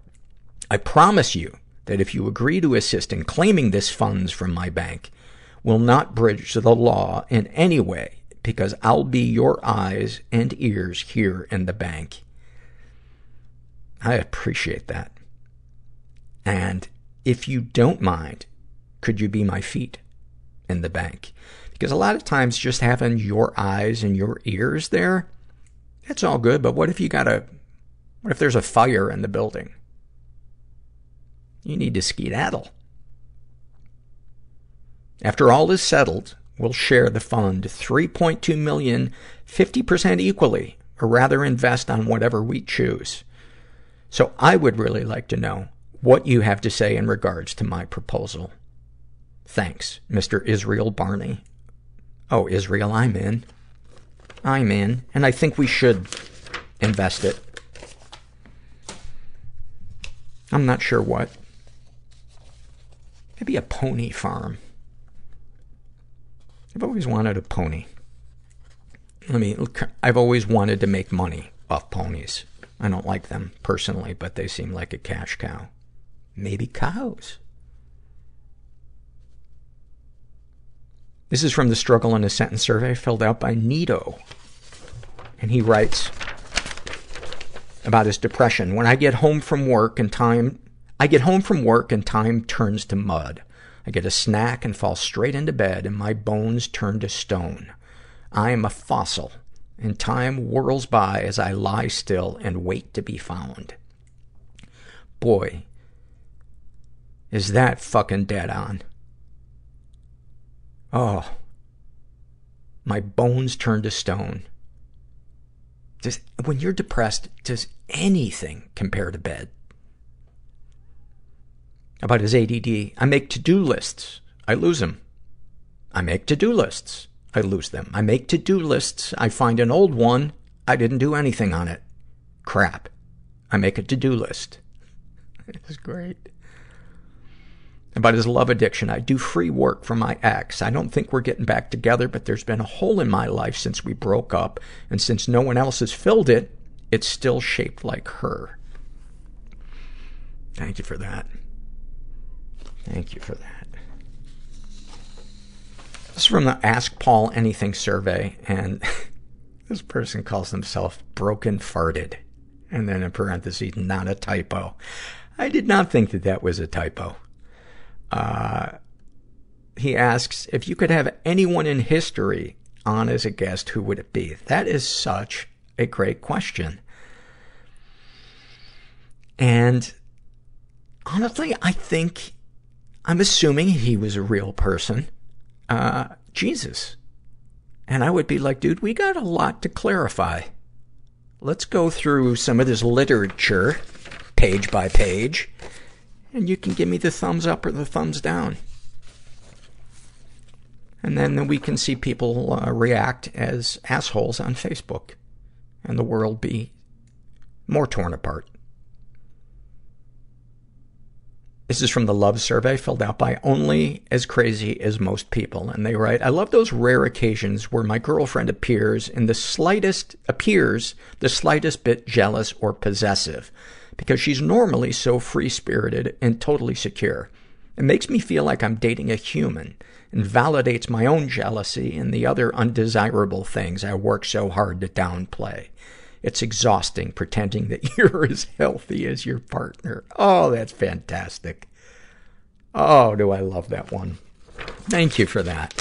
I 0.72 0.78
promise 0.78 1.36
you 1.36 1.58
that 1.86 2.00
if 2.00 2.16
you 2.16 2.26
agree 2.26 2.62
to 2.62 2.76
assist 2.76 3.12
in 3.12 3.26
claiming 3.26 3.72
this 3.72 3.90
funds 3.90 4.32
from 4.32 4.54
my 4.54 4.70
bank, 4.70 5.12
will 5.64 5.80
not 5.80 6.16
bridge 6.16 6.54
the 6.54 6.76
law 6.76 7.26
in 7.30 7.48
any 7.48 7.80
way 7.80 8.16
because 8.44 8.76
I'll 8.82 9.06
be 9.06 9.24
your 9.24 9.60
eyes 9.66 10.22
and 10.32 10.54
ears 10.62 11.02
here 11.02 11.48
in 11.50 11.66
the 11.66 11.74
bank. 11.74 12.24
I 14.02 14.16
appreciate 14.16 14.88
that. 14.88 15.12
And 16.46 16.88
if 17.24 17.48
you 17.48 17.62
don't 17.62 18.02
mind, 18.02 18.46
could 19.00 19.22
you 19.22 19.30
be 19.30 19.46
my 19.46 19.62
feet 19.62 19.98
in 20.68 20.82
the 20.82 20.90
bank? 20.90 21.34
Because 21.72 21.92
a 21.92 21.96
lot 21.96 22.16
of 22.16 22.26
times 22.26 22.58
just 22.58 22.82
having 22.82 23.18
your 23.18 23.54
eyes 23.58 24.04
and 24.04 24.16
your 24.18 24.42
ears 24.44 24.90
there, 24.90 25.30
that's 26.08 26.24
all 26.24 26.38
good, 26.38 26.62
but 26.62 26.76
what 26.76 26.90
if 26.90 27.00
you 27.00 27.08
got 27.08 27.28
a, 27.30 27.46
what 28.22 28.32
if 28.32 28.40
there's 28.40 28.56
a 28.58 28.62
fire 28.62 29.10
in 29.10 29.22
the 29.22 29.30
building? 29.30 29.74
You 31.64 31.78
need 31.78 31.94
to 31.94 32.02
skedaddle. 32.02 32.70
After 35.24 35.52
all 35.52 35.72
is 35.72 35.82
settled, 35.82 36.36
we'll 36.58 36.74
share 36.74 37.10
the 37.10 37.20
fund 37.20 37.64
3.2 37.64 38.58
million 38.58 39.12
50% 39.48 40.20
equally, 40.20 40.78
or 41.02 41.08
rather 41.08 41.46
invest 41.46 41.90
on 41.90 42.06
whatever 42.06 42.44
we 42.44 42.62
choose. 42.62 43.24
So 44.10 44.34
I 44.38 44.58
would 44.58 44.78
really 44.78 45.04
like 45.04 45.28
to 45.30 45.38
know 45.38 45.70
what 46.02 46.28
you 46.28 46.42
have 46.42 46.60
to 46.62 46.70
say 46.70 46.98
in 46.98 47.08
regards 47.08 47.56
to 47.56 47.64
my 47.64 47.86
proposal. 47.86 48.52
Thanks, 49.46 50.02
Mr. 50.12 50.46
Israel 50.46 50.92
Barney. 50.92 51.42
Oh, 52.30 52.48
Israel, 52.50 52.92
I'm 52.92 53.16
in. 53.16 53.46
I'm 54.44 54.72
in, 54.72 55.04
and 55.14 55.26
I 55.26 55.32
think 55.32 55.58
we 55.58 55.68
should 55.68 56.08
invest 56.82 57.24
it. 57.24 57.40
I'm 60.52 60.66
not 60.66 60.82
sure 60.82 61.02
what. 61.02 61.30
Maybe 63.40 63.56
a 63.56 63.62
pony 63.62 64.10
farm. 64.10 64.58
I've 66.76 66.84
always 66.84 67.08
wanted 67.08 67.38
a 67.38 67.42
pony. 67.42 67.86
I 69.30 69.38
mean, 69.38 69.68
I've 70.02 70.18
always 70.18 70.48
wanted 70.48 70.80
to 70.82 70.88
make 70.88 71.12
money 71.12 71.52
off 71.70 71.90
ponies. 71.90 72.46
I 72.80 72.90
don't 72.90 73.06
like 73.06 73.30
them 73.30 73.52
personally, 73.62 74.14
but 74.14 74.36
they 74.36 74.48
seem 74.48 74.74
like 74.74 74.92
a 74.92 74.98
cash 74.98 75.38
cow. 75.38 75.68
Maybe 76.36 76.68
cows. 76.68 77.38
This 81.30 81.44
is 81.44 81.54
from 81.54 81.70
the 81.70 81.76
Struggle 81.76 82.16
in 82.16 82.24
a 82.24 82.30
Sentence 82.30 82.62
survey 82.62 82.94
filled 82.96 83.24
out 83.24 83.40
by 83.40 83.54
Nito. 83.54 84.20
And 85.42 85.52
he 85.52 85.62
writes 85.62 86.12
about 87.86 88.06
his 88.06 88.18
depression. 88.18 88.76
When 88.76 88.86
I 88.86 88.96
get 88.96 89.16
home 89.16 89.40
from 89.40 89.68
work 89.68 90.00
and 90.00 90.12
time, 90.12 90.60
I 91.00 91.08
get 91.08 91.22
home 91.22 91.42
from 91.42 91.64
work 91.64 91.92
and 91.92 92.06
time 92.06 92.44
turns 92.44 92.86
to 92.86 92.96
mud. 92.96 93.42
I 93.86 93.92
get 93.92 94.06
a 94.06 94.12
snack 94.12 94.64
and 94.64 94.76
fall 94.76 94.96
straight 94.96 95.36
into 95.36 95.52
bed, 95.54 95.86
and 95.86 95.96
my 95.96 96.14
bones 96.14 96.68
turn 96.68 97.00
to 97.02 97.10
stone. 97.10 97.74
I 98.32 98.52
am 98.52 98.66
a 98.66 98.70
fossil, 98.70 99.32
and 99.78 100.00
time 100.00 100.38
whirls 100.50 100.86
by 100.86 101.22
as 101.22 101.38
I 101.38 101.52
lie 101.52 101.88
still 101.88 102.40
and 102.42 102.64
wait 102.64 102.94
to 102.94 103.02
be 103.02 103.18
found. 103.18 103.76
Boy, 105.20 105.64
is 107.32 107.52
that 107.54 107.80
fucking 107.82 108.26
dead 108.26 108.50
on. 108.50 108.84
Oh. 110.94 111.32
My 112.86 113.00
bones 113.00 113.56
turn 113.56 113.82
to 113.82 113.92
stone. 113.92 114.44
Does, 116.02 116.20
when 116.46 116.60
you're 116.60 116.74
depressed, 116.74 117.30
does 117.44 117.68
anything 117.90 118.70
compare 118.76 119.10
to 119.10 119.18
bed? 119.18 119.50
About 122.02 122.22
his 122.22 122.36
ADD. 122.36 122.92
I 122.98 123.06
make 123.06 123.30
to-do 123.30 123.62
lists. 123.64 124.22
I 124.48 124.54
lose 124.56 124.80
them. 124.80 125.00
I 125.92 126.02
make 126.02 126.26
to-do 126.26 126.52
lists. 126.52 127.08
I 127.34 127.42
lose 127.42 127.70
them. 127.70 127.90
I 127.94 128.02
make 128.02 128.28
to-do 128.28 128.60
lists. 128.60 129.14
I 129.18 129.30
find 129.30 129.60
an 129.60 129.72
old 129.72 129.94
one. 129.94 130.34
I 130.68 130.76
didn't 130.76 130.98
do 131.00 131.16
anything 131.16 131.54
on 131.54 131.68
it. 131.68 131.82
Crap. 132.46 132.90
I 133.52 133.58
make 133.58 133.78
a 133.78 133.84
to-do 133.84 134.12
list. 134.14 134.60
It's 135.48 135.76
great. 135.78 136.30
about 137.96 138.14
his 138.14 138.26
love 138.26 138.50
addiction. 138.50 138.90
I 138.90 139.00
do 139.00 139.18
free 139.18 139.50
work 139.50 139.84
for 139.84 139.94
my 139.96 140.18
ex. 140.24 140.62
I 140.62 140.70
don't 140.70 140.90
think 140.90 141.12
we're 141.12 141.22
getting 141.22 141.46
back 141.46 141.70
together, 141.70 142.08
but 142.08 142.26
there's 142.26 142.46
been 142.46 142.62
a 142.62 142.66
hole 142.66 143.00
in 143.02 143.10
my 143.10 143.26
life 143.28 143.58
since 143.58 143.84
we 143.84 143.94
broke 143.94 144.34
up, 144.34 144.60
and 144.90 145.02
since 145.02 145.28
no 145.28 145.42
one 145.42 145.58
else 145.58 145.80
has 145.82 145.92
filled 145.92 146.30
it, 146.30 146.58
it's 146.92 147.08
still 147.08 147.42
shaped 147.42 147.84
like 147.84 148.08
her. 148.08 148.58
Thank 150.56 150.80
you 150.80 150.86
for 150.86 150.98
that. 150.98 151.28
Thank 152.84 153.16
you 153.16 153.22
for 153.22 153.36
that. 153.36 153.68
This 156.14 156.18
is 156.18 156.26
from 156.26 156.46
the 156.46 156.60
Ask 156.64 157.00
Paul 157.00 157.32
Anything 157.34 157.74
survey, 157.74 158.38
and 158.48 158.84
this 159.68 159.82
person 159.82 160.24
calls 160.24 160.52
himself 160.52 161.02
Broken 161.16 161.60
Farted. 161.60 162.16
And 162.70 162.90
then 162.90 163.04
in 163.04 163.12
parentheses, 163.12 163.76
not 163.76 164.08
a 164.08 164.16
typo. 164.16 164.76
I 165.38 165.50
did 165.50 165.68
not 165.68 165.92
think 165.92 166.12
that 166.12 166.24
that 166.24 166.44
was 166.44 166.60
a 166.60 166.68
typo. 166.68 167.16
Uh, 168.12 168.74
he 169.78 169.96
asks, 169.96 170.48
if 170.54 170.68
you 170.68 170.76
could 170.76 170.92
have 170.92 171.16
anyone 171.26 171.66
in 171.66 171.80
history 171.80 172.58
on 172.86 173.10
as 173.10 173.26
a 173.26 173.32
guest, 173.32 173.70
who 173.70 173.82
would 173.82 174.00
it 174.00 174.14
be? 174.14 174.36
That 174.46 174.68
is 174.68 174.88
such 174.88 175.48
a 175.78 175.86
great 175.86 176.22
question. 176.22 176.80
And 179.40 179.94
honestly, 181.06 181.56
I 181.62 181.72
think, 181.72 182.34
I'm 183.06 183.20
assuming 183.20 183.70
he 183.70 183.98
was 183.98 184.16
a 184.16 184.22
real 184.22 184.54
person, 184.54 185.10
uh, 185.68 186.10
Jesus. 186.34 186.96
And 187.88 188.04
I 188.04 188.10
would 188.10 188.28
be 188.28 188.40
like, 188.40 188.62
dude, 188.62 188.82
we 188.82 188.94
got 188.94 189.18
a 189.18 189.22
lot 189.22 189.62
to 189.62 189.70
clarify. 189.70 190.44
Let's 191.42 191.66
go 191.66 191.90
through 191.90 192.38
some 192.38 192.62
of 192.62 192.68
this 192.68 192.82
literature, 192.82 193.78
page 194.38 194.72
by 194.72 194.88
page, 194.88 195.50
and 196.34 196.50
you 196.50 196.56
can 196.56 196.74
give 196.74 196.88
me 196.88 196.98
the 196.98 197.12
thumbs 197.12 197.46
up 197.46 197.66
or 197.66 197.72
the 197.72 197.86
thumbs 197.86 198.22
down. 198.22 198.56
And 201.04 201.18
then 201.18 201.48
we 201.48 201.58
can 201.58 201.76
see 201.76 201.98
people 201.98 202.54
uh, 202.54 202.72
react 202.72 203.30
as 203.36 203.78
assholes 203.90 204.40
on 204.40 204.56
Facebook, 204.56 205.16
and 205.84 206.00
the 206.00 206.04
world 206.04 206.40
be 206.40 206.72
more 207.68 207.86
torn 207.86 208.14
apart. 208.14 208.48
This 211.68 211.82
is 211.82 211.90
from 211.90 212.06
the 212.06 212.14
love 212.14 212.42
survey 212.42 212.76
filled 212.76 213.02
out 213.02 213.18
by 213.18 213.40
only 213.42 214.04
as 214.12 214.26
crazy 214.26 214.80
as 214.82 215.00
most 215.00 215.32
people. 215.32 215.70
And 215.70 215.86
they 215.86 215.96
write, 215.96 216.22
I 216.22 216.28
love 216.28 216.52
those 216.52 216.74
rare 216.74 217.06
occasions 217.06 217.72
where 217.72 217.84
my 217.84 218.00
girlfriend 218.00 218.50
appears 218.50 219.08
in 219.08 219.28
the 219.28 219.34
slightest, 219.34 220.18
appears 220.28 220.94
the 221.20 221.30
slightest 221.30 221.86
bit 221.86 222.06
jealous 222.06 222.54
or 222.60 222.74
possessive 222.74 223.50
because 223.96 224.20
she's 224.20 224.42
normally 224.42 224.92
so 224.92 225.20
free-spirited 225.20 226.18
and 226.22 226.42
totally 226.42 226.76
secure. 226.76 227.30
It 227.78 227.84
makes 227.84 228.10
me 228.10 228.20
feel 228.20 228.44
like 228.44 228.62
I'm 228.62 228.76
dating 228.76 229.10
a 229.10 229.16
human 229.16 229.76
and 230.12 230.26
validates 230.26 230.90
my 230.90 231.06
own 231.06 231.30
jealousy 231.30 231.98
and 231.98 232.14
the 232.14 232.26
other 232.26 232.54
undesirable 232.54 233.46
things 233.46 233.84
I 233.84 233.94
work 233.94 234.26
so 234.26 234.50
hard 234.50 234.82
to 234.82 234.88
downplay. 234.90 235.70
It's 236.24 236.42
exhausting 236.42 237.12
pretending 237.12 237.68
that 237.68 237.98
you're 237.98 238.26
as 238.26 238.48
healthy 238.58 239.06
as 239.06 239.26
your 239.26 239.40
partner. 239.40 240.06
Oh, 240.16 240.50
that's 240.50 240.72
fantastic. 240.72 241.68
Oh, 242.74 243.16
do 243.16 243.32
I 243.32 243.42
love 243.42 243.70
that 243.70 243.92
one. 243.92 244.18
Thank 244.90 245.20
you 245.20 245.26
for 245.28 245.44
that. 245.44 245.74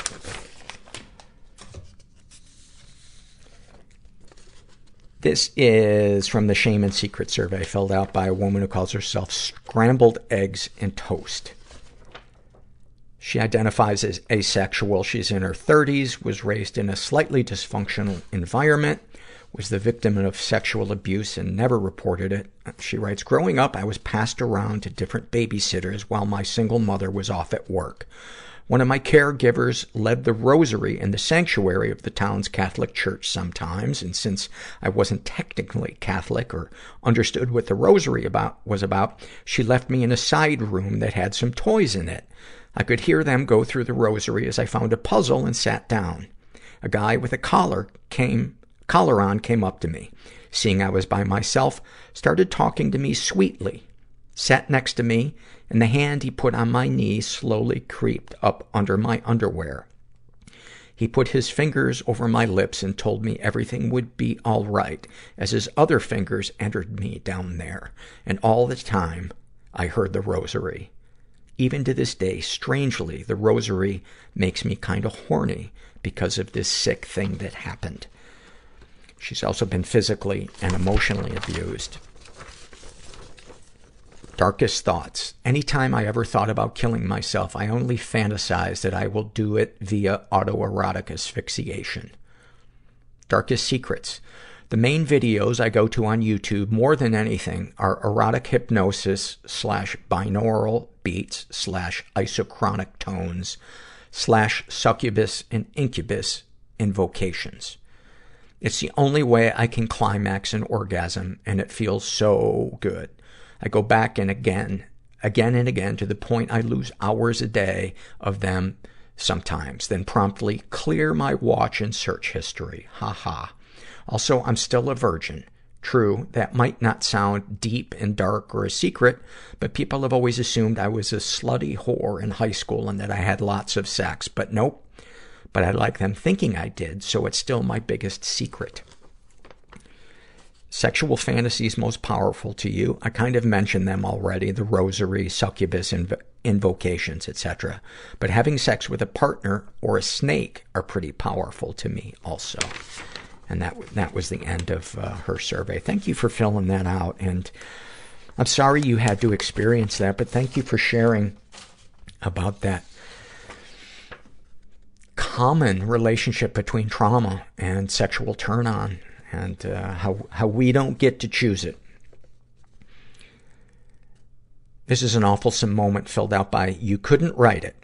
This 5.21 5.53
is 5.57 6.27
from 6.27 6.49
the 6.49 6.55
Shame 6.55 6.83
and 6.83 6.93
Secret 6.93 7.31
survey 7.31 7.63
filled 7.63 7.93
out 7.93 8.13
by 8.13 8.27
a 8.27 8.35
woman 8.35 8.61
who 8.61 8.67
calls 8.67 8.91
herself 8.91 9.31
Scrambled 9.31 10.19
Eggs 10.31 10.69
and 10.81 10.97
Toast. 10.97 11.55
She 13.21 13.39
identifies 13.39 14.03
as 14.03 14.21
asexual. 14.33 15.05
She's 15.05 15.31
in 15.31 15.43
her 15.43 15.53
30s, 15.53 16.25
was 16.25 16.43
raised 16.43 16.77
in 16.77 16.91
a 16.91 16.97
slightly 16.97 17.45
dysfunctional 17.45 18.23
environment, 18.33 19.01
was 19.53 19.69
the 19.69 19.79
victim 19.79 20.17
of 20.17 20.41
sexual 20.41 20.91
abuse 20.91 21.37
and 21.37 21.57
never 21.57 21.79
reported 21.79 22.33
it. 22.33 22.51
She 22.79 22.97
writes, 22.97 23.23
Growing 23.23 23.59
up, 23.59 23.77
I 23.77 23.85
was 23.85 23.99
passed 23.99 24.41
around 24.41 24.83
to 24.83 24.91
different 24.91 25.31
babysitters 25.31 26.03
while 26.03 26.25
my 26.25 26.43
single 26.43 26.79
mother 26.79 27.11
was 27.11 27.29
off 27.29 27.53
at 27.53 27.71
work. 27.71 28.09
One 28.69 28.81
of 28.81 28.89
my 28.89 28.99
caregivers 28.99 29.85
led 29.93 30.25
the 30.25 30.33
rosary 30.33 30.99
in 30.99 31.11
the 31.11 31.19
sanctuary 31.19 31.91
of 31.91 32.03
the 32.03 32.11
town's 32.11 32.49
Catholic 32.49 32.95
church 32.95 33.29
sometimes, 33.29 34.01
and 34.01 34.17
since 34.17 34.49
I 34.81 34.89
wasn't 34.89 35.27
technically 35.27 35.99
Catholic 36.01 36.55
or 36.55 36.71
understood 37.03 37.51
what 37.51 37.67
the 37.67 37.75
rosary 37.75 38.25
about, 38.25 38.59
was 38.65 38.83
about, 38.83 39.21
she 39.45 39.63
left 39.63 39.91
me 39.91 40.03
in 40.03 40.13
a 40.13 40.17
side 40.17 40.63
room 40.63 41.01
that 41.01 41.13
had 41.13 41.35
some 41.35 41.53
toys 41.53 41.95
in 41.95 42.09
it. 42.09 42.27
I 42.75 42.85
could 42.85 43.01
hear 43.01 43.23
them 43.23 43.45
go 43.45 43.65
through 43.65 43.85
the 43.85 43.93
rosary 43.93 44.49
as 44.49 44.59
I 44.59 44.65
found 44.65 44.95
a 44.95 44.97
puzzle 44.97 45.45
and 45.45 45.55
sat 45.55 45.89
down. 45.89 46.29
A 46.83 46.89
guy 46.89 47.19
with 47.19 47.35
a 47.35 47.39
collar 47.39 47.89
came, 48.09 48.57
collar 48.93 49.23
on 49.23 49.41
came 49.41 49.65
up 49.65 49.81
to 49.81 49.89
me. 49.89 50.11
Seeing 50.51 50.83
I 50.83 50.91
was 50.91 51.07
by 51.07 51.25
myself, 51.25 51.81
started 52.13 52.51
talking 52.51 52.91
to 52.91 52.99
me 52.99 53.15
sweetly, 53.15 53.85
sat 54.35 54.69
next 54.69 54.93
to 54.99 55.03
me, 55.03 55.35
and 55.71 55.81
the 55.81 55.87
hand 55.87 56.23
he 56.23 56.31
put 56.31 56.55
on 56.55 56.71
my 56.71 56.89
knee 56.89 57.23
slowly 57.23 57.81
creeped 57.81 58.35
up 58.43 58.69
under 58.75 58.99
my 58.99 59.23
underwear. 59.25 59.87
He 60.95 61.09
put 61.09 61.29
his 61.29 61.49
fingers 61.49 62.03
over 62.07 62.29
my 62.29 62.45
lips 62.45 62.83
and 62.83 62.99
told 62.99 63.25
me 63.25 63.39
everything 63.39 63.89
would 63.89 64.15
be 64.19 64.39
all 64.45 64.67
right 64.67 65.09
as 65.39 65.53
his 65.53 65.71
other 65.75 65.99
fingers 65.99 66.53
entered 66.61 67.01
me 67.01 67.23
down 67.25 67.57
there. 67.57 67.93
And 68.27 68.39
all 68.43 68.67
the 68.67 68.77
time, 68.77 69.33
I 69.73 69.87
heard 69.87 70.13
the 70.13 70.21
rosary. 70.21 70.91
Even 71.57 71.83
to 71.85 71.95
this 71.95 72.15
day, 72.15 72.41
strangely, 72.41 73.23
the 73.23 73.37
rosary 73.37 74.03
makes 74.35 74.67
me 74.67 74.77
kind 74.77 75.07
of 75.07 75.19
horny 75.29 75.73
because 76.03 76.37
of 76.37 76.53
this 76.53 76.69
sick 76.69 77.07
thing 77.07 77.39
that 77.39 77.55
happened. 77.55 78.07
She's 79.23 79.45
also 79.45 79.65
been 79.65 79.85
physically 79.85 80.51
and 80.61 80.75
emotionally 80.75 81.37
abused. 81.37 81.99
Darkest 84.37 84.85
thoughts. 84.85 85.35
Anytime 85.45 85.95
I 85.95 86.07
ever 86.07 86.25
thought 86.25 86.51
about 86.51 86.75
killing 86.75 87.07
myself, 87.07 87.55
I 87.55 87.69
only 87.69 87.97
fantasize 87.97 88.81
that 88.81 88.93
I 88.93 89.07
will 89.07 89.23
do 89.23 89.57
it 89.57 89.77
via 89.81 90.23
autoerotic 90.33 91.09
asphyxiation. 91.09 92.11
Darkest 93.29 93.65
secrets. 93.65 94.21
The 94.71 94.77
main 94.77 95.07
videos 95.07 95.61
I 95.61 95.69
go 95.69 95.87
to 95.87 96.05
on 96.05 96.23
YouTube 96.23 96.73
more 96.73 96.97
than 96.97 97.15
anything 97.15 97.75
are 97.79 98.01
erotic 98.03 98.49
hypnosis 98.49 99.37
slash 99.47 99.97
binaural 100.11 100.89
beats 101.05 101.47
slash 101.49 102.05
isochronic 102.17 102.99
tones 102.99 103.57
slash 104.11 104.65
succubus 104.69 105.45
and 105.53 105.67
incubus 105.77 106.43
invocations. 106.81 107.77
It's 108.63 108.79
the 108.79 108.93
only 108.97 109.25
way 109.25 109.53
I 109.57 109.67
can 109.67 109.89
climax 109.89 110.55
an 110.55 110.63
orgasm 110.63 111.41
and 111.45 111.61
it 111.61 111.73
feels 111.73 112.05
so 112.05 112.79
good. 112.81 113.11
I 113.61 113.69
go 113.69 113.83
back 113.83 114.19
and 114.19 114.31
again, 114.31 114.85
again 115.21 115.57
and 115.57 115.67
again 115.67 115.97
to 115.97 116.07
the 116.07 116.15
point 116.15 116.53
I 116.53 116.61
lose 116.61 116.93
hours 117.01 117.43
a 117.43 117.49
day 117.49 117.95
of 118.21 118.39
them 118.39 118.79
sometimes, 119.17 119.89
then 119.89 120.05
promptly 120.05 120.63
clear 120.71 121.13
my 121.13 121.35
watch 121.35 121.81
and 121.81 121.93
search 121.93 122.35
history. 122.35 122.87
Ha 122.99 123.13
ha. 123.13 123.53
Also, 124.09 124.45
I'm 124.45 124.57
still 124.57 124.89
a 124.89 124.95
virgin. 124.95 125.45
True, 125.81 126.29
that 126.31 126.55
might 126.55 126.81
not 126.81 127.03
sound 127.03 127.59
deep 127.61 127.97
and 127.99 128.15
dark 128.15 128.55
or 128.55 128.65
a 128.65 128.71
secret, 128.71 129.19
but 129.59 129.75
people 129.75 130.03
have 130.03 130.13
always 130.13 130.39
assumed 130.39 130.79
I 130.79 130.87
was 130.87 131.13
a 131.13 131.17
slutty 131.17 131.77
whore 131.77 132.23
in 132.23 132.31
high 132.31 132.53
school 132.53 132.89
and 132.89 133.01
that 133.01 133.11
I 133.11 133.17
had 133.17 133.41
lots 133.41 133.77
of 133.77 133.89
sex. 133.89 134.29
But 134.29 134.53
nope. 134.53 134.87
But 135.53 135.65
I 135.65 135.71
like 135.71 135.99
them 135.99 136.15
thinking 136.15 136.57
I 136.57 136.69
did, 136.69 137.03
so 137.03 137.27
it's 137.27 137.39
still 137.39 137.63
my 137.63 137.79
biggest 137.79 138.25
secret. 138.25 138.83
Sexual 140.71 141.19
fantasies 141.19 141.77
most 141.77 142.01
powerful 142.01 142.55
to 142.55 142.71
you. 142.71 142.99
I 143.03 143.11
kind 143.11 143.37
of 143.37 143.45
mentioned 143.45 143.87
them 143.87 144.07
already. 144.07 144.53
The 144.53 144.65
rosary, 144.65 145.29
succubus, 145.29 145.93
inv- 145.93 146.19
invocations, 146.45 147.29
etc. 147.29 147.83
But 148.19 148.31
having 148.31 148.57
sex 148.57 148.89
with 148.89 149.03
a 149.03 149.07
partner 149.07 149.67
or 149.83 149.99
a 149.99 150.03
snake 150.03 150.65
are 150.75 150.83
pretty 150.83 151.13
powerful 151.13 151.75
to 151.75 151.91
me 151.91 152.15
also. 152.25 152.59
And 153.51 153.61
that, 153.61 153.79
that 153.89 154.15
was 154.15 154.31
the 154.31 154.47
end 154.47 154.71
of 154.71 154.97
uh, 154.99 155.11
her 155.17 155.39
survey. 155.39 155.79
Thank 155.79 156.07
you 156.07 156.15
for 156.15 156.31
filling 156.31 156.69
that 156.69 156.87
out. 156.87 157.17
And 157.21 157.51
I'm 158.39 158.47
sorry 158.47 158.81
you 158.81 158.97
had 158.97 159.21
to 159.21 159.33
experience 159.35 159.99
that, 159.99 160.17
but 160.17 160.31
thank 160.31 160.57
you 160.57 160.63
for 160.63 160.79
sharing 160.79 161.37
about 162.23 162.63
that 162.63 162.85
common 165.17 165.87
relationship 165.87 166.55
between 166.55 166.89
trauma 166.89 167.45
and 167.59 167.91
sexual 167.91 168.35
turn 168.35 168.67
on 168.67 168.99
and 169.31 169.65
uh, 169.67 169.93
how, 169.95 170.27
how 170.31 170.47
we 170.47 170.73
don't 170.73 170.99
get 170.99 171.21
to 171.21 171.29
choose 171.29 171.65
it. 171.65 171.79
This 174.87 175.03
is 175.03 175.15
an 175.15 175.25
awful 175.25 175.53
moment 175.69 176.09
filled 176.09 176.35
out 176.35 176.51
by 176.51 176.69
You 176.69 176.99
Couldn't 176.99 177.37
Write 177.37 177.65
It. 177.65 177.77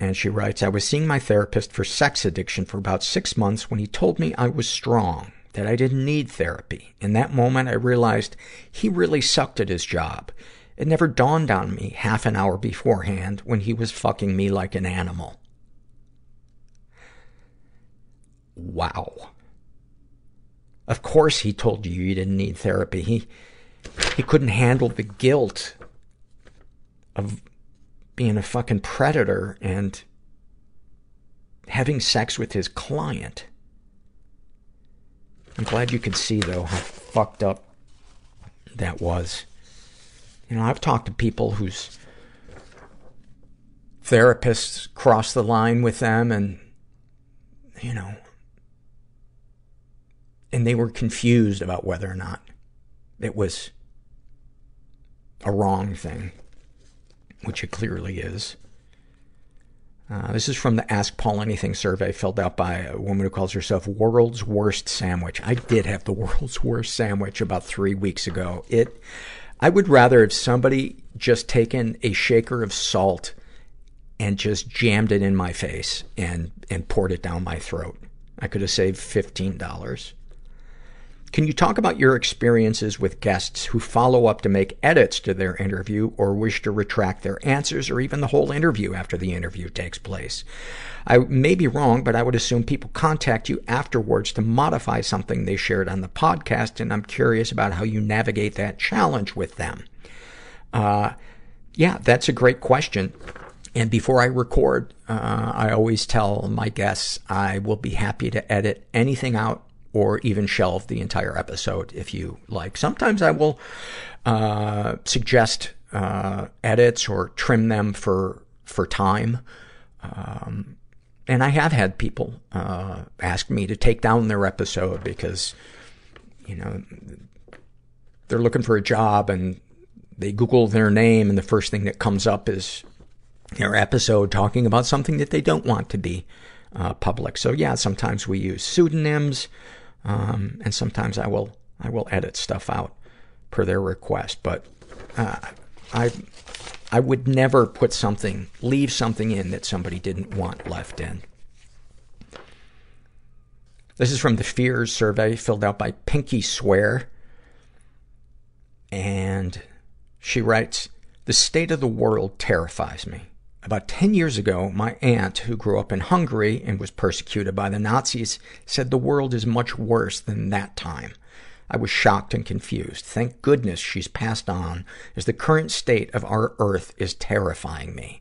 And 0.00 0.16
she 0.16 0.28
writes, 0.28 0.62
I 0.62 0.68
was 0.68 0.86
seeing 0.86 1.06
my 1.06 1.18
therapist 1.18 1.72
for 1.72 1.84
sex 1.84 2.24
addiction 2.24 2.64
for 2.64 2.76
about 2.76 3.04
six 3.04 3.36
months 3.36 3.70
when 3.70 3.78
he 3.78 3.86
told 3.86 4.18
me 4.18 4.34
I 4.34 4.48
was 4.48 4.68
strong, 4.68 5.32
that 5.52 5.66
I 5.66 5.76
didn't 5.76 6.04
need 6.04 6.30
therapy. 6.30 6.94
In 7.00 7.12
that 7.12 7.32
moment, 7.32 7.68
I 7.68 7.74
realized 7.74 8.36
he 8.70 8.88
really 8.88 9.20
sucked 9.20 9.60
at 9.60 9.68
his 9.68 9.84
job. 9.84 10.32
It 10.76 10.88
never 10.88 11.06
dawned 11.06 11.50
on 11.50 11.74
me 11.74 11.94
half 11.96 12.26
an 12.26 12.34
hour 12.34 12.58
beforehand 12.58 13.42
when 13.44 13.60
he 13.60 13.72
was 13.72 13.92
fucking 13.92 14.34
me 14.34 14.50
like 14.50 14.74
an 14.74 14.86
animal. 14.86 15.38
Wow. 18.72 19.30
Of 20.88 21.02
course 21.02 21.40
he 21.40 21.52
told 21.52 21.86
you 21.86 22.02
you 22.02 22.14
didn't 22.14 22.36
need 22.36 22.56
therapy. 22.56 23.02
He, 23.02 23.26
he 24.16 24.22
couldn't 24.22 24.48
handle 24.48 24.88
the 24.88 25.02
guilt 25.02 25.76
of 27.14 27.42
being 28.16 28.36
a 28.38 28.42
fucking 28.42 28.80
predator 28.80 29.58
and 29.60 30.02
having 31.68 32.00
sex 32.00 32.38
with 32.38 32.52
his 32.52 32.66
client. 32.66 33.46
I'm 35.58 35.64
glad 35.64 35.92
you 35.92 35.98
could 35.98 36.16
see, 36.16 36.40
though, 36.40 36.64
how 36.64 36.78
fucked 36.78 37.42
up 37.42 37.64
that 38.74 39.00
was. 39.00 39.44
You 40.48 40.56
know, 40.56 40.62
I've 40.62 40.80
talked 40.80 41.06
to 41.06 41.12
people 41.12 41.52
whose 41.52 41.98
therapists 44.04 44.92
crossed 44.94 45.34
the 45.34 45.44
line 45.44 45.82
with 45.82 45.98
them 45.98 46.32
and, 46.32 46.58
you 47.80 47.92
know, 47.94 48.14
and 50.52 50.66
they 50.66 50.74
were 50.74 50.90
confused 50.90 51.62
about 51.62 51.84
whether 51.84 52.10
or 52.10 52.14
not 52.14 52.42
it 53.20 53.34
was 53.34 53.70
a 55.44 55.50
wrong 55.50 55.94
thing, 55.94 56.32
which 57.44 57.64
it 57.64 57.70
clearly 57.70 58.18
is. 58.18 58.56
Uh, 60.10 60.30
this 60.32 60.48
is 60.48 60.56
from 60.56 60.76
the 60.76 60.92
Ask 60.92 61.16
Paul 61.16 61.40
Anything 61.40 61.74
survey 61.74 62.12
filled 62.12 62.38
out 62.38 62.56
by 62.56 62.80
a 62.80 62.98
woman 62.98 63.24
who 63.24 63.30
calls 63.30 63.52
herself 63.52 63.86
World's 63.86 64.44
Worst 64.44 64.88
Sandwich. 64.88 65.40
I 65.42 65.54
did 65.54 65.86
have 65.86 66.04
the 66.04 66.12
world's 66.12 66.62
worst 66.62 66.94
sandwich 66.94 67.40
about 67.40 67.64
three 67.64 67.94
weeks 67.94 68.26
ago. 68.26 68.64
It, 68.68 69.00
I 69.58 69.70
would 69.70 69.88
rather 69.88 70.22
if 70.22 70.32
somebody 70.32 71.02
just 71.16 71.48
taken 71.48 71.96
a 72.02 72.12
shaker 72.12 72.62
of 72.62 72.72
salt 72.72 73.32
and 74.20 74.36
just 74.36 74.68
jammed 74.68 75.12
it 75.12 75.22
in 75.22 75.34
my 75.34 75.52
face 75.52 76.04
and, 76.16 76.50
and 76.68 76.88
poured 76.88 77.12
it 77.12 77.22
down 77.22 77.44
my 77.44 77.58
throat. 77.58 77.96
I 78.38 78.48
could 78.48 78.60
have 78.60 78.70
saved 78.70 78.98
$15. 78.98 80.12
Can 81.32 81.46
you 81.46 81.54
talk 81.54 81.78
about 81.78 81.98
your 81.98 82.14
experiences 82.14 83.00
with 83.00 83.20
guests 83.20 83.64
who 83.64 83.80
follow 83.80 84.26
up 84.26 84.42
to 84.42 84.50
make 84.50 84.78
edits 84.82 85.18
to 85.20 85.32
their 85.32 85.56
interview 85.56 86.12
or 86.18 86.34
wish 86.34 86.60
to 86.60 86.70
retract 86.70 87.22
their 87.22 87.38
answers 87.42 87.88
or 87.88 88.00
even 88.00 88.20
the 88.20 88.26
whole 88.26 88.52
interview 88.52 88.92
after 88.92 89.16
the 89.16 89.32
interview 89.32 89.70
takes 89.70 89.96
place? 89.96 90.44
I 91.06 91.16
may 91.16 91.54
be 91.54 91.66
wrong, 91.66 92.04
but 92.04 92.14
I 92.14 92.22
would 92.22 92.34
assume 92.34 92.64
people 92.64 92.90
contact 92.92 93.48
you 93.48 93.64
afterwards 93.66 94.30
to 94.32 94.42
modify 94.42 95.00
something 95.00 95.46
they 95.46 95.56
shared 95.56 95.88
on 95.88 96.02
the 96.02 96.08
podcast, 96.08 96.80
and 96.80 96.92
I'm 96.92 97.02
curious 97.02 97.50
about 97.50 97.72
how 97.72 97.84
you 97.84 98.02
navigate 98.02 98.56
that 98.56 98.78
challenge 98.78 99.34
with 99.34 99.56
them. 99.56 99.84
Uh, 100.70 101.12
yeah, 101.74 101.96
that's 102.02 102.28
a 102.28 102.32
great 102.32 102.60
question. 102.60 103.14
And 103.74 103.90
before 103.90 104.20
I 104.20 104.26
record, 104.26 104.92
uh, 105.08 105.52
I 105.54 105.70
always 105.70 106.04
tell 106.04 106.46
my 106.50 106.68
guests 106.68 107.20
I 107.30 107.58
will 107.58 107.76
be 107.76 107.94
happy 107.94 108.30
to 108.30 108.52
edit 108.52 108.86
anything 108.92 109.34
out 109.34 109.64
or 109.92 110.18
even 110.20 110.46
shelve 110.46 110.86
the 110.86 111.00
entire 111.00 111.36
episode 111.36 111.92
if 111.92 112.14
you 112.14 112.38
like. 112.48 112.76
Sometimes 112.76 113.22
I 113.22 113.30
will 113.30 113.58
uh, 114.24 114.96
suggest 115.04 115.72
uh, 115.92 116.48
edits 116.64 117.08
or 117.08 117.30
trim 117.30 117.68
them 117.68 117.92
for 117.92 118.42
for 118.64 118.86
time. 118.86 119.38
Um, 120.02 120.76
and 121.28 121.44
I 121.44 121.48
have 121.48 121.72
had 121.72 121.98
people 121.98 122.34
uh, 122.52 123.02
ask 123.20 123.48
me 123.50 123.66
to 123.66 123.76
take 123.76 124.00
down 124.00 124.28
their 124.28 124.44
episode 124.44 125.04
because, 125.04 125.54
you 126.46 126.56
know, 126.56 126.82
they're 128.28 128.40
looking 128.40 128.62
for 128.62 128.76
a 128.76 128.82
job 128.82 129.30
and 129.30 129.60
they 130.18 130.32
Google 130.32 130.66
their 130.66 130.90
name 130.90 131.28
and 131.28 131.38
the 131.38 131.42
first 131.42 131.70
thing 131.70 131.84
that 131.84 131.98
comes 131.98 132.26
up 132.26 132.48
is 132.48 132.82
their 133.56 133.74
episode 133.74 134.30
talking 134.30 134.66
about 134.66 134.86
something 134.86 135.18
that 135.18 135.30
they 135.30 135.40
don't 135.40 135.66
want 135.66 135.88
to 135.90 135.98
be 135.98 136.24
uh, 136.74 136.94
public. 136.94 137.36
So 137.36 137.52
yeah, 137.52 137.74
sometimes 137.74 138.26
we 138.26 138.38
use 138.38 138.64
pseudonyms. 138.64 139.48
Um, 140.04 140.60
and 140.64 140.74
sometimes 140.74 141.18
I 141.18 141.26
will, 141.26 141.56
I 141.80 141.88
will 141.88 142.08
edit 142.10 142.36
stuff 142.36 142.68
out 142.68 142.94
per 143.50 143.64
their 143.64 143.80
request. 143.80 144.38
But, 144.42 144.66
uh, 145.16 145.38
I, 145.92 146.10
I 146.90 147.00
would 147.00 147.28
never 147.28 147.66
put 147.66 147.92
something, 147.92 148.48
leave 148.60 148.92
something 148.92 149.30
in 149.30 149.50
that 149.50 149.64
somebody 149.64 149.98
didn't 149.98 150.34
want 150.34 150.68
left 150.68 151.00
in. 151.00 151.22
This 153.96 154.10
is 154.10 154.18
from 154.18 154.36
the 154.36 154.44
Fears 154.44 154.92
survey 154.92 155.36
filled 155.36 155.64
out 155.64 155.78
by 155.78 155.92
Pinky 155.92 156.40
Swear. 156.40 157.08
And 158.90 159.62
she 160.18 160.40
writes, 160.40 160.88
The 161.24 161.32
state 161.32 161.70
of 161.70 161.80
the 161.80 161.86
world 161.86 162.38
terrifies 162.38 163.06
me. 163.06 163.22
About 163.64 163.86
10 163.86 164.12
years 164.12 164.38
ago, 164.38 164.70
my 164.74 164.96
aunt, 165.00 165.38
who 165.38 165.56
grew 165.56 165.78
up 165.78 165.92
in 165.92 166.00
Hungary 166.00 166.60
and 166.64 166.80
was 166.80 166.90
persecuted 166.90 167.54
by 167.54 167.68
the 167.68 167.78
Nazis, 167.78 168.40
said 168.66 168.90
the 168.90 168.98
world 168.98 169.32
is 169.32 169.46
much 169.46 169.78
worse 169.78 170.18
than 170.18 170.50
that 170.50 170.74
time. 170.74 171.12
I 171.70 171.76
was 171.76 171.88
shocked 171.88 172.34
and 172.34 172.44
confused. 172.44 173.04
Thank 173.04 173.40
goodness 173.40 173.78
she's 173.78 174.08
passed 174.08 174.50
on, 174.50 174.84
as 175.14 175.26
the 175.26 175.32
current 175.32 175.70
state 175.70 176.12
of 176.12 176.24
our 176.24 176.54
earth 176.58 176.92
is 176.96 177.14
terrifying 177.14 177.94
me. 177.94 178.20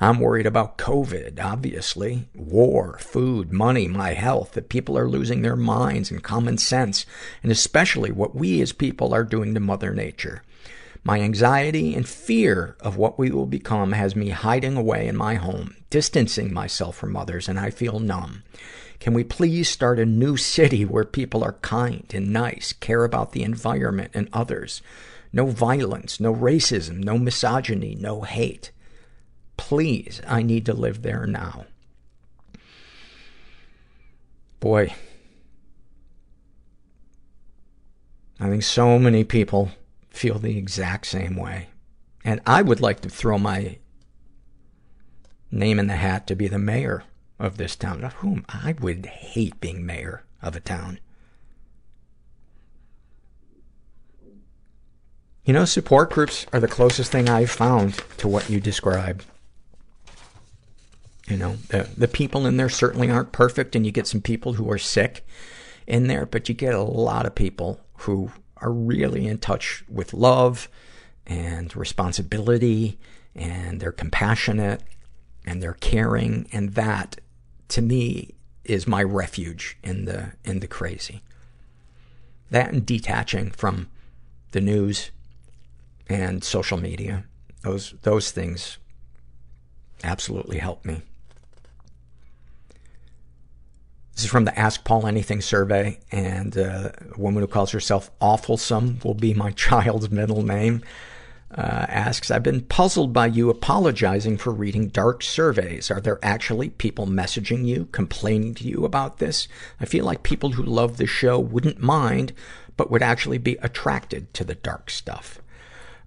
I'm 0.00 0.20
worried 0.20 0.46
about 0.46 0.78
COVID, 0.78 1.38
obviously. 1.38 2.28
War, 2.34 2.96
food, 2.98 3.52
money, 3.52 3.88
my 3.88 4.14
health, 4.14 4.52
that 4.52 4.70
people 4.70 4.96
are 4.96 5.08
losing 5.08 5.42
their 5.42 5.56
minds 5.56 6.10
and 6.10 6.22
common 6.22 6.56
sense, 6.56 7.04
and 7.42 7.52
especially 7.52 8.10
what 8.10 8.34
we 8.34 8.62
as 8.62 8.72
people 8.72 9.12
are 9.12 9.24
doing 9.24 9.52
to 9.52 9.60
Mother 9.60 9.92
Nature. 9.92 10.42
My 11.04 11.20
anxiety 11.20 11.94
and 11.94 12.08
fear 12.08 12.76
of 12.80 12.96
what 12.96 13.18
we 13.18 13.30
will 13.30 13.46
become 13.46 13.92
has 13.92 14.16
me 14.16 14.30
hiding 14.30 14.76
away 14.76 15.06
in 15.06 15.16
my 15.16 15.36
home, 15.36 15.76
distancing 15.90 16.52
myself 16.52 16.96
from 16.96 17.16
others, 17.16 17.48
and 17.48 17.58
I 17.58 17.70
feel 17.70 18.00
numb. 18.00 18.42
Can 19.00 19.14
we 19.14 19.24
please 19.24 19.68
start 19.68 20.00
a 20.00 20.04
new 20.04 20.36
city 20.36 20.84
where 20.84 21.04
people 21.04 21.44
are 21.44 21.54
kind 21.54 22.04
and 22.12 22.32
nice, 22.32 22.72
care 22.72 23.04
about 23.04 23.32
the 23.32 23.42
environment 23.42 24.10
and 24.12 24.28
others? 24.32 24.82
No 25.32 25.46
violence, 25.46 26.18
no 26.18 26.34
racism, 26.34 27.04
no 27.04 27.16
misogyny, 27.16 27.94
no 27.94 28.22
hate. 28.22 28.72
Please, 29.56 30.20
I 30.26 30.42
need 30.42 30.66
to 30.66 30.72
live 30.72 31.02
there 31.02 31.26
now. 31.26 31.66
Boy. 34.60 34.94
I 38.40 38.48
think 38.48 38.62
so 38.62 38.98
many 38.98 39.24
people 39.24 39.70
feel 40.18 40.38
the 40.38 40.58
exact 40.58 41.06
same 41.06 41.36
way. 41.36 41.68
And 42.24 42.40
I 42.44 42.60
would 42.60 42.80
like 42.80 43.00
to 43.02 43.08
throw 43.08 43.38
my 43.38 43.78
name 45.50 45.78
in 45.78 45.86
the 45.86 45.96
hat 45.96 46.26
to 46.26 46.34
be 46.34 46.48
the 46.48 46.58
mayor 46.58 47.04
of 47.38 47.56
this 47.56 47.76
town. 47.76 48.02
Of 48.02 48.14
whom 48.14 48.44
I 48.48 48.74
would 48.80 49.06
hate 49.06 49.60
being 49.60 49.86
mayor 49.86 50.24
of 50.42 50.56
a 50.56 50.60
town. 50.60 50.98
You 55.44 55.54
know, 55.54 55.64
support 55.64 56.10
groups 56.10 56.46
are 56.52 56.60
the 56.60 56.68
closest 56.68 57.12
thing 57.12 57.28
I've 57.28 57.50
found 57.50 58.02
to 58.18 58.28
what 58.28 58.50
you 58.50 58.60
described. 58.60 59.24
You 61.28 61.36
know, 61.36 61.56
the, 61.68 61.88
the 61.96 62.08
people 62.08 62.44
in 62.44 62.56
there 62.56 62.68
certainly 62.68 63.08
aren't 63.08 63.32
perfect, 63.32 63.76
and 63.76 63.86
you 63.86 63.92
get 63.92 64.06
some 64.06 64.20
people 64.20 64.54
who 64.54 64.70
are 64.70 64.78
sick 64.78 65.26
in 65.86 66.08
there, 66.08 66.26
but 66.26 66.48
you 66.48 66.54
get 66.54 66.74
a 66.74 66.82
lot 66.82 67.24
of 67.24 67.34
people 67.34 67.80
who 67.98 68.32
are 68.60 68.72
really 68.72 69.26
in 69.26 69.38
touch 69.38 69.84
with 69.88 70.14
love 70.14 70.68
and 71.26 71.74
responsibility, 71.76 72.98
and 73.34 73.80
they're 73.80 73.92
compassionate, 73.92 74.82
and 75.44 75.62
they're 75.62 75.74
caring, 75.74 76.48
and 76.52 76.74
that, 76.74 77.20
to 77.68 77.82
me, 77.82 78.34
is 78.64 78.86
my 78.86 79.02
refuge 79.02 79.78
in 79.82 80.04
the, 80.04 80.32
in 80.44 80.60
the 80.60 80.66
crazy. 80.66 81.22
That 82.50 82.72
and 82.72 82.84
detaching 82.84 83.50
from 83.50 83.88
the 84.52 84.60
news 84.60 85.10
and 86.08 86.42
social 86.42 86.78
media. 86.78 87.24
Those, 87.62 87.94
those 88.02 88.30
things 88.30 88.78
absolutely 90.02 90.58
help 90.58 90.84
me. 90.84 91.02
This 94.18 94.24
is 94.24 94.32
from 94.32 94.46
the 94.46 94.58
Ask 94.58 94.82
Paul 94.82 95.06
Anything 95.06 95.40
survey, 95.40 96.00
and 96.10 96.58
uh, 96.58 96.90
a 97.14 97.20
woman 97.20 97.40
who 97.40 97.46
calls 97.46 97.70
herself 97.70 98.10
Awfulsome 98.18 99.04
will 99.04 99.14
be 99.14 99.32
my 99.32 99.50
child's 99.68 100.10
middle 100.10 100.42
name. 100.42 100.82
Uh, 101.56 101.86
asks, 101.88 102.28
I've 102.28 102.42
been 102.42 102.62
puzzled 102.62 103.12
by 103.12 103.28
you 103.28 103.48
apologizing 103.48 104.36
for 104.36 104.52
reading 104.52 104.88
dark 104.88 105.22
surveys. 105.22 105.88
Are 105.88 106.00
there 106.00 106.18
actually 106.20 106.70
people 106.70 107.06
messaging 107.06 107.64
you, 107.64 107.84
complaining 107.92 108.56
to 108.56 108.64
you 108.64 108.84
about 108.84 109.18
this? 109.18 109.46
I 109.80 109.84
feel 109.84 110.04
like 110.04 110.24
people 110.24 110.50
who 110.50 110.64
love 110.64 110.96
the 110.96 111.06
show 111.06 111.38
wouldn't 111.38 111.78
mind, 111.80 112.32
but 112.76 112.90
would 112.90 113.02
actually 113.02 113.38
be 113.38 113.54
attracted 113.62 114.34
to 114.34 114.42
the 114.42 114.56
dark 114.56 114.90
stuff. 114.90 115.40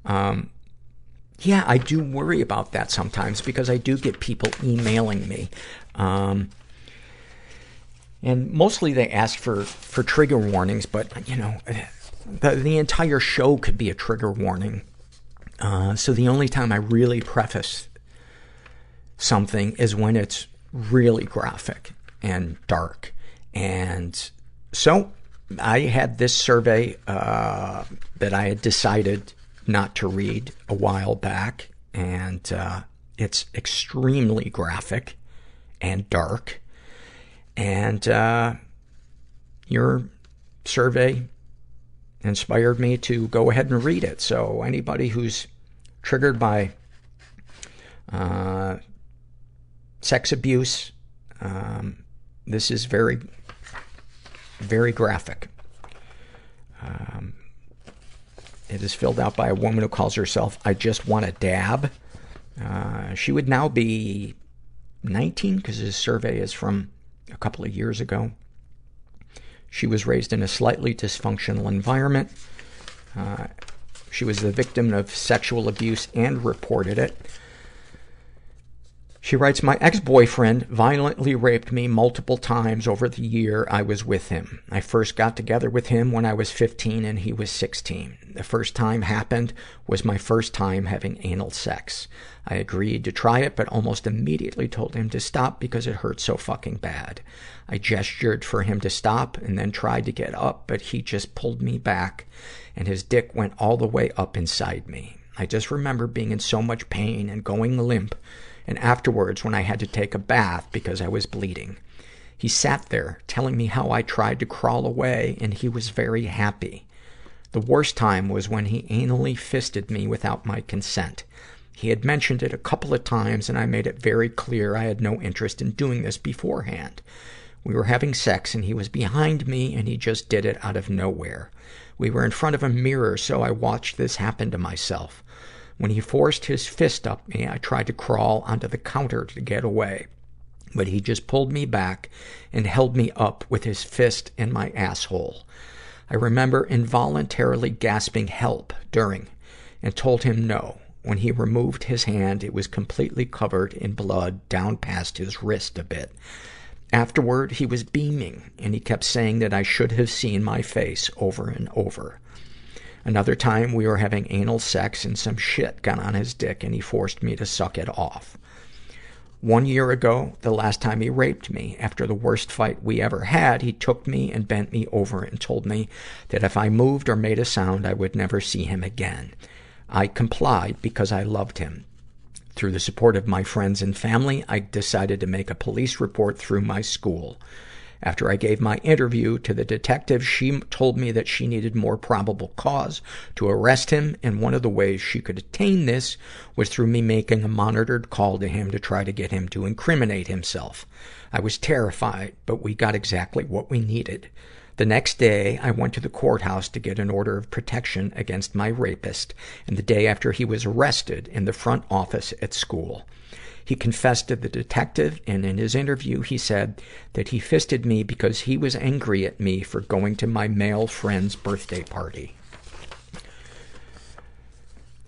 Um, 0.03 0.49
yeah, 1.39 1.63
I 1.65 1.77
do 1.77 2.03
worry 2.03 2.41
about 2.41 2.73
that 2.73 2.91
sometimes 2.91 3.39
because 3.39 3.69
I 3.69 3.77
do 3.77 3.97
get 3.97 4.19
people 4.19 4.51
emailing 4.61 5.29
me. 5.29 5.49
Um, 5.95 6.49
and 8.23 8.51
mostly 8.51 8.93
they 8.93 9.09
ask 9.09 9.39
for, 9.39 9.63
for 9.63 10.03
trigger 10.03 10.37
warnings, 10.37 10.85
but, 10.85 11.27
you 11.27 11.35
know, 11.35 11.57
the, 12.25 12.51
the 12.51 12.77
entire 12.77 13.19
show 13.19 13.57
could 13.57 13.77
be 13.77 13.89
a 13.89 13.95
trigger 13.95 14.31
warning. 14.31 14.83
Uh, 15.59 15.95
so 15.95 16.13
the 16.13 16.27
only 16.27 16.47
time 16.47 16.71
I 16.71 16.77
really 16.77 17.21
preface 17.21 17.87
something 19.17 19.73
is 19.73 19.95
when 19.95 20.15
it's 20.15 20.47
really 20.73 21.25
graphic 21.25 21.93
and 22.21 22.57
dark. 22.67 23.13
And 23.53 24.31
so 24.71 25.11
I 25.59 25.79
had 25.81 26.17
this 26.17 26.35
survey 26.35 26.97
uh, 27.07 27.83
that 28.17 28.33
I 28.33 28.47
had 28.47 28.61
decided 28.61 29.33
not 29.67 29.95
to 29.95 30.07
read 30.07 30.53
a 30.69 30.73
while 30.73 31.15
back, 31.15 31.69
and 31.93 32.51
uh, 32.53 32.81
it's 33.17 33.45
extremely 33.53 34.49
graphic 34.49 35.17
and 35.81 36.09
dark. 36.09 36.60
And 37.57 38.07
uh, 38.07 38.53
your 39.67 40.03
survey 40.65 41.23
inspired 42.21 42.79
me 42.79 42.97
to 42.97 43.27
go 43.27 43.49
ahead 43.49 43.69
and 43.69 43.83
read 43.83 44.03
it. 44.03 44.21
So 44.21 44.61
anybody 44.61 45.09
who's 45.09 45.47
triggered 46.01 46.39
by 46.39 46.71
uh, 48.11 48.77
sex 50.01 50.31
abuse, 50.31 50.91
um, 51.39 52.03
this 52.45 52.71
is 52.71 52.85
very, 52.85 53.19
very 54.59 54.91
graphic. 54.91 55.47
Um, 56.81 57.33
it 58.69 58.81
is 58.81 58.93
filled 58.93 59.19
out 59.19 59.35
by 59.35 59.49
a 59.49 59.55
woman 59.55 59.81
who 59.81 59.89
calls 59.89 60.15
herself 60.15 60.57
I 60.65 60.73
Just 60.73 61.07
Want 61.07 61.25
a 61.25 61.31
Dab. 61.33 61.91
Uh, 62.61 63.13
she 63.15 63.31
would 63.31 63.47
now 63.47 63.67
be 63.67 64.35
19 65.03 65.57
because 65.57 65.79
this 65.79 65.95
survey 65.95 66.39
is 66.39 66.53
from 66.53 66.89
a 67.31 67.37
couple 67.37 67.65
of 67.65 67.75
years 67.75 68.01
ago. 68.01 68.31
She 69.69 69.87
was 69.87 70.05
raised 70.05 70.33
in 70.33 70.43
a 70.43 70.47
slightly 70.47 70.93
dysfunctional 70.93 71.67
environment. 71.67 72.31
Uh, 73.15 73.47
she 74.11 74.25
was 74.25 74.39
the 74.39 74.51
victim 74.51 74.93
of 74.93 75.09
sexual 75.09 75.69
abuse 75.69 76.09
and 76.13 76.43
reported 76.43 76.99
it. 76.99 77.17
She 79.23 79.35
writes, 79.35 79.61
My 79.61 79.77
ex-boyfriend 79.79 80.65
violently 80.65 81.35
raped 81.35 81.71
me 81.71 81.87
multiple 81.87 82.37
times 82.37 82.87
over 82.87 83.07
the 83.07 83.21
year 83.21 83.67
I 83.69 83.83
was 83.83 84.03
with 84.03 84.29
him. 84.29 84.63
I 84.71 84.81
first 84.81 85.15
got 85.15 85.37
together 85.37 85.69
with 85.69 85.87
him 85.87 86.11
when 86.11 86.25
I 86.25 86.33
was 86.33 86.49
15 86.49 87.05
and 87.05 87.19
he 87.19 87.31
was 87.31 87.51
16. 87.51 88.17
The 88.33 88.43
first 88.43 88.75
time 88.75 89.03
happened 89.03 89.53
was 89.85 90.03
my 90.03 90.17
first 90.17 90.55
time 90.55 90.85
having 90.85 91.19
anal 91.21 91.51
sex. 91.51 92.07
I 92.47 92.55
agreed 92.55 93.03
to 93.03 93.11
try 93.11 93.41
it, 93.41 93.55
but 93.55 93.67
almost 93.67 94.07
immediately 94.07 94.67
told 94.67 94.95
him 94.95 95.07
to 95.11 95.19
stop 95.19 95.59
because 95.59 95.85
it 95.85 95.97
hurt 95.97 96.19
so 96.19 96.35
fucking 96.35 96.77
bad. 96.77 97.21
I 97.69 97.77
gestured 97.77 98.43
for 98.43 98.63
him 98.63 98.81
to 98.81 98.89
stop 98.89 99.37
and 99.37 99.57
then 99.57 99.71
tried 99.71 100.05
to 100.05 100.11
get 100.11 100.33
up, 100.33 100.63
but 100.65 100.81
he 100.81 101.03
just 101.03 101.35
pulled 101.35 101.61
me 101.61 101.77
back 101.77 102.25
and 102.75 102.87
his 102.87 103.03
dick 103.03 103.35
went 103.35 103.53
all 103.59 103.77
the 103.77 103.87
way 103.87 104.09
up 104.17 104.35
inside 104.35 104.87
me. 104.87 105.17
I 105.37 105.45
just 105.45 105.69
remember 105.69 106.07
being 106.07 106.31
in 106.31 106.39
so 106.39 106.63
much 106.63 106.89
pain 106.89 107.29
and 107.29 107.43
going 107.43 107.77
limp 107.77 108.15
and 108.67 108.77
afterwards 108.79 109.43
when 109.43 109.53
I 109.53 109.61
had 109.61 109.79
to 109.79 109.87
take 109.87 110.13
a 110.13 110.19
bath 110.19 110.67
because 110.71 111.01
I 111.01 111.07
was 111.07 111.25
bleeding. 111.25 111.77
He 112.37 112.47
sat 112.47 112.87
there 112.89 113.19
telling 113.27 113.55
me 113.55 113.67
how 113.67 113.91
I 113.91 114.01
tried 114.01 114.39
to 114.39 114.45
crawl 114.45 114.85
away 114.85 115.37
and 115.39 115.53
he 115.53 115.69
was 115.69 115.89
very 115.89 116.25
happy. 116.25 116.85
The 117.51 117.59
worst 117.59 117.97
time 117.97 118.29
was 118.29 118.49
when 118.49 118.65
he 118.65 118.83
anally 118.83 119.37
fisted 119.37 119.91
me 119.91 120.07
without 120.07 120.45
my 120.45 120.61
consent. 120.61 121.23
He 121.73 121.89
had 121.89 122.05
mentioned 122.05 122.41
it 122.41 122.53
a 122.53 122.57
couple 122.57 122.93
of 122.93 123.03
times 123.03 123.49
and 123.49 123.57
I 123.57 123.65
made 123.65 123.85
it 123.85 124.01
very 124.01 124.29
clear 124.29 124.75
I 124.75 124.85
had 124.85 125.01
no 125.01 125.21
interest 125.21 125.61
in 125.61 125.71
doing 125.71 126.01
this 126.01 126.17
beforehand. 126.17 127.01
We 127.63 127.75
were 127.75 127.83
having 127.83 128.13
sex 128.13 128.55
and 128.55 128.65
he 128.65 128.73
was 128.73 128.89
behind 128.89 129.47
me 129.47 129.75
and 129.75 129.87
he 129.87 129.97
just 129.97 130.29
did 130.29 130.45
it 130.45 130.63
out 130.63 130.77
of 130.77 130.89
nowhere. 130.89 131.51
We 131.97 132.09
were 132.09 132.25
in 132.25 132.31
front 132.31 132.55
of 132.55 132.63
a 132.63 132.69
mirror 132.69 133.17
so 133.17 133.41
I 133.41 133.51
watched 133.51 133.97
this 133.97 134.15
happen 134.15 134.49
to 134.51 134.57
myself. 134.57 135.23
When 135.81 135.89
he 135.89 135.99
forced 135.99 136.45
his 136.45 136.67
fist 136.67 137.07
up 137.07 137.27
me, 137.27 137.47
I 137.47 137.57
tried 137.57 137.87
to 137.87 137.93
crawl 137.93 138.43
onto 138.45 138.67
the 138.67 138.77
counter 138.77 139.25
to 139.25 139.41
get 139.41 139.63
away. 139.63 140.05
But 140.75 140.89
he 140.89 141.01
just 141.01 141.25
pulled 141.25 141.51
me 141.51 141.65
back 141.65 142.11
and 142.53 142.67
held 142.67 142.95
me 142.95 143.09
up 143.15 143.45
with 143.49 143.63
his 143.63 143.83
fist 143.83 144.29
in 144.37 144.53
my 144.53 144.69
asshole. 144.75 145.41
I 146.07 146.17
remember 146.17 146.67
involuntarily 146.67 147.71
gasping 147.71 148.27
help 148.27 148.73
during 148.91 149.25
and 149.81 149.95
told 149.95 150.21
him 150.21 150.45
no. 150.45 150.77
When 151.01 151.17
he 151.17 151.31
removed 151.31 151.85
his 151.85 152.03
hand, 152.03 152.43
it 152.43 152.53
was 152.53 152.67
completely 152.67 153.25
covered 153.25 153.73
in 153.73 153.93
blood 153.93 154.47
down 154.49 154.77
past 154.77 155.17
his 155.17 155.41
wrist 155.41 155.79
a 155.79 155.83
bit. 155.83 156.11
Afterward, 156.93 157.53
he 157.53 157.65
was 157.65 157.83
beaming, 157.83 158.51
and 158.59 158.75
he 158.75 158.79
kept 158.79 159.03
saying 159.03 159.39
that 159.39 159.51
I 159.51 159.63
should 159.63 159.93
have 159.93 160.11
seen 160.11 160.43
my 160.43 160.61
face 160.61 161.09
over 161.17 161.49
and 161.49 161.69
over. 161.75 162.19
Another 163.03 163.35
time, 163.35 163.73
we 163.73 163.87
were 163.87 163.97
having 163.97 164.27
anal 164.29 164.59
sex 164.59 165.05
and 165.05 165.17
some 165.17 165.37
shit 165.37 165.81
got 165.81 165.99
on 165.99 166.13
his 166.13 166.33
dick 166.33 166.63
and 166.63 166.73
he 166.73 166.79
forced 166.79 167.23
me 167.23 167.35
to 167.35 167.45
suck 167.45 167.77
it 167.77 167.89
off. 167.97 168.37
One 169.41 169.65
year 169.65 169.89
ago, 169.89 170.33
the 170.41 170.51
last 170.51 170.83
time 170.83 171.01
he 171.01 171.09
raped 171.09 171.49
me, 171.49 171.75
after 171.79 172.05
the 172.05 172.13
worst 172.13 172.51
fight 172.51 172.83
we 172.83 173.01
ever 173.01 173.21
had, 173.21 173.63
he 173.63 173.73
took 173.73 174.05
me 174.05 174.31
and 174.31 174.47
bent 174.47 174.71
me 174.71 174.85
over 174.91 175.23
and 175.23 175.41
told 175.41 175.65
me 175.65 175.89
that 176.29 176.43
if 176.43 176.55
I 176.55 176.69
moved 176.69 177.09
or 177.09 177.15
made 177.15 177.39
a 177.39 177.45
sound, 177.45 177.87
I 177.87 177.93
would 177.93 178.15
never 178.15 178.39
see 178.39 178.65
him 178.65 178.83
again. 178.83 179.33
I 179.89 180.05
complied 180.05 180.77
because 180.83 181.11
I 181.11 181.23
loved 181.23 181.57
him. 181.57 181.85
Through 182.53 182.73
the 182.73 182.79
support 182.79 183.15
of 183.15 183.27
my 183.27 183.41
friends 183.41 183.81
and 183.81 183.97
family, 183.97 184.45
I 184.47 184.59
decided 184.59 185.19
to 185.21 185.27
make 185.27 185.49
a 185.49 185.55
police 185.55 185.99
report 185.99 186.37
through 186.37 186.61
my 186.61 186.81
school. 186.81 187.39
After 188.03 188.31
I 188.31 188.35
gave 188.35 188.59
my 188.59 188.77
interview 188.77 189.37
to 189.39 189.53
the 189.53 189.63
detective, 189.63 190.27
she 190.27 190.59
told 190.71 190.97
me 190.97 191.11
that 191.11 191.27
she 191.27 191.45
needed 191.45 191.75
more 191.75 191.97
probable 191.97 192.51
cause 192.55 193.01
to 193.35 193.47
arrest 193.47 193.91
him, 193.91 194.15
and 194.23 194.41
one 194.41 194.55
of 194.55 194.63
the 194.63 194.69
ways 194.69 195.01
she 195.01 195.21
could 195.21 195.37
attain 195.37 195.85
this 195.85 196.17
was 196.55 196.67
through 196.69 196.87
me 196.87 197.03
making 197.03 197.43
a 197.43 197.47
monitored 197.47 198.09
call 198.09 198.39
to 198.39 198.47
him 198.47 198.71
to 198.71 198.79
try 198.79 199.03
to 199.03 199.11
get 199.11 199.31
him 199.31 199.47
to 199.49 199.67
incriminate 199.67 200.27
himself. 200.27 200.87
I 201.31 201.41
was 201.41 201.59
terrified, 201.59 202.33
but 202.47 202.63
we 202.63 202.73
got 202.73 202.95
exactly 202.95 203.43
what 203.43 203.69
we 203.69 203.79
needed. 203.79 204.29
The 204.77 204.85
next 204.87 205.19
day, 205.19 205.59
I 205.59 205.69
went 205.69 205.93
to 205.93 205.99
the 205.99 206.09
courthouse 206.09 206.69
to 206.69 206.79
get 206.79 206.97
an 206.97 207.11
order 207.11 207.37
of 207.37 207.51
protection 207.51 208.11
against 208.15 208.55
my 208.55 208.67
rapist, 208.67 209.35
and 209.67 209.77
the 209.77 209.83
day 209.83 210.07
after 210.07 210.31
he 210.31 210.43
was 210.43 210.65
arrested 210.65 211.27
in 211.27 211.45
the 211.45 211.53
front 211.53 211.83
office 211.91 212.33
at 212.41 212.55
school. 212.55 213.05
He 213.63 213.75
confessed 213.75 214.27
to 214.27 214.35
the 214.35 214.49
detective, 214.49 215.19
and 215.27 215.45
in 215.45 215.57
his 215.57 215.75
interview, 215.75 216.21
he 216.21 216.37
said 216.37 216.81
that 217.13 217.29
he 217.29 217.39
fisted 217.39 217.85
me 217.85 218.03
because 218.03 218.41
he 218.41 218.57
was 218.57 218.75
angry 218.75 219.25
at 219.25 219.39
me 219.39 219.61
for 219.61 219.81
going 219.81 220.15
to 220.17 220.27
my 220.27 220.47
male 220.47 220.87
friend's 220.87 221.35
birthday 221.35 221.83
party. 221.83 222.35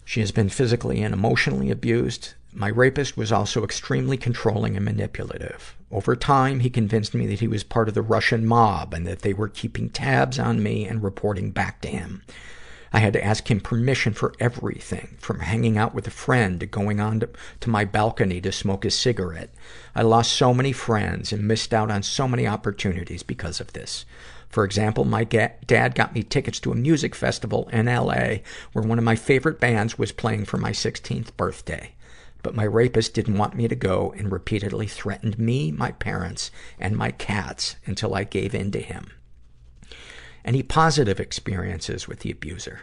She 0.06 0.20
has 0.20 0.32
been 0.32 0.50
physically 0.50 1.02
and 1.02 1.14
emotionally 1.14 1.72
abused. 1.72 2.34
My 2.54 2.68
rapist 2.68 3.18
was 3.18 3.32
also 3.32 3.64
extremely 3.64 4.16
controlling 4.16 4.76
and 4.76 4.86
manipulative. 4.86 5.76
Over 5.92 6.16
time, 6.16 6.60
he 6.60 6.70
convinced 6.70 7.16
me 7.16 7.26
that 7.28 7.40
he 7.40 7.48
was 7.48 7.64
part 7.64 7.88
of 7.88 7.96
the 7.96 8.02
Russian 8.04 8.46
mob 8.46 8.94
and 8.94 9.08
that 9.08 9.20
they 9.20 9.34
were 9.34 9.48
keeping 9.48 9.90
tabs 9.90 10.38
on 10.38 10.62
me 10.62 10.86
and 10.86 11.02
reporting 11.04 11.50
back 11.50 11.82
to 11.82 11.88
him. 11.88 12.22
I 12.96 13.00
had 13.00 13.14
to 13.14 13.26
ask 13.26 13.50
him 13.50 13.60
permission 13.60 14.14
for 14.14 14.36
everything, 14.40 15.18
from 15.20 15.40
hanging 15.40 15.80
out 15.80 15.96
with 15.96 16.06
a 16.06 16.12
friend 16.12 16.60
to 16.60 16.68
going 16.68 17.00
on 17.00 17.22
to, 17.22 17.30
to 17.62 17.70
my 17.72 17.86
balcony 17.86 18.40
to 18.42 18.52
smoke 18.52 18.86
a 18.86 18.92
cigarette. 18.92 19.50
I 19.96 20.04
lost 20.04 20.32
so 20.32 20.54
many 20.54 20.72
friends 20.72 21.34
and 21.34 21.48
missed 21.48 21.74
out 21.74 21.90
on 21.90 22.04
so 22.04 22.28
many 22.28 22.46
opportunities 22.46 23.24
because 23.24 23.60
of 23.60 23.74
this. 23.74 24.06
For 24.48 24.64
example, 24.64 25.06
my 25.06 25.24
ga- 25.24 25.56
dad 25.66 25.96
got 25.96 26.14
me 26.14 26.22
tickets 26.22 26.60
to 26.60 26.72
a 26.72 26.76
music 26.76 27.16
festival 27.16 27.68
in 27.74 27.88
LA 27.88 28.38
where 28.74 28.86
one 28.86 29.00
of 29.00 29.04
my 29.04 29.16
favorite 29.16 29.60
bands 29.60 29.98
was 29.98 30.12
playing 30.12 30.46
for 30.46 30.58
my 30.58 30.70
16th 30.70 31.36
birthday. 31.36 31.96
But 32.44 32.54
my 32.54 32.66
rapist 32.66 33.16
didn't 33.16 33.40
want 33.40 33.56
me 33.56 33.68
to 33.68 33.76
go 33.76 34.14
and 34.16 34.32
repeatedly 34.32 34.86
threatened 34.86 35.40
me, 35.40 35.72
my 35.72 35.94
parents, 35.94 36.52
and 36.80 36.96
my 36.96 37.10
cats 37.10 37.78
until 37.88 38.14
I 38.14 38.24
gave 38.26 38.54
in 38.54 38.70
to 38.72 38.82
him. 38.82 39.14
Any 40.46 40.62
positive 40.62 41.20
experiences 41.20 42.08
with 42.08 42.20
the 42.20 42.32
abuser? 42.32 42.82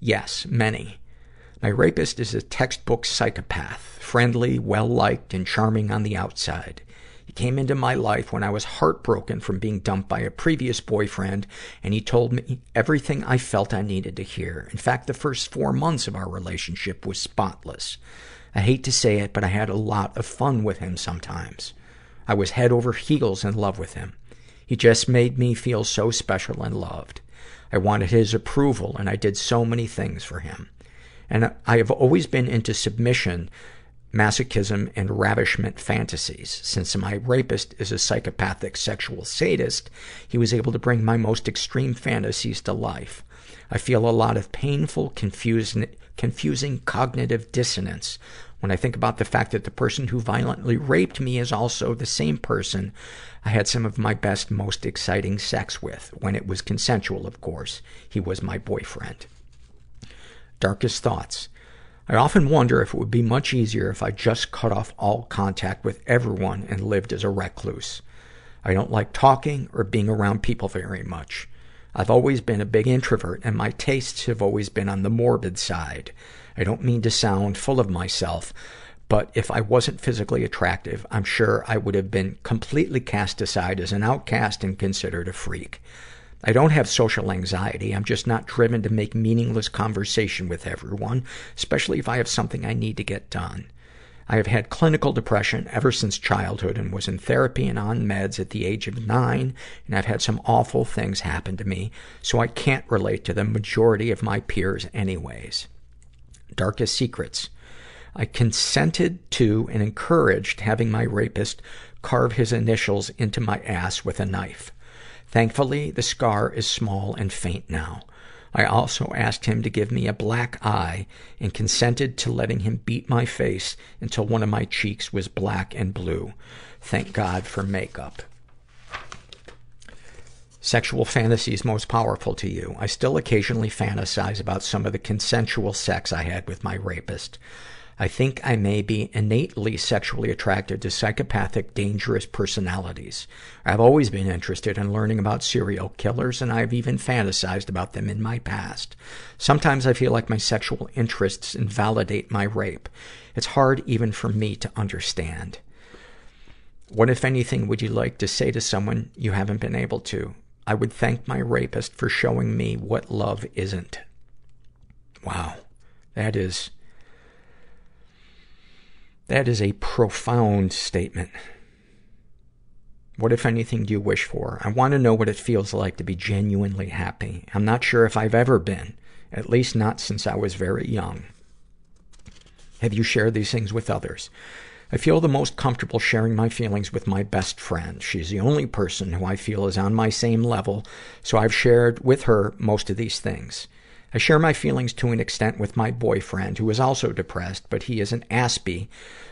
Yes, 0.00 0.46
many. 0.48 0.98
My 1.62 1.68
rapist 1.68 2.18
is 2.18 2.34
a 2.34 2.42
textbook 2.42 3.04
psychopath, 3.04 3.98
friendly, 4.00 4.58
well-liked, 4.58 5.32
and 5.34 5.46
charming 5.46 5.90
on 5.90 6.02
the 6.02 6.16
outside. 6.16 6.82
He 7.24 7.32
came 7.32 7.58
into 7.58 7.74
my 7.74 7.94
life 7.94 8.32
when 8.32 8.42
I 8.42 8.50
was 8.50 8.64
heartbroken 8.64 9.40
from 9.40 9.58
being 9.58 9.78
dumped 9.78 10.08
by 10.08 10.20
a 10.20 10.30
previous 10.30 10.80
boyfriend, 10.80 11.46
and 11.82 11.94
he 11.94 12.00
told 12.00 12.32
me 12.32 12.60
everything 12.74 13.22
I 13.24 13.38
felt 13.38 13.72
I 13.72 13.82
needed 13.82 14.16
to 14.16 14.22
hear. 14.22 14.68
In 14.72 14.78
fact, 14.78 15.06
the 15.06 15.14
first 15.14 15.52
four 15.52 15.72
months 15.72 16.08
of 16.08 16.16
our 16.16 16.28
relationship 16.28 17.06
was 17.06 17.20
spotless. 17.20 17.98
I 18.54 18.60
hate 18.60 18.84
to 18.84 18.92
say 18.92 19.18
it, 19.18 19.32
but 19.32 19.44
I 19.44 19.48
had 19.48 19.68
a 19.68 19.74
lot 19.76 20.16
of 20.16 20.26
fun 20.26 20.64
with 20.64 20.78
him 20.78 20.96
sometimes. 20.96 21.74
I 22.26 22.34
was 22.34 22.52
head 22.52 22.72
over 22.72 22.92
heels 22.92 23.44
in 23.44 23.54
love 23.54 23.78
with 23.78 23.94
him. 23.94 24.14
He 24.72 24.76
just 24.76 25.06
made 25.06 25.36
me 25.36 25.52
feel 25.52 25.84
so 25.84 26.10
special 26.10 26.62
and 26.62 26.74
loved. 26.74 27.20
I 27.70 27.76
wanted 27.76 28.08
his 28.08 28.32
approval, 28.32 28.96
and 28.98 29.06
I 29.06 29.16
did 29.16 29.36
so 29.36 29.66
many 29.66 29.86
things 29.86 30.24
for 30.24 30.40
him. 30.40 30.70
And 31.28 31.52
I 31.66 31.76
have 31.76 31.90
always 31.90 32.26
been 32.26 32.48
into 32.48 32.72
submission, 32.72 33.50
masochism, 34.14 34.90
and 34.96 35.18
ravishment 35.18 35.78
fantasies. 35.78 36.58
Since 36.62 36.96
my 36.96 37.16
rapist 37.16 37.74
is 37.78 37.92
a 37.92 37.98
psychopathic 37.98 38.78
sexual 38.78 39.26
sadist, 39.26 39.90
he 40.26 40.38
was 40.38 40.54
able 40.54 40.72
to 40.72 40.78
bring 40.78 41.04
my 41.04 41.18
most 41.18 41.48
extreme 41.48 41.92
fantasies 41.92 42.62
to 42.62 42.72
life. 42.72 43.22
I 43.70 43.76
feel 43.76 44.08
a 44.08 44.10
lot 44.10 44.38
of 44.38 44.52
painful, 44.52 45.10
confused, 45.10 45.76
confusing 46.16 46.80
cognitive 46.86 47.52
dissonance 47.52 48.18
when 48.62 48.70
I 48.70 48.76
think 48.76 48.94
about 48.94 49.18
the 49.18 49.24
fact 49.24 49.50
that 49.50 49.64
the 49.64 49.72
person 49.72 50.06
who 50.06 50.20
violently 50.20 50.76
raped 50.76 51.18
me 51.18 51.38
is 51.38 51.50
also 51.50 51.94
the 51.94 52.06
same 52.06 52.38
person 52.38 52.92
I 53.44 53.48
had 53.48 53.66
some 53.66 53.84
of 53.84 53.98
my 53.98 54.14
best, 54.14 54.52
most 54.52 54.86
exciting 54.86 55.40
sex 55.40 55.82
with, 55.82 56.14
when 56.20 56.36
it 56.36 56.46
was 56.46 56.62
consensual, 56.62 57.26
of 57.26 57.40
course. 57.40 57.82
He 58.08 58.20
was 58.20 58.40
my 58.40 58.58
boyfriend. 58.58 59.26
Darkest 60.60 61.02
thoughts. 61.02 61.48
I 62.08 62.14
often 62.14 62.48
wonder 62.48 62.80
if 62.80 62.94
it 62.94 62.98
would 62.98 63.10
be 63.10 63.20
much 63.20 63.52
easier 63.52 63.90
if 63.90 64.00
I 64.00 64.12
just 64.12 64.52
cut 64.52 64.70
off 64.70 64.94
all 64.96 65.24
contact 65.24 65.84
with 65.84 66.00
everyone 66.06 66.64
and 66.68 66.82
lived 66.84 67.12
as 67.12 67.24
a 67.24 67.30
recluse. 67.30 68.00
I 68.64 68.74
don't 68.74 68.92
like 68.92 69.12
talking 69.12 69.70
or 69.72 69.82
being 69.82 70.08
around 70.08 70.44
people 70.44 70.68
very 70.68 71.02
much. 71.02 71.48
I've 71.96 72.10
always 72.10 72.40
been 72.40 72.60
a 72.60 72.64
big 72.64 72.86
introvert, 72.86 73.40
and 73.42 73.56
my 73.56 73.70
tastes 73.72 74.26
have 74.26 74.40
always 74.40 74.68
been 74.68 74.88
on 74.88 75.02
the 75.02 75.10
morbid 75.10 75.58
side. 75.58 76.12
I 76.56 76.64
don't 76.64 76.84
mean 76.84 77.02
to 77.02 77.10
sound 77.10 77.56
full 77.56 77.80
of 77.80 77.90
myself, 77.90 78.52
but 79.08 79.30
if 79.34 79.50
I 79.50 79.60
wasn't 79.60 80.00
physically 80.00 80.44
attractive, 80.44 81.06
I'm 81.10 81.24
sure 81.24 81.64
I 81.68 81.76
would 81.76 81.94
have 81.94 82.10
been 82.10 82.38
completely 82.42 83.00
cast 83.00 83.40
aside 83.40 83.78
as 83.80 83.92
an 83.92 84.02
outcast 84.02 84.64
and 84.64 84.78
considered 84.78 85.28
a 85.28 85.32
freak. 85.32 85.82
I 86.44 86.52
don't 86.52 86.70
have 86.70 86.88
social 86.88 87.30
anxiety. 87.30 87.92
I'm 87.92 88.04
just 88.04 88.26
not 88.26 88.46
driven 88.46 88.82
to 88.82 88.92
make 88.92 89.14
meaningless 89.14 89.68
conversation 89.68 90.48
with 90.48 90.66
everyone, 90.66 91.24
especially 91.56 91.98
if 91.98 92.08
I 92.08 92.16
have 92.16 92.26
something 92.26 92.64
I 92.64 92.72
need 92.72 92.96
to 92.96 93.04
get 93.04 93.30
done. 93.30 93.70
I 94.28 94.36
have 94.36 94.46
had 94.46 94.70
clinical 94.70 95.12
depression 95.12 95.68
ever 95.70 95.92
since 95.92 96.16
childhood 96.16 96.78
and 96.78 96.92
was 96.92 97.06
in 97.06 97.18
therapy 97.18 97.68
and 97.68 97.78
on 97.78 98.06
meds 98.06 98.40
at 98.40 98.50
the 98.50 98.64
age 98.64 98.88
of 98.88 99.06
nine, 99.06 99.54
and 99.86 99.94
I've 99.94 100.06
had 100.06 100.22
some 100.22 100.40
awful 100.46 100.84
things 100.84 101.20
happen 101.20 101.56
to 101.58 101.68
me, 101.68 101.90
so 102.22 102.40
I 102.40 102.46
can't 102.46 102.90
relate 102.90 103.24
to 103.26 103.34
the 103.34 103.44
majority 103.44 104.10
of 104.10 104.22
my 104.22 104.40
peers 104.40 104.86
anyways. 104.94 105.68
Darkest 106.56 106.94
secrets. 106.94 107.50
I 108.14 108.24
consented 108.26 109.30
to 109.32 109.68
and 109.72 109.82
encouraged 109.82 110.60
having 110.60 110.90
my 110.90 111.02
rapist 111.02 111.62
carve 112.02 112.32
his 112.32 112.52
initials 112.52 113.10
into 113.10 113.40
my 113.40 113.60
ass 113.60 114.04
with 114.04 114.20
a 114.20 114.26
knife. 114.26 114.70
Thankfully, 115.26 115.90
the 115.90 116.02
scar 116.02 116.52
is 116.52 116.66
small 116.66 117.14
and 117.14 117.32
faint 117.32 117.70
now. 117.70 118.02
I 118.54 118.64
also 118.64 119.10
asked 119.14 119.46
him 119.46 119.62
to 119.62 119.70
give 119.70 119.90
me 119.90 120.06
a 120.06 120.12
black 120.12 120.58
eye 120.64 121.06
and 121.40 121.54
consented 121.54 122.18
to 122.18 122.32
letting 122.32 122.60
him 122.60 122.82
beat 122.84 123.08
my 123.08 123.24
face 123.24 123.76
until 124.00 124.26
one 124.26 124.42
of 124.42 124.50
my 124.50 124.66
cheeks 124.66 125.10
was 125.12 125.28
black 125.28 125.74
and 125.74 125.94
blue. 125.94 126.34
Thank 126.82 127.14
God 127.14 127.44
for 127.44 127.62
makeup. 127.62 128.22
Sexual 130.64 131.04
fantasies 131.04 131.64
most 131.64 131.88
powerful 131.88 132.36
to 132.36 132.48
you. 132.48 132.76
I 132.78 132.86
still 132.86 133.16
occasionally 133.16 133.68
fantasize 133.68 134.40
about 134.40 134.62
some 134.62 134.86
of 134.86 134.92
the 134.92 134.98
consensual 134.98 135.72
sex 135.72 136.12
I 136.12 136.22
had 136.22 136.46
with 136.46 136.62
my 136.62 136.76
rapist. 136.76 137.36
I 137.98 138.06
think 138.06 138.40
I 138.44 138.54
may 138.54 138.80
be 138.80 139.10
innately 139.12 139.76
sexually 139.76 140.30
attracted 140.30 140.80
to 140.80 140.90
psychopathic, 140.90 141.74
dangerous 141.74 142.26
personalities. 142.26 143.26
I've 143.64 143.80
always 143.80 144.08
been 144.08 144.28
interested 144.28 144.78
in 144.78 144.92
learning 144.92 145.18
about 145.18 145.42
serial 145.42 145.88
killers, 145.96 146.40
and 146.40 146.52
I've 146.52 146.72
even 146.72 146.96
fantasized 146.96 147.68
about 147.68 147.92
them 147.92 148.08
in 148.08 148.22
my 148.22 148.38
past. 148.38 148.94
Sometimes 149.38 149.84
I 149.84 149.94
feel 149.94 150.12
like 150.12 150.30
my 150.30 150.36
sexual 150.36 150.88
interests 150.94 151.56
invalidate 151.56 152.30
my 152.30 152.44
rape. 152.44 152.88
It's 153.34 153.46
hard 153.46 153.82
even 153.84 154.12
for 154.12 154.28
me 154.28 154.54
to 154.54 154.70
understand. 154.76 155.58
What, 156.88 157.10
if 157.10 157.24
anything, 157.24 157.66
would 157.66 157.82
you 157.82 157.88
like 157.88 158.18
to 158.18 158.28
say 158.28 158.52
to 158.52 158.60
someone 158.60 159.10
you 159.16 159.32
haven't 159.32 159.60
been 159.60 159.74
able 159.74 159.98
to? 160.00 160.36
I 160.66 160.74
would 160.74 160.92
thank 160.92 161.26
my 161.26 161.38
rapist 161.38 161.94
for 161.94 162.08
showing 162.08 162.56
me 162.56 162.76
what 162.76 163.10
love 163.10 163.44
isn't. 163.54 164.00
Wow. 165.24 165.56
That 166.14 166.36
is, 166.36 166.70
that 169.28 169.48
is 169.48 169.60
a 169.60 169.72
profound 169.72 170.72
statement. 170.72 171.30
What, 173.16 173.32
if 173.32 173.44
anything, 173.44 173.84
do 173.84 173.92
you 173.92 174.00
wish 174.00 174.24
for? 174.24 174.58
I 174.62 174.70
want 174.70 174.92
to 174.92 174.98
know 174.98 175.14
what 175.14 175.28
it 175.28 175.36
feels 175.36 175.74
like 175.74 175.96
to 175.96 176.04
be 176.04 176.14
genuinely 176.14 176.88
happy. 176.88 177.44
I'm 177.54 177.64
not 177.64 177.84
sure 177.84 178.04
if 178.04 178.16
I've 178.16 178.34
ever 178.34 178.58
been. 178.58 178.94
At 179.32 179.48
least 179.48 179.74
not 179.74 180.00
since 180.00 180.26
I 180.26 180.34
was 180.34 180.54
very 180.54 180.88
young. 180.88 181.24
Have 182.80 182.92
you 182.92 183.02
shared 183.02 183.34
these 183.34 183.50
things 183.50 183.72
with 183.72 183.88
others? 183.88 184.28
I 184.94 184.98
feel 184.98 185.22
the 185.22 185.28
most 185.28 185.56
comfortable 185.56 185.98
sharing 185.98 186.36
my 186.36 186.50
feelings 186.50 186.92
with 186.92 187.06
my 187.06 187.22
best 187.22 187.58
friend. 187.58 188.02
She's 188.02 188.28
the 188.28 188.40
only 188.40 188.66
person 188.66 189.14
who 189.14 189.24
I 189.24 189.36
feel 189.36 189.66
is 189.66 189.78
on 189.78 189.94
my 189.94 190.10
same 190.10 190.44
level, 190.44 190.84
so 191.22 191.38
I've 191.38 191.54
shared 191.54 192.04
with 192.04 192.24
her 192.24 192.52
most 192.58 192.90
of 192.90 192.98
these 192.98 193.18
things. 193.18 193.68
I 194.12 194.18
share 194.18 194.38
my 194.38 194.52
feelings 194.52 194.92
to 194.94 195.08
an 195.08 195.18
extent 195.18 195.58
with 195.58 195.78
my 195.78 195.90
boyfriend, 195.90 196.58
who 196.58 196.68
is 196.68 196.78
also 196.78 197.10
depressed, 197.10 197.70
but 197.70 197.84
he 197.84 198.00
is 198.00 198.12
an 198.12 198.26
Aspie, 198.30 198.88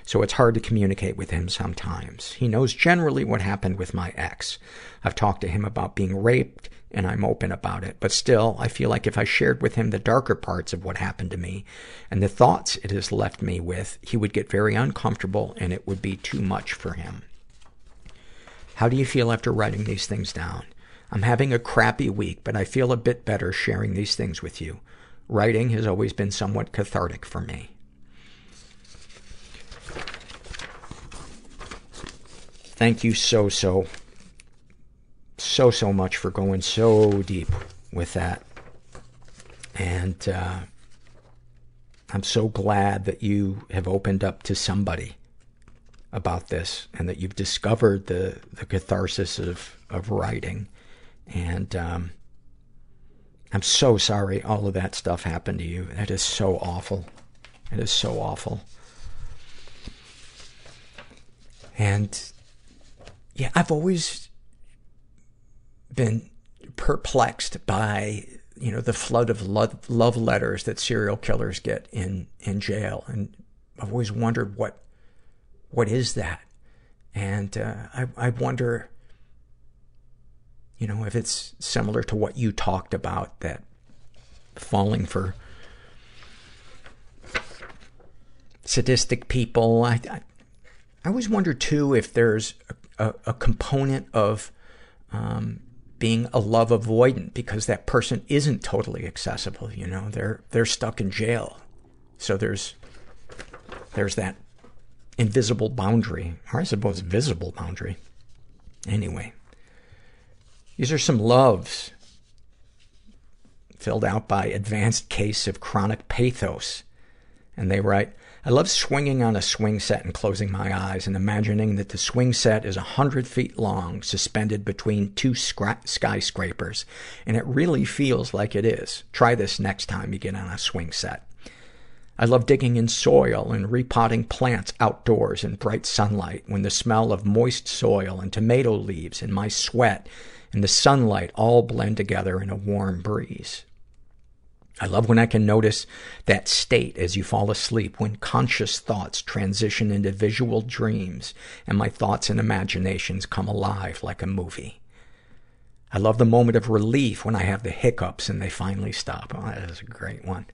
so 0.06 0.22
it's 0.22 0.32
hard 0.32 0.54
to 0.54 0.60
communicate 0.60 1.18
with 1.18 1.28
him 1.28 1.50
sometimes. 1.50 2.32
He 2.32 2.48
knows 2.48 2.72
generally 2.72 3.24
what 3.24 3.42
happened 3.42 3.76
with 3.76 3.92
my 3.92 4.14
ex. 4.16 4.58
I've 5.04 5.14
talked 5.14 5.42
to 5.42 5.48
him 5.48 5.66
about 5.66 5.94
being 5.94 6.16
raped, 6.16 6.70
and 6.92 7.06
I'm 7.06 7.24
open 7.24 7.52
about 7.52 7.84
it. 7.84 7.96
But 8.00 8.12
still, 8.12 8.56
I 8.58 8.68
feel 8.68 8.90
like 8.90 9.06
if 9.06 9.16
I 9.16 9.24
shared 9.24 9.62
with 9.62 9.76
him 9.76 9.90
the 9.90 9.98
darker 9.98 10.34
parts 10.34 10.72
of 10.72 10.84
what 10.84 10.98
happened 10.98 11.30
to 11.30 11.36
me 11.36 11.64
and 12.10 12.22
the 12.22 12.28
thoughts 12.28 12.76
it 12.76 12.90
has 12.90 13.12
left 13.12 13.42
me 13.42 13.60
with, 13.60 13.98
he 14.02 14.16
would 14.16 14.32
get 14.32 14.50
very 14.50 14.74
uncomfortable 14.74 15.54
and 15.58 15.72
it 15.72 15.86
would 15.86 16.02
be 16.02 16.16
too 16.16 16.40
much 16.40 16.72
for 16.72 16.94
him. 16.94 17.22
How 18.74 18.88
do 18.88 18.96
you 18.96 19.04
feel 19.04 19.30
after 19.30 19.52
writing 19.52 19.84
these 19.84 20.06
things 20.06 20.32
down? 20.32 20.64
I'm 21.12 21.22
having 21.22 21.52
a 21.52 21.58
crappy 21.58 22.08
week, 22.08 22.40
but 22.44 22.56
I 22.56 22.64
feel 22.64 22.92
a 22.92 22.96
bit 22.96 23.24
better 23.24 23.52
sharing 23.52 23.94
these 23.94 24.14
things 24.14 24.42
with 24.42 24.60
you. 24.60 24.80
Writing 25.28 25.70
has 25.70 25.86
always 25.86 26.12
been 26.12 26.30
somewhat 26.30 26.72
cathartic 26.72 27.24
for 27.24 27.40
me. 27.40 27.70
Thank 32.80 33.04
you 33.04 33.12
so, 33.12 33.50
so, 33.50 33.86
so, 35.42 35.70
so 35.70 35.92
much 35.92 36.16
for 36.16 36.30
going 36.30 36.62
so 36.62 37.22
deep 37.22 37.48
with 37.92 38.14
that. 38.14 38.42
And, 39.74 40.28
uh, 40.28 40.60
I'm 42.12 42.22
so 42.24 42.48
glad 42.48 43.04
that 43.04 43.22
you 43.22 43.66
have 43.70 43.86
opened 43.86 44.24
up 44.24 44.42
to 44.44 44.54
somebody 44.54 45.14
about 46.12 46.48
this 46.48 46.88
and 46.92 47.08
that 47.08 47.18
you've 47.18 47.36
discovered 47.36 48.06
the, 48.06 48.40
the 48.52 48.66
catharsis 48.66 49.38
of, 49.38 49.76
of 49.88 50.10
writing. 50.10 50.66
And, 51.28 51.74
um, 51.76 52.10
I'm 53.52 53.62
so 53.62 53.96
sorry 53.96 54.42
all 54.42 54.66
of 54.66 54.74
that 54.74 54.94
stuff 54.94 55.22
happened 55.22 55.58
to 55.58 55.64
you. 55.64 55.84
That 55.94 56.10
is 56.10 56.22
so 56.22 56.56
awful. 56.58 57.06
It 57.72 57.78
is 57.78 57.90
so 57.90 58.20
awful. 58.20 58.60
And, 61.78 62.32
yeah, 63.34 63.50
I've 63.54 63.70
always 63.70 64.29
been 65.94 66.30
perplexed 66.76 67.66
by, 67.66 68.26
you 68.56 68.70
know, 68.70 68.80
the 68.80 68.92
flood 68.92 69.30
of 69.30 69.42
love, 69.42 69.88
love 69.88 70.16
letters 70.16 70.64
that 70.64 70.78
serial 70.78 71.16
killers 71.16 71.60
get 71.60 71.88
in, 71.92 72.26
in 72.40 72.60
jail. 72.60 73.04
And 73.06 73.36
I've 73.78 73.90
always 73.90 74.12
wondered 74.12 74.56
what, 74.56 74.82
what 75.70 75.88
is 75.88 76.14
that? 76.14 76.40
And, 77.14 77.56
uh, 77.58 77.74
I, 77.92 78.06
I 78.16 78.30
wonder, 78.30 78.88
you 80.78 80.86
know, 80.86 81.04
if 81.04 81.14
it's 81.14 81.54
similar 81.58 82.02
to 82.04 82.16
what 82.16 82.36
you 82.36 82.52
talked 82.52 82.94
about, 82.94 83.40
that 83.40 83.62
falling 84.54 85.06
for 85.06 85.34
sadistic 88.64 89.28
people. 89.28 89.84
I, 89.84 90.00
I, 90.10 90.20
I 91.04 91.08
always 91.08 91.28
wonder 91.28 91.52
too 91.52 91.94
if 91.94 92.12
there's 92.12 92.54
a, 92.98 93.06
a, 93.08 93.14
a 93.26 93.34
component 93.34 94.06
of, 94.12 94.52
um, 95.12 95.60
being 96.00 96.26
a 96.32 96.40
love 96.40 96.70
avoidant 96.70 97.32
because 97.34 97.66
that 97.66 97.86
person 97.86 98.24
isn't 98.26 98.64
totally 98.64 99.06
accessible, 99.06 99.70
you 99.72 99.86
know, 99.86 100.10
they're, 100.10 100.40
they're 100.50 100.66
stuck 100.66 101.00
in 101.00 101.12
jail. 101.12 101.60
So 102.18 102.36
there's, 102.36 102.74
there's 103.94 104.16
that 104.16 104.34
invisible 105.16 105.68
boundary, 105.68 106.34
or 106.52 106.60
I 106.60 106.64
suppose 106.64 107.00
visible 107.00 107.52
boundary. 107.56 107.98
Anyway. 108.88 109.34
These 110.76 110.90
are 110.90 110.98
some 110.98 111.18
loves 111.18 111.90
filled 113.78 114.04
out 114.04 114.26
by 114.26 114.46
Advanced 114.46 115.10
Case 115.10 115.46
of 115.46 115.60
Chronic 115.60 116.08
Pathos. 116.08 116.84
And 117.60 117.70
they 117.70 117.80
write, 117.80 118.14
I 118.42 118.48
love 118.48 118.70
swinging 118.70 119.22
on 119.22 119.36
a 119.36 119.42
swing 119.42 119.80
set 119.80 120.02
and 120.02 120.14
closing 120.14 120.50
my 120.50 120.74
eyes 120.74 121.06
and 121.06 121.14
imagining 121.14 121.76
that 121.76 121.90
the 121.90 121.98
swing 121.98 122.32
set 122.32 122.64
is 122.64 122.78
a 122.78 122.80
hundred 122.96 123.28
feet 123.28 123.58
long, 123.58 124.00
suspended 124.00 124.64
between 124.64 125.12
two 125.12 125.32
skra- 125.32 125.86
skyscrapers. 125.86 126.86
And 127.26 127.36
it 127.36 127.44
really 127.44 127.84
feels 127.84 128.32
like 128.32 128.56
it 128.56 128.64
is. 128.64 129.04
Try 129.12 129.34
this 129.34 129.60
next 129.60 129.90
time 129.90 130.14
you 130.14 130.18
get 130.18 130.34
on 130.34 130.48
a 130.48 130.56
swing 130.56 130.90
set. 130.90 131.28
I 132.18 132.24
love 132.24 132.46
digging 132.46 132.76
in 132.76 132.88
soil 132.88 133.52
and 133.52 133.70
repotting 133.70 134.24
plants 134.24 134.72
outdoors 134.80 135.44
in 135.44 135.56
bright 135.56 135.84
sunlight 135.84 136.44
when 136.46 136.62
the 136.62 136.70
smell 136.70 137.12
of 137.12 137.26
moist 137.26 137.68
soil 137.68 138.20
and 138.20 138.32
tomato 138.32 138.74
leaves 138.74 139.20
and 139.20 139.34
my 139.34 139.48
sweat 139.48 140.08
and 140.50 140.64
the 140.64 140.68
sunlight 140.68 141.30
all 141.34 141.60
blend 141.60 141.98
together 141.98 142.40
in 142.40 142.48
a 142.48 142.56
warm 142.56 143.02
breeze. 143.02 143.66
I 144.80 144.86
love 144.86 145.08
when 145.08 145.18
I 145.18 145.26
can 145.26 145.44
notice 145.44 145.86
that 146.24 146.48
state 146.48 146.96
as 146.96 147.14
you 147.14 147.22
fall 147.22 147.50
asleep, 147.50 148.00
when 148.00 148.16
conscious 148.16 148.78
thoughts 148.78 149.20
transition 149.20 149.90
into 149.90 150.10
visual 150.10 150.62
dreams 150.62 151.34
and 151.66 151.76
my 151.76 151.90
thoughts 151.90 152.30
and 152.30 152.40
imaginations 152.40 153.26
come 153.26 153.46
alive 153.46 154.02
like 154.02 154.22
a 154.22 154.26
movie. 154.26 154.80
I 155.92 155.98
love 155.98 156.16
the 156.16 156.24
moment 156.24 156.56
of 156.56 156.70
relief 156.70 157.24
when 157.24 157.36
I 157.36 157.42
have 157.42 157.62
the 157.62 157.70
hiccups 157.70 158.30
and 158.30 158.40
they 158.40 158.48
finally 158.48 158.92
stop. 158.92 159.34
Oh, 159.36 159.42
that 159.42 159.70
is 159.70 159.80
a 159.82 159.84
great 159.84 160.24
one. 160.24 160.46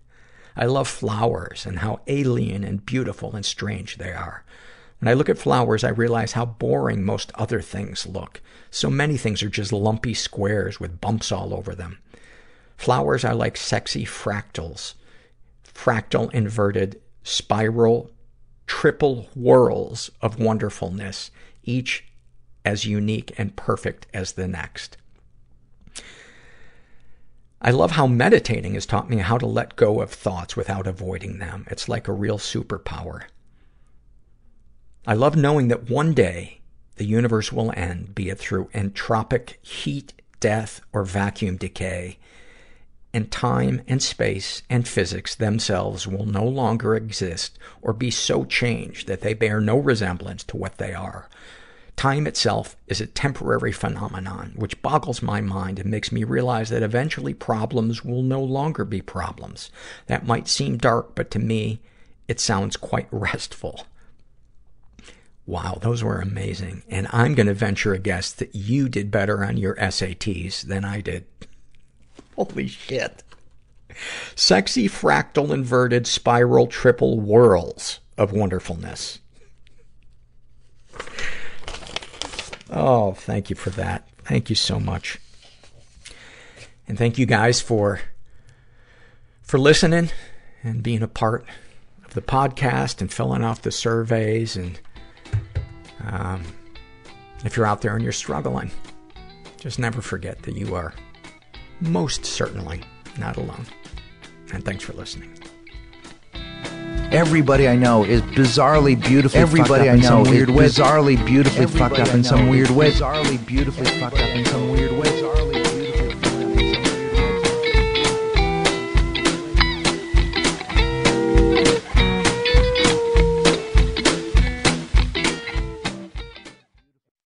I 0.56 0.66
love 0.66 0.88
flowers 0.88 1.64
and 1.64 1.78
how 1.78 2.00
alien 2.08 2.64
and 2.64 2.84
beautiful 2.84 3.36
and 3.36 3.44
strange 3.44 3.98
they 3.98 4.12
are. 4.12 4.44
When 4.98 5.08
I 5.08 5.12
look 5.12 5.28
at 5.28 5.38
flowers, 5.38 5.84
I 5.84 5.90
realize 5.90 6.32
how 6.32 6.46
boring 6.46 7.04
most 7.04 7.30
other 7.34 7.60
things 7.60 8.06
look. 8.06 8.40
So 8.70 8.88
many 8.88 9.18
things 9.18 9.42
are 9.42 9.50
just 9.50 9.72
lumpy 9.72 10.14
squares 10.14 10.80
with 10.80 11.00
bumps 11.00 11.30
all 11.30 11.52
over 11.52 11.74
them. 11.74 11.98
Flowers 12.76 13.24
are 13.24 13.34
like 13.34 13.56
sexy 13.56 14.04
fractals. 14.04 14.94
Fractal 15.64 16.32
inverted 16.32 17.00
spiral 17.22 18.10
triple 18.66 19.28
whirls 19.34 20.10
of 20.20 20.38
wonderfulness, 20.38 21.30
each 21.62 22.04
as 22.64 22.84
unique 22.84 23.32
and 23.38 23.56
perfect 23.56 24.06
as 24.12 24.32
the 24.32 24.48
next. 24.48 24.96
I 27.60 27.70
love 27.70 27.92
how 27.92 28.06
meditating 28.06 28.74
has 28.74 28.86
taught 28.86 29.08
me 29.08 29.18
how 29.18 29.38
to 29.38 29.46
let 29.46 29.76
go 29.76 30.00
of 30.00 30.10
thoughts 30.10 30.56
without 30.56 30.86
avoiding 30.86 31.38
them. 31.38 31.66
It's 31.70 31.88
like 31.88 32.06
a 32.06 32.12
real 32.12 32.38
superpower. 32.38 33.22
I 35.06 35.14
love 35.14 35.36
knowing 35.36 35.68
that 35.68 35.88
one 35.88 36.12
day 36.12 36.60
the 36.96 37.04
universe 37.04 37.52
will 37.52 37.72
end, 37.76 38.14
be 38.14 38.28
it 38.28 38.38
through 38.38 38.66
entropic 38.74 39.54
heat, 39.62 40.12
death, 40.40 40.80
or 40.92 41.04
vacuum 41.04 41.56
decay, 41.56 42.18
and 43.16 43.32
time 43.32 43.80
and 43.88 44.02
space 44.02 44.62
and 44.68 44.86
physics 44.86 45.34
themselves 45.34 46.06
will 46.06 46.26
no 46.26 46.44
longer 46.44 46.94
exist 46.94 47.58
or 47.80 47.94
be 47.94 48.10
so 48.10 48.44
changed 48.44 49.08
that 49.08 49.22
they 49.22 49.32
bear 49.32 49.58
no 49.58 49.78
resemblance 49.78 50.44
to 50.44 50.54
what 50.54 50.76
they 50.76 50.92
are. 50.92 51.26
Time 51.96 52.26
itself 52.26 52.76
is 52.88 53.00
a 53.00 53.06
temporary 53.06 53.72
phenomenon, 53.72 54.52
which 54.54 54.82
boggles 54.82 55.22
my 55.22 55.40
mind 55.40 55.78
and 55.78 55.90
makes 55.90 56.12
me 56.12 56.24
realize 56.24 56.68
that 56.68 56.82
eventually 56.82 57.32
problems 57.32 58.04
will 58.04 58.22
no 58.22 58.42
longer 58.42 58.84
be 58.84 59.00
problems. 59.00 59.70
That 60.08 60.26
might 60.26 60.46
seem 60.46 60.76
dark, 60.76 61.14
but 61.14 61.30
to 61.30 61.38
me, 61.38 61.80
it 62.28 62.38
sounds 62.38 62.76
quite 62.76 63.08
restful. 63.10 63.86
Wow, 65.46 65.78
those 65.80 66.04
were 66.04 66.20
amazing. 66.20 66.82
And 66.90 67.08
I'm 67.12 67.34
going 67.34 67.46
to 67.46 67.54
venture 67.54 67.94
a 67.94 67.98
guess 67.98 68.30
that 68.32 68.54
you 68.54 68.90
did 68.90 69.10
better 69.10 69.42
on 69.42 69.56
your 69.56 69.76
SATs 69.76 70.60
than 70.60 70.84
I 70.84 71.00
did. 71.00 71.24
Holy 72.36 72.68
shit. 72.68 73.22
Sexy 74.34 74.88
fractal 74.88 75.52
inverted 75.52 76.06
spiral 76.06 76.66
triple 76.66 77.20
whirls 77.20 78.00
of 78.18 78.32
wonderfulness. 78.32 79.20
Oh, 82.70 83.12
thank 83.12 83.48
you 83.48 83.56
for 83.56 83.70
that. 83.70 84.08
Thank 84.24 84.50
you 84.50 84.56
so 84.56 84.78
much. 84.78 85.18
And 86.88 86.98
thank 86.98 87.18
you 87.18 87.26
guys 87.26 87.60
for, 87.60 88.00
for 89.42 89.58
listening 89.58 90.10
and 90.62 90.82
being 90.82 91.02
a 91.02 91.08
part 91.08 91.46
of 92.04 92.14
the 92.14 92.22
podcast 92.22 93.00
and 93.00 93.12
filling 93.12 93.42
out 93.42 93.62
the 93.62 93.72
surveys. 93.72 94.56
And, 94.56 94.78
um, 96.04 96.42
if 97.44 97.56
you're 97.56 97.66
out 97.66 97.82
there 97.82 97.94
and 97.94 98.02
you're 98.02 98.12
struggling, 98.12 98.70
just 99.58 99.78
never 99.78 100.02
forget 100.02 100.42
that 100.42 100.56
you 100.56 100.74
are 100.74 100.92
most 101.80 102.24
certainly 102.24 102.80
not 103.18 103.36
alone. 103.36 103.66
And 104.52 104.64
thanks 104.64 104.84
for 104.84 104.92
listening. 104.92 105.32
Everybody 107.12 107.68
I 107.68 107.76
know 107.76 108.04
is 108.04 108.20
bizarrely 108.22 109.00
beautifully 109.00 109.40
Everybody 109.40 109.88
I 109.88 109.96
know 109.96 110.22
is 110.22 110.28
weird 110.28 110.48
bizarrely 110.48 111.24
beautifully 111.24 111.62
Everybody 111.62 111.96
fucked 111.96 112.08
up 112.08 112.14
in 112.14 112.24
some 112.24 112.48
weird 112.48 112.70
way. 112.70 112.90
Bizarrely 112.90 113.46
beautifully 113.46 113.86
fucked 113.86 114.16
up 114.16 114.28
in 114.30 114.44
some 114.44 114.72
weird 114.72 114.92
way. 114.92 115.05